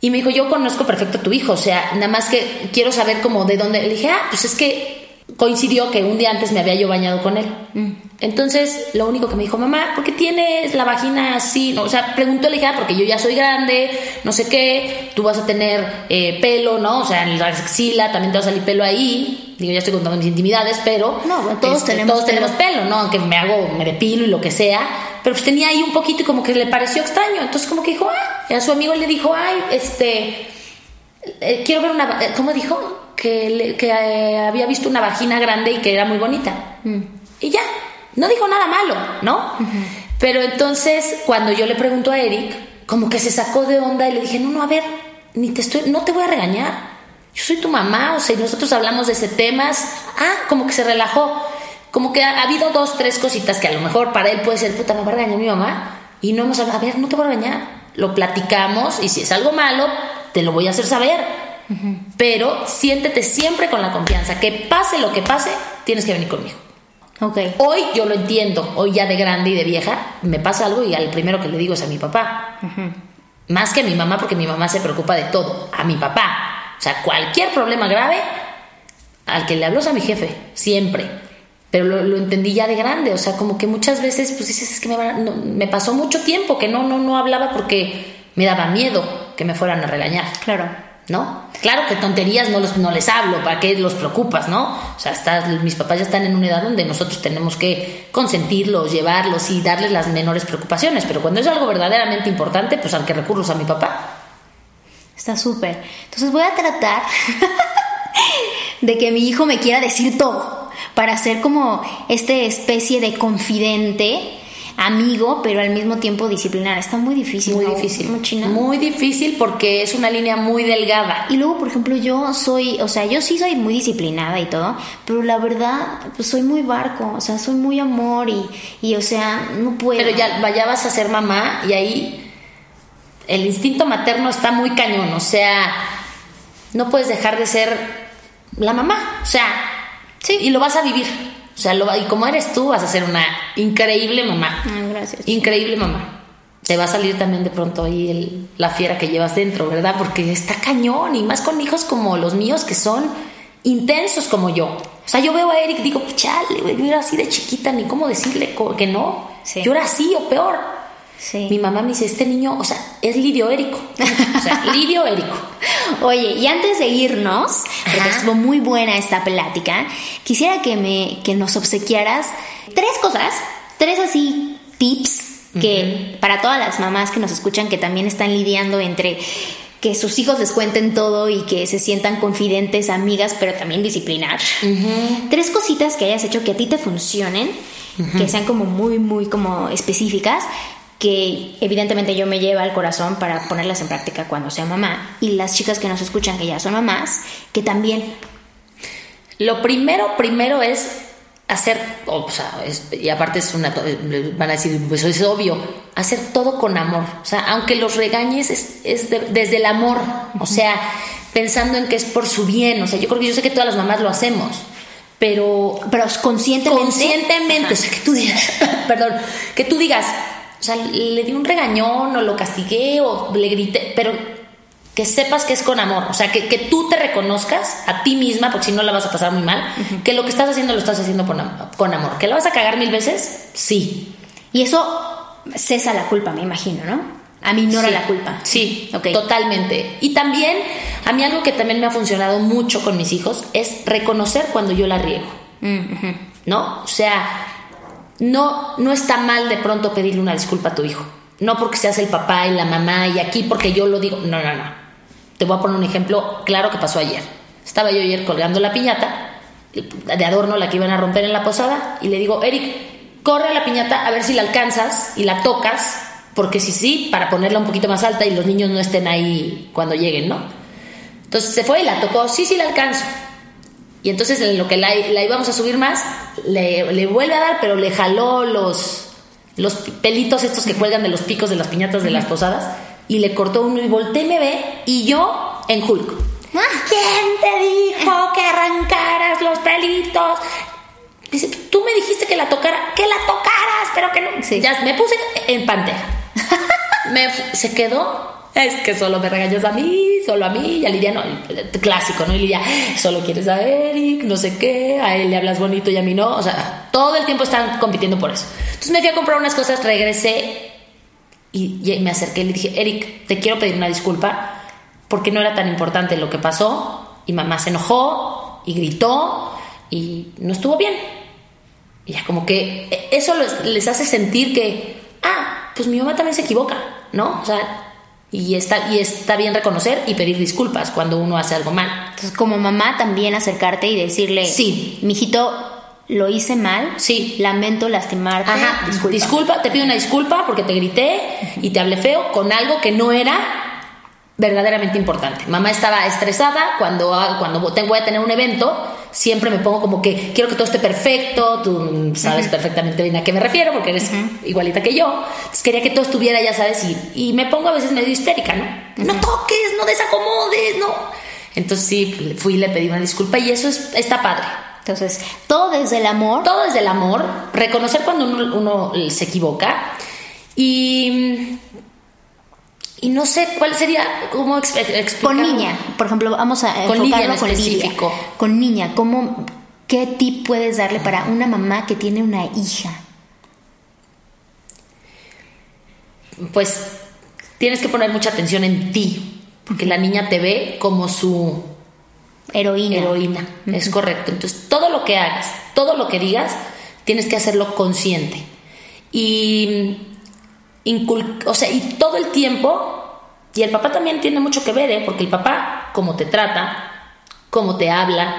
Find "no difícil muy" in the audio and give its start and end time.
117.66-118.22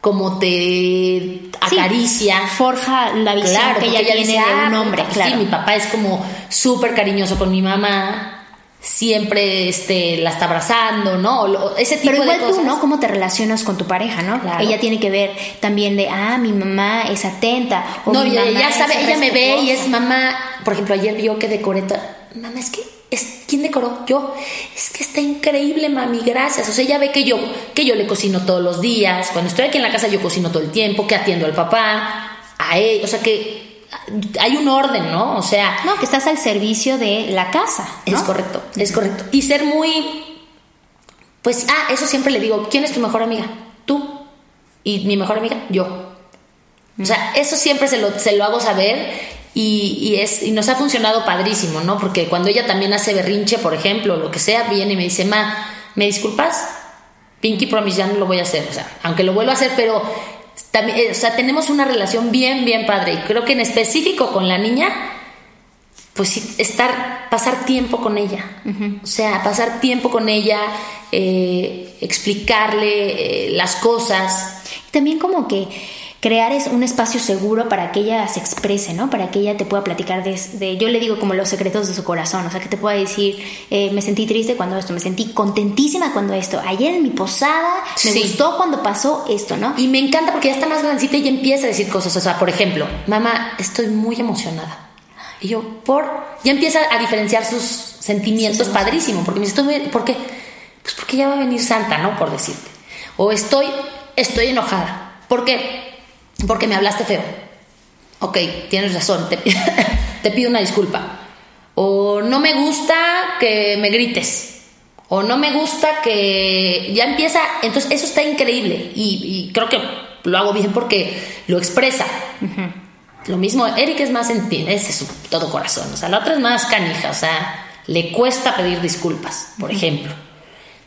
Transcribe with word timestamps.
como 0.00 0.38
te 0.38 1.50
acaricia. 1.60 2.46
forja 2.46 3.12
la 3.14 3.34
visión 3.34 3.74
que 3.80 3.86
ella, 3.86 4.00
tiene 4.00 4.32
de 4.32 4.38
un 4.38 4.74
ah, 4.74 4.80
hombre. 4.80 5.04
claro. 5.12 5.30
Sí, 5.30 5.36
mi 5.36 5.46
papá 5.46 5.74
es 5.74 5.86
como 5.86 6.24
súper 6.48 6.94
cariñoso 6.94 7.38
con 7.38 7.50
mi 7.50 7.62
mamá 7.62 8.42
siempre 8.82 9.68
este, 9.68 10.16
la 10.18 10.30
está 10.30 10.46
abrazando, 10.46 11.16
¿no? 11.16 11.76
Ese 11.76 11.98
tipo 11.98 12.10
Pero 12.10 12.24
igual 12.24 12.40
de 12.40 12.46
cosas. 12.46 12.62
tú, 12.62 12.66
¿no? 12.66 12.80
¿Cómo 12.80 12.98
te 12.98 13.06
relacionas 13.06 13.62
con 13.62 13.78
tu 13.78 13.86
pareja, 13.86 14.22
¿no? 14.22 14.40
Ella 14.58 14.80
tiene 14.80 14.98
que 14.98 15.08
ver 15.08 15.30
también 15.60 15.96
de, 15.96 16.08
ah, 16.08 16.36
mi 16.36 16.52
mamá 16.52 17.02
es 17.02 17.24
atenta. 17.24 17.84
O 18.04 18.12
no, 18.12 18.24
ella, 18.24 18.72
sabe, 18.72 19.00
ella 19.00 19.16
me 19.18 19.30
ve 19.30 19.58
y 19.62 19.70
es 19.70 19.88
mamá. 19.88 20.34
Por 20.64 20.72
ejemplo, 20.72 20.94
ayer 20.94 21.14
vio 21.14 21.38
que 21.38 21.48
decoré. 21.48 21.84
Mamá, 22.34 22.58
es 22.58 22.70
que, 22.70 22.80
es, 23.10 23.42
¿quién 23.46 23.62
decoró? 23.62 24.04
Yo. 24.06 24.34
Es 24.74 24.90
que 24.90 25.02
está 25.02 25.20
increíble, 25.20 25.88
mami, 25.88 26.20
gracias. 26.20 26.68
O 26.68 26.72
sea, 26.72 26.84
ella 26.84 26.98
ve 26.98 27.12
que 27.12 27.24
yo, 27.24 27.38
que 27.74 27.84
yo 27.84 27.94
le 27.94 28.06
cocino 28.06 28.44
todos 28.44 28.62
los 28.62 28.80
días. 28.80 29.30
Cuando 29.32 29.50
estoy 29.50 29.66
aquí 29.66 29.76
en 29.76 29.82
la 29.82 29.92
casa, 29.92 30.08
yo 30.08 30.20
cocino 30.20 30.50
todo 30.50 30.62
el 30.62 30.70
tiempo, 30.70 31.06
que 31.06 31.14
atiendo 31.14 31.46
al 31.46 31.54
papá, 31.54 32.38
a 32.58 32.78
él. 32.78 33.00
O 33.04 33.06
sea, 33.06 33.20
que 33.20 33.72
hay 34.40 34.56
un 34.56 34.68
orden, 34.68 35.10
¿no? 35.10 35.36
O 35.36 35.42
sea... 35.42 35.78
No, 35.84 35.96
que 35.96 36.04
estás 36.04 36.26
al 36.26 36.38
servicio 36.38 36.98
de 36.98 37.26
la 37.30 37.50
casa. 37.50 37.88
Es 38.06 38.20
correcto, 38.20 38.62
es 38.76 38.92
correcto. 38.92 39.24
Y 39.32 39.42
ser 39.42 39.64
muy... 39.64 40.24
Pues, 41.42 41.66
ah, 41.68 41.92
eso 41.92 42.06
siempre 42.06 42.32
le 42.32 42.40
digo, 42.40 42.68
¿quién 42.70 42.84
es 42.84 42.92
tu 42.92 43.00
mejor 43.00 43.22
amiga? 43.22 43.46
Tú. 43.84 44.20
Y 44.84 45.00
mi 45.00 45.16
mejor 45.16 45.38
amiga, 45.38 45.56
yo. 45.70 46.12
O 47.00 47.04
sea, 47.04 47.32
eso 47.34 47.56
siempre 47.56 47.88
se 47.88 47.98
lo, 47.98 48.18
se 48.18 48.36
lo 48.36 48.44
hago 48.44 48.60
saber 48.60 49.10
y, 49.54 50.16
es, 50.16 50.42
y 50.42 50.50
nos 50.52 50.68
ha 50.68 50.76
funcionado 50.76 51.24
padrísimo, 51.24 51.80
¿no? 51.80 51.98
Porque 51.98 52.26
cuando 52.26 52.48
ella 52.48 52.66
también 52.66 52.92
hace 52.94 53.12
berrinche, 53.12 53.58
por 53.58 53.74
ejemplo, 53.74 54.16
lo 54.16 54.30
que 54.30 54.38
sea, 54.38 54.64
viene 54.64 54.94
y 54.94 54.96
me 54.96 55.04
dice, 55.04 55.24
ma, 55.24 55.68
¿me 55.94 56.06
disculpas? 56.06 56.68
Pinky 57.40 57.66
Promise 57.66 57.98
ya 57.98 58.06
no 58.06 58.14
lo 58.14 58.26
voy 58.26 58.38
a 58.38 58.42
hacer, 58.42 58.66
o 58.70 58.72
sea, 58.72 58.90
aunque 59.02 59.24
lo 59.24 59.34
vuelvo 59.34 59.50
a 59.50 59.54
hacer, 59.54 59.72
pero 59.76 60.02
también, 60.70 60.98
eh, 60.98 61.08
o 61.10 61.14
sea, 61.14 61.36
tenemos 61.36 61.70
una 61.70 61.84
relación 61.84 62.30
bien, 62.30 62.64
bien 62.64 62.86
padre. 62.86 63.14
Y 63.14 63.16
creo 63.26 63.44
que 63.44 63.52
en 63.52 63.60
específico 63.60 64.32
con 64.32 64.48
la 64.48 64.58
niña, 64.58 64.88
pues 66.14 66.30
sí, 66.30 66.54
estar, 66.58 67.28
pasar 67.30 67.64
tiempo 67.64 67.98
con 67.98 68.16
ella. 68.18 68.44
O 69.02 69.06
sea, 69.06 69.42
pasar 69.42 69.80
tiempo 69.80 70.10
con 70.10 70.28
ella, 70.28 70.60
eh, 71.10 71.96
explicarle 72.00 73.46
eh, 73.46 73.50
las 73.50 73.76
cosas. 73.76 74.62
También 74.90 75.18
como 75.18 75.48
que 75.48 75.68
crear 76.22 76.52
es 76.52 76.68
un 76.68 76.84
espacio 76.84 77.18
seguro 77.18 77.68
para 77.68 77.90
que 77.90 77.98
ella 77.98 78.28
se 78.28 78.38
exprese, 78.38 78.94
¿no? 78.94 79.10
Para 79.10 79.32
que 79.32 79.40
ella 79.40 79.56
te 79.56 79.64
pueda 79.64 79.82
platicar 79.82 80.22
de, 80.22 80.76
yo 80.76 80.88
le 80.88 81.00
digo 81.00 81.18
como 81.18 81.34
los 81.34 81.48
secretos 81.48 81.88
de 81.88 81.94
su 81.94 82.04
corazón, 82.04 82.46
o 82.46 82.50
sea, 82.50 82.60
que 82.60 82.68
te 82.68 82.76
pueda 82.76 82.96
decir, 82.96 83.44
eh, 83.70 83.90
me 83.90 84.00
sentí 84.02 84.24
triste 84.24 84.54
cuando 84.54 84.78
esto, 84.78 84.92
me 84.92 85.00
sentí 85.00 85.32
contentísima 85.32 86.12
cuando 86.12 86.32
esto, 86.34 86.62
ayer 86.64 86.94
en 86.94 87.02
mi 87.02 87.10
posada 87.10 87.82
me 88.04 88.12
gustó 88.12 88.56
cuando 88.56 88.84
pasó 88.84 89.24
esto, 89.28 89.56
¿no? 89.56 89.74
Y 89.76 89.88
me 89.88 89.98
encanta 89.98 90.30
porque 90.30 90.48
ya 90.48 90.54
está 90.54 90.68
más 90.68 90.84
grandecita 90.84 91.16
y 91.16 91.26
empieza 91.26 91.64
a 91.64 91.68
decir 91.68 91.88
cosas, 91.88 92.16
o 92.16 92.20
sea, 92.20 92.38
por 92.38 92.48
ejemplo, 92.48 92.86
mamá, 93.08 93.54
estoy 93.58 93.88
muy 93.88 94.14
emocionada. 94.20 94.90
Y 95.40 95.48
yo, 95.48 95.82
por, 95.82 96.04
ya 96.44 96.52
empieza 96.52 96.78
a 96.88 97.00
diferenciar 97.00 97.44
sus 97.44 97.62
sentimientos, 97.62 98.68
padrísimo, 98.68 99.24
porque 99.24 99.40
me 99.40 99.46
dice, 99.46 99.88
¿por 99.90 100.04
qué? 100.04 100.16
Pues 100.82 100.94
porque 100.94 101.16
ya 101.16 101.26
va 101.26 101.34
a 101.34 101.38
venir 101.38 101.60
Santa, 101.60 101.98
¿no? 101.98 102.16
Por 102.16 102.30
decirte. 102.30 102.70
O 103.16 103.32
estoy, 103.32 103.66
estoy 104.14 104.46
enojada. 104.46 105.24
¿Por 105.26 105.44
qué? 105.44 105.91
Porque 106.46 106.66
me 106.66 106.74
hablaste 106.74 107.04
feo. 107.04 107.22
Ok, 108.20 108.38
tienes 108.70 108.94
razón, 108.94 109.28
te, 110.22 110.30
pido 110.30 110.50
una 110.50 110.60
disculpa. 110.60 111.18
O 111.74 112.20
no 112.22 112.40
me 112.40 112.54
gusta 112.54 112.94
que 113.40 113.76
me 113.80 113.90
grites. 113.90 114.60
O 115.08 115.22
no 115.22 115.36
me 115.36 115.52
gusta 115.52 116.00
que 116.02 116.92
ya 116.94 117.04
empieza. 117.04 117.40
Entonces, 117.62 117.90
eso 117.90 118.06
está 118.06 118.22
increíble. 118.22 118.92
Y, 118.94 119.50
creo 119.52 119.68
que 119.68 119.78
lo 120.24 120.38
hago 120.38 120.52
bien 120.52 120.72
porque 120.72 121.20
lo 121.48 121.58
expresa. 121.58 122.06
Lo 123.26 123.36
mismo, 123.36 123.66
Eric 123.66 124.00
es 124.00 124.10
más 124.10 124.30
en 124.30 124.46
ese 124.68 124.90
es 124.90 124.96
su 124.96 125.06
todo 125.28 125.50
corazón. 125.50 125.92
O 125.92 125.96
sea, 125.96 126.08
la 126.08 126.18
otra 126.20 126.34
es 126.34 126.40
más 126.40 126.66
canija. 126.66 127.10
O 127.10 127.14
sea, 127.14 127.66
le 127.86 128.12
cuesta 128.12 128.56
pedir 128.56 128.80
disculpas, 128.80 129.54
por 129.58 129.70
ejemplo. 129.70 130.12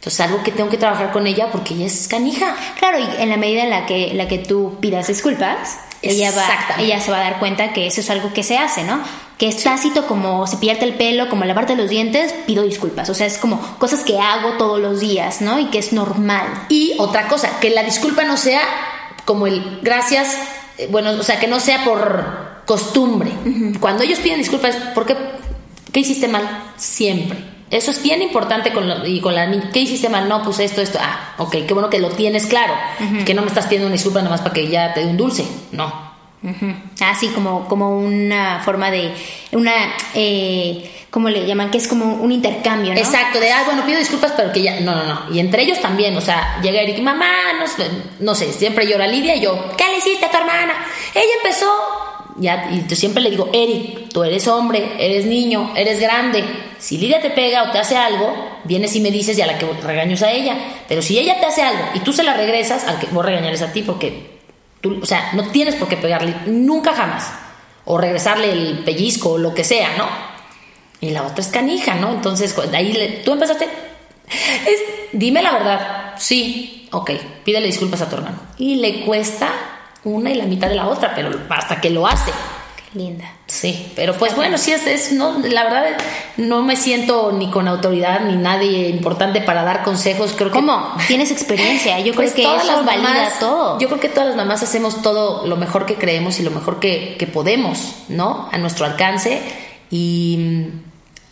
Entonces, 0.05 0.19
algo 0.19 0.43
que 0.43 0.51
tengo 0.51 0.69
que 0.69 0.77
trabajar 0.77 1.11
con 1.11 1.25
ella 1.25 1.49
porque 1.51 1.73
ella 1.73 1.87
es 1.87 2.07
canija. 2.07 2.55
Claro, 2.77 2.99
y 2.99 3.23
en 3.23 3.27
la 3.27 3.37
medida 3.37 3.63
en 3.63 3.71
la 3.71 3.87
que, 3.87 4.13
la 4.13 4.27
que 4.27 4.37
tú 4.37 4.77
pidas 4.79 5.07
disculpas, 5.07 5.79
ella, 6.03 6.29
va, 6.29 6.47
ella 6.77 7.01
se 7.01 7.09
va 7.09 7.17
a 7.17 7.21
dar 7.21 7.39
cuenta 7.39 7.73
que 7.73 7.87
eso 7.87 8.01
es 8.01 8.09
algo 8.11 8.31
que 8.31 8.43
se 8.43 8.59
hace, 8.59 8.83
¿no? 8.83 8.99
Que 9.39 9.47
es 9.47 9.63
tácito 9.63 10.05
como 10.05 10.45
cepillarte 10.45 10.85
el 10.85 10.93
pelo, 10.93 11.27
como 11.27 11.43
lavarte 11.43 11.75
los 11.75 11.89
dientes, 11.89 12.35
pido 12.45 12.61
disculpas. 12.61 13.09
O 13.09 13.15
sea, 13.15 13.25
es 13.25 13.39
como 13.39 13.59
cosas 13.79 14.03
que 14.03 14.19
hago 14.19 14.51
todos 14.59 14.79
los 14.79 14.99
días, 14.99 15.41
¿no? 15.41 15.57
Y 15.57 15.71
que 15.71 15.79
es 15.79 15.91
normal. 15.91 16.45
Y 16.69 16.93
otra 16.99 17.27
cosa, 17.27 17.59
que 17.59 17.71
la 17.71 17.81
disculpa 17.81 18.25
no 18.25 18.37
sea 18.37 18.61
como 19.25 19.47
el 19.47 19.79
gracias, 19.81 20.37
eh, 20.77 20.87
bueno, 20.91 21.13
o 21.13 21.23
sea, 21.23 21.39
que 21.39 21.47
no 21.47 21.59
sea 21.59 21.83
por 21.83 22.61
costumbre. 22.67 23.31
Cuando 23.79 24.03
ellos 24.03 24.19
piden 24.19 24.37
disculpas, 24.37 24.75
¿por 24.93 25.07
qué? 25.07 25.17
¿Qué 25.91 26.01
hiciste 26.01 26.27
mal? 26.27 26.47
Siempre 26.77 27.54
eso 27.71 27.91
es 27.91 28.01
bien 28.01 28.21
importante 28.21 28.71
con, 28.71 28.89
y 29.05 29.19
con 29.19 29.33
la. 29.33 29.49
¿Qué 29.71 29.79
hiciste 29.79 30.09
mal? 30.09 30.29
No, 30.29 30.43
pues 30.43 30.59
esto, 30.59 30.81
esto. 30.81 30.99
Ah, 31.01 31.33
ok, 31.37 31.57
qué 31.67 31.73
bueno 31.73 31.89
que 31.89 31.99
lo 31.99 32.09
tienes 32.09 32.45
claro. 32.45 32.73
Que 33.25 33.33
no 33.33 33.41
me 33.41 33.47
estás 33.47 33.65
pidiendo 33.65 33.87
una 33.87 33.93
disculpa 33.93 34.19
nada 34.19 34.31
más 34.31 34.41
para 34.41 34.53
que 34.53 34.67
ya 34.67 34.93
te 34.93 35.01
dé 35.01 35.07
un 35.07 35.17
dulce. 35.17 35.45
No. 35.71 36.13
Así 37.01 37.29
como, 37.29 37.67
como 37.67 37.97
una 37.97 38.61
forma 38.63 38.91
de. 38.91 39.11
Una. 39.51 39.73
Eh, 40.13 40.91
¿Cómo 41.09 41.29
le 41.29 41.45
llaman? 41.47 41.71
Que 41.71 41.77
es 41.77 41.87
como 41.87 42.15
un 42.15 42.31
intercambio, 42.31 42.93
¿no? 42.93 42.99
Exacto, 42.99 43.39
de, 43.39 43.49
ah, 43.49 43.63
bueno, 43.65 43.85
pido 43.85 43.97
disculpas, 43.97 44.33
pero 44.35 44.51
que 44.51 44.61
ya. 44.61 44.81
No, 44.81 44.93
no, 44.93 45.05
no. 45.05 45.33
Y 45.33 45.39
entre 45.39 45.63
ellos 45.63 45.79
también, 45.81 46.15
o 46.17 46.21
sea, 46.21 46.59
llega 46.61 46.81
Eric, 46.81 46.99
mamá, 46.99 47.25
no, 47.57 47.85
no 48.19 48.35
sé, 48.35 48.51
siempre 48.51 48.85
llora 48.85 49.07
Lidia 49.07 49.35
y 49.35 49.41
yo, 49.41 49.71
¿qué 49.77 49.85
le 49.85 49.97
hiciste 49.99 50.25
a 50.25 50.29
tu 50.29 50.37
hermana? 50.37 50.73
Ella 51.13 51.33
empezó 51.41 51.67
ya, 52.37 52.69
y 52.71 52.85
yo 52.87 52.95
siempre 52.95 53.23
le 53.23 53.29
digo, 53.29 53.49
Eric, 53.53 54.09
tú 54.09 54.23
eres 54.23 54.47
hombre, 54.47 54.93
eres 54.99 55.25
niño, 55.25 55.71
eres 55.75 55.99
grande. 55.99 56.43
Si 56.79 56.97
Lidia 56.97 57.21
te 57.21 57.29
pega 57.29 57.63
o 57.63 57.71
te 57.71 57.79
hace 57.79 57.95
algo, 57.95 58.33
vienes 58.65 58.95
y 58.95 58.99
me 58.99 59.09
dices 59.09 59.37
y 59.37 59.41
a 59.41 59.47
la 59.47 59.57
que 59.57 59.65
regaños 59.65 60.21
a 60.21 60.31
ella. 60.31 60.57
Pero 60.87 61.01
si 61.01 61.17
ella 61.17 61.39
te 61.39 61.45
hace 61.45 61.61
algo 61.61 61.83
y 61.93 61.99
tú 61.99 62.11
se 62.11 62.23
la 62.23 62.33
regresas, 62.33 62.85
al 62.85 62.99
que 62.99 63.07
vos 63.07 63.25
regañar 63.25 63.55
a 63.55 63.71
ti 63.71 63.83
porque 63.83 64.39
tú, 64.81 64.99
o 65.01 65.05
sea, 65.05 65.31
no 65.33 65.49
tienes 65.51 65.75
por 65.75 65.87
qué 65.87 65.95
pegarle 65.95 66.35
nunca 66.45 66.93
jamás. 66.93 67.31
O 67.85 67.97
regresarle 67.97 68.51
el 68.51 68.79
pellizco 68.79 69.31
o 69.31 69.37
lo 69.37 69.53
que 69.53 69.63
sea, 69.63 69.95
¿no? 69.97 70.07
Y 70.99 71.11
la 71.11 71.23
otra 71.23 71.41
es 71.41 71.47
canija, 71.47 71.95
¿no? 71.95 72.11
Entonces, 72.11 72.55
ahí 72.73 73.21
tú 73.23 73.33
empezaste. 73.33 73.67
dime 75.13 75.41
la 75.41 75.51
verdad. 75.53 76.13
Sí, 76.17 76.89
ok, 76.91 77.11
pídele 77.43 77.67
disculpas 77.67 78.01
a 78.01 78.09
tu 78.09 78.15
hermano. 78.15 78.39
Y 78.57 78.75
le 78.75 79.01
cuesta 79.05 79.74
una 80.05 80.31
y 80.31 80.35
la 80.35 80.45
mitad 80.45 80.69
de 80.69 80.75
la 80.75 80.87
otra, 80.87 81.13
pero 81.13 81.31
hasta 81.49 81.81
que 81.81 81.89
lo 81.89 82.07
hace. 82.07 82.31
Qué 82.77 82.97
linda. 82.97 83.29
Sí, 83.47 83.91
pero 83.95 84.13
pues 84.13 84.35
bueno, 84.35 84.57
sí 84.57 84.71
es, 84.71 84.87
es, 84.87 85.11
no, 85.11 85.39
la 85.39 85.65
verdad 85.65 85.97
no 86.37 86.63
me 86.63 86.75
siento 86.77 87.31
ni 87.31 87.51
con 87.51 87.67
autoridad 87.67 88.21
ni 88.21 88.37
nadie 88.37 88.89
importante 88.89 89.41
para 89.41 89.63
dar 89.63 89.83
consejos. 89.83 90.33
Creo 90.37 90.51
que 90.51 90.59
¿Cómo? 90.59 90.95
Tienes 91.07 91.31
experiencia. 91.31 91.99
Yo 91.99 92.13
creo 92.13 92.15
pues 92.15 92.33
que 92.33 92.43
todas 92.43 92.63
eso 92.63 92.77
las 92.77 92.85
valida 92.85 93.33
todo. 93.39 93.79
Yo 93.79 93.87
creo 93.87 93.99
que 93.99 94.09
todas 94.09 94.29
las 94.29 94.37
mamás 94.37 94.63
hacemos 94.63 95.01
todo 95.01 95.45
lo 95.45 95.57
mejor 95.57 95.85
que 95.85 95.95
creemos 95.95 96.39
y 96.39 96.43
lo 96.43 96.51
mejor 96.51 96.79
que, 96.79 97.17
que 97.19 97.27
podemos, 97.27 97.95
¿no? 98.07 98.47
A 98.51 98.57
nuestro 98.57 98.85
alcance 98.85 99.41
y 99.91 100.69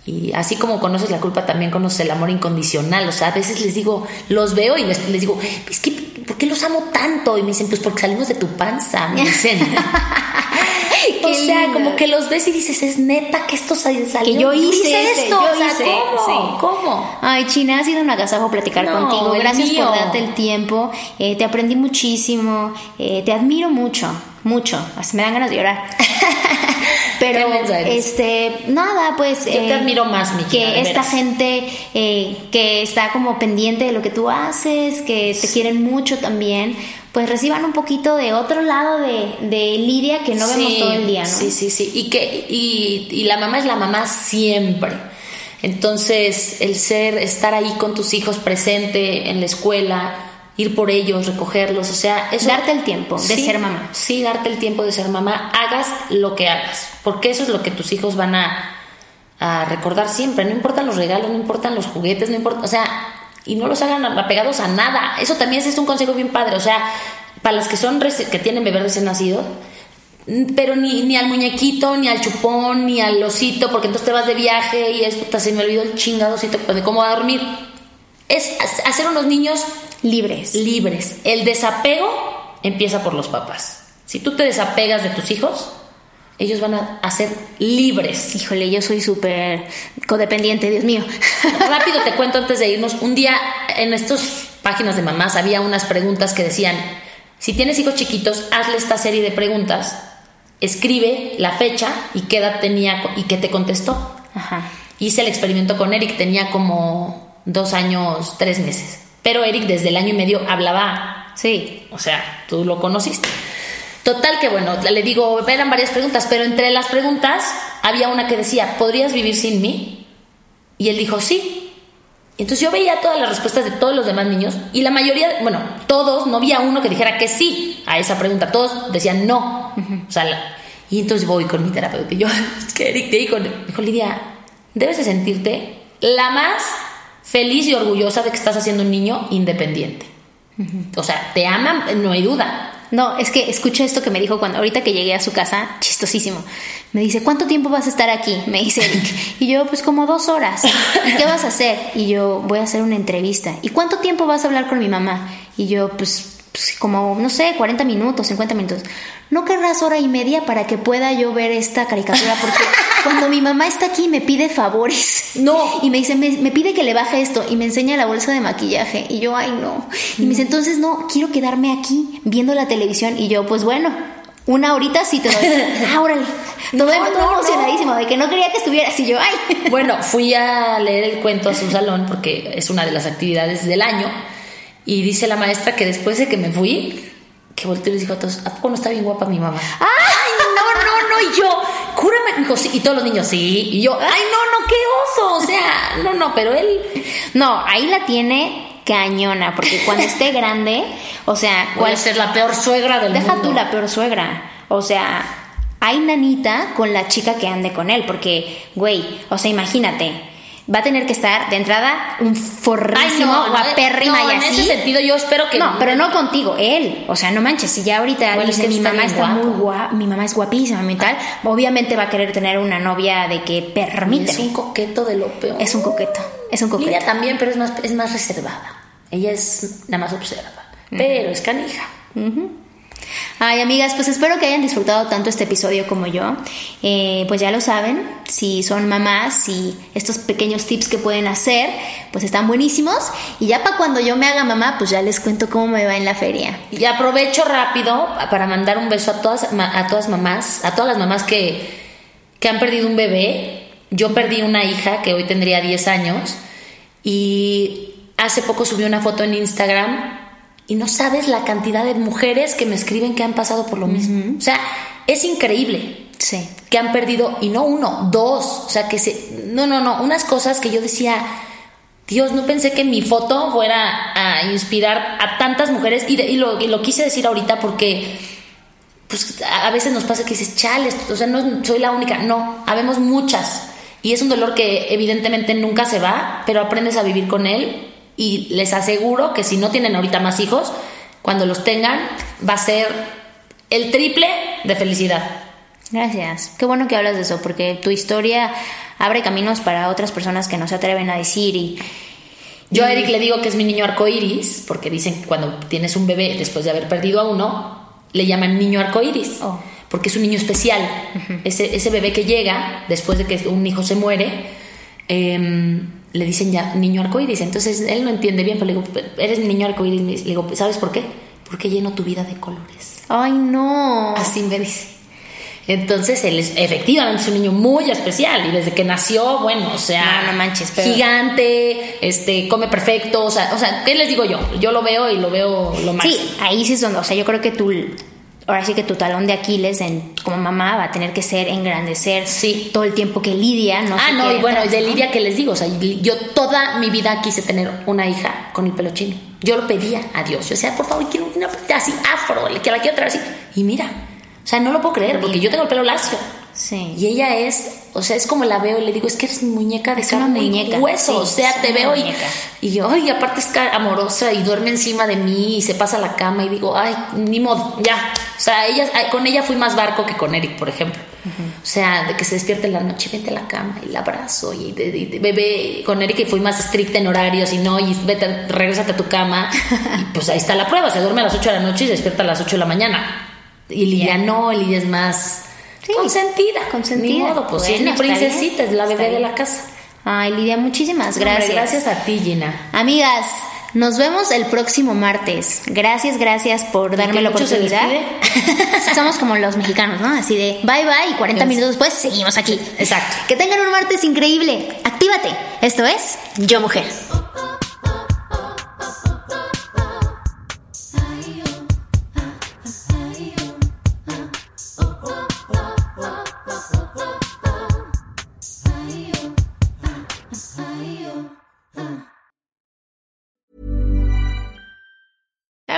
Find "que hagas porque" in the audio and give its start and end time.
56.35-57.31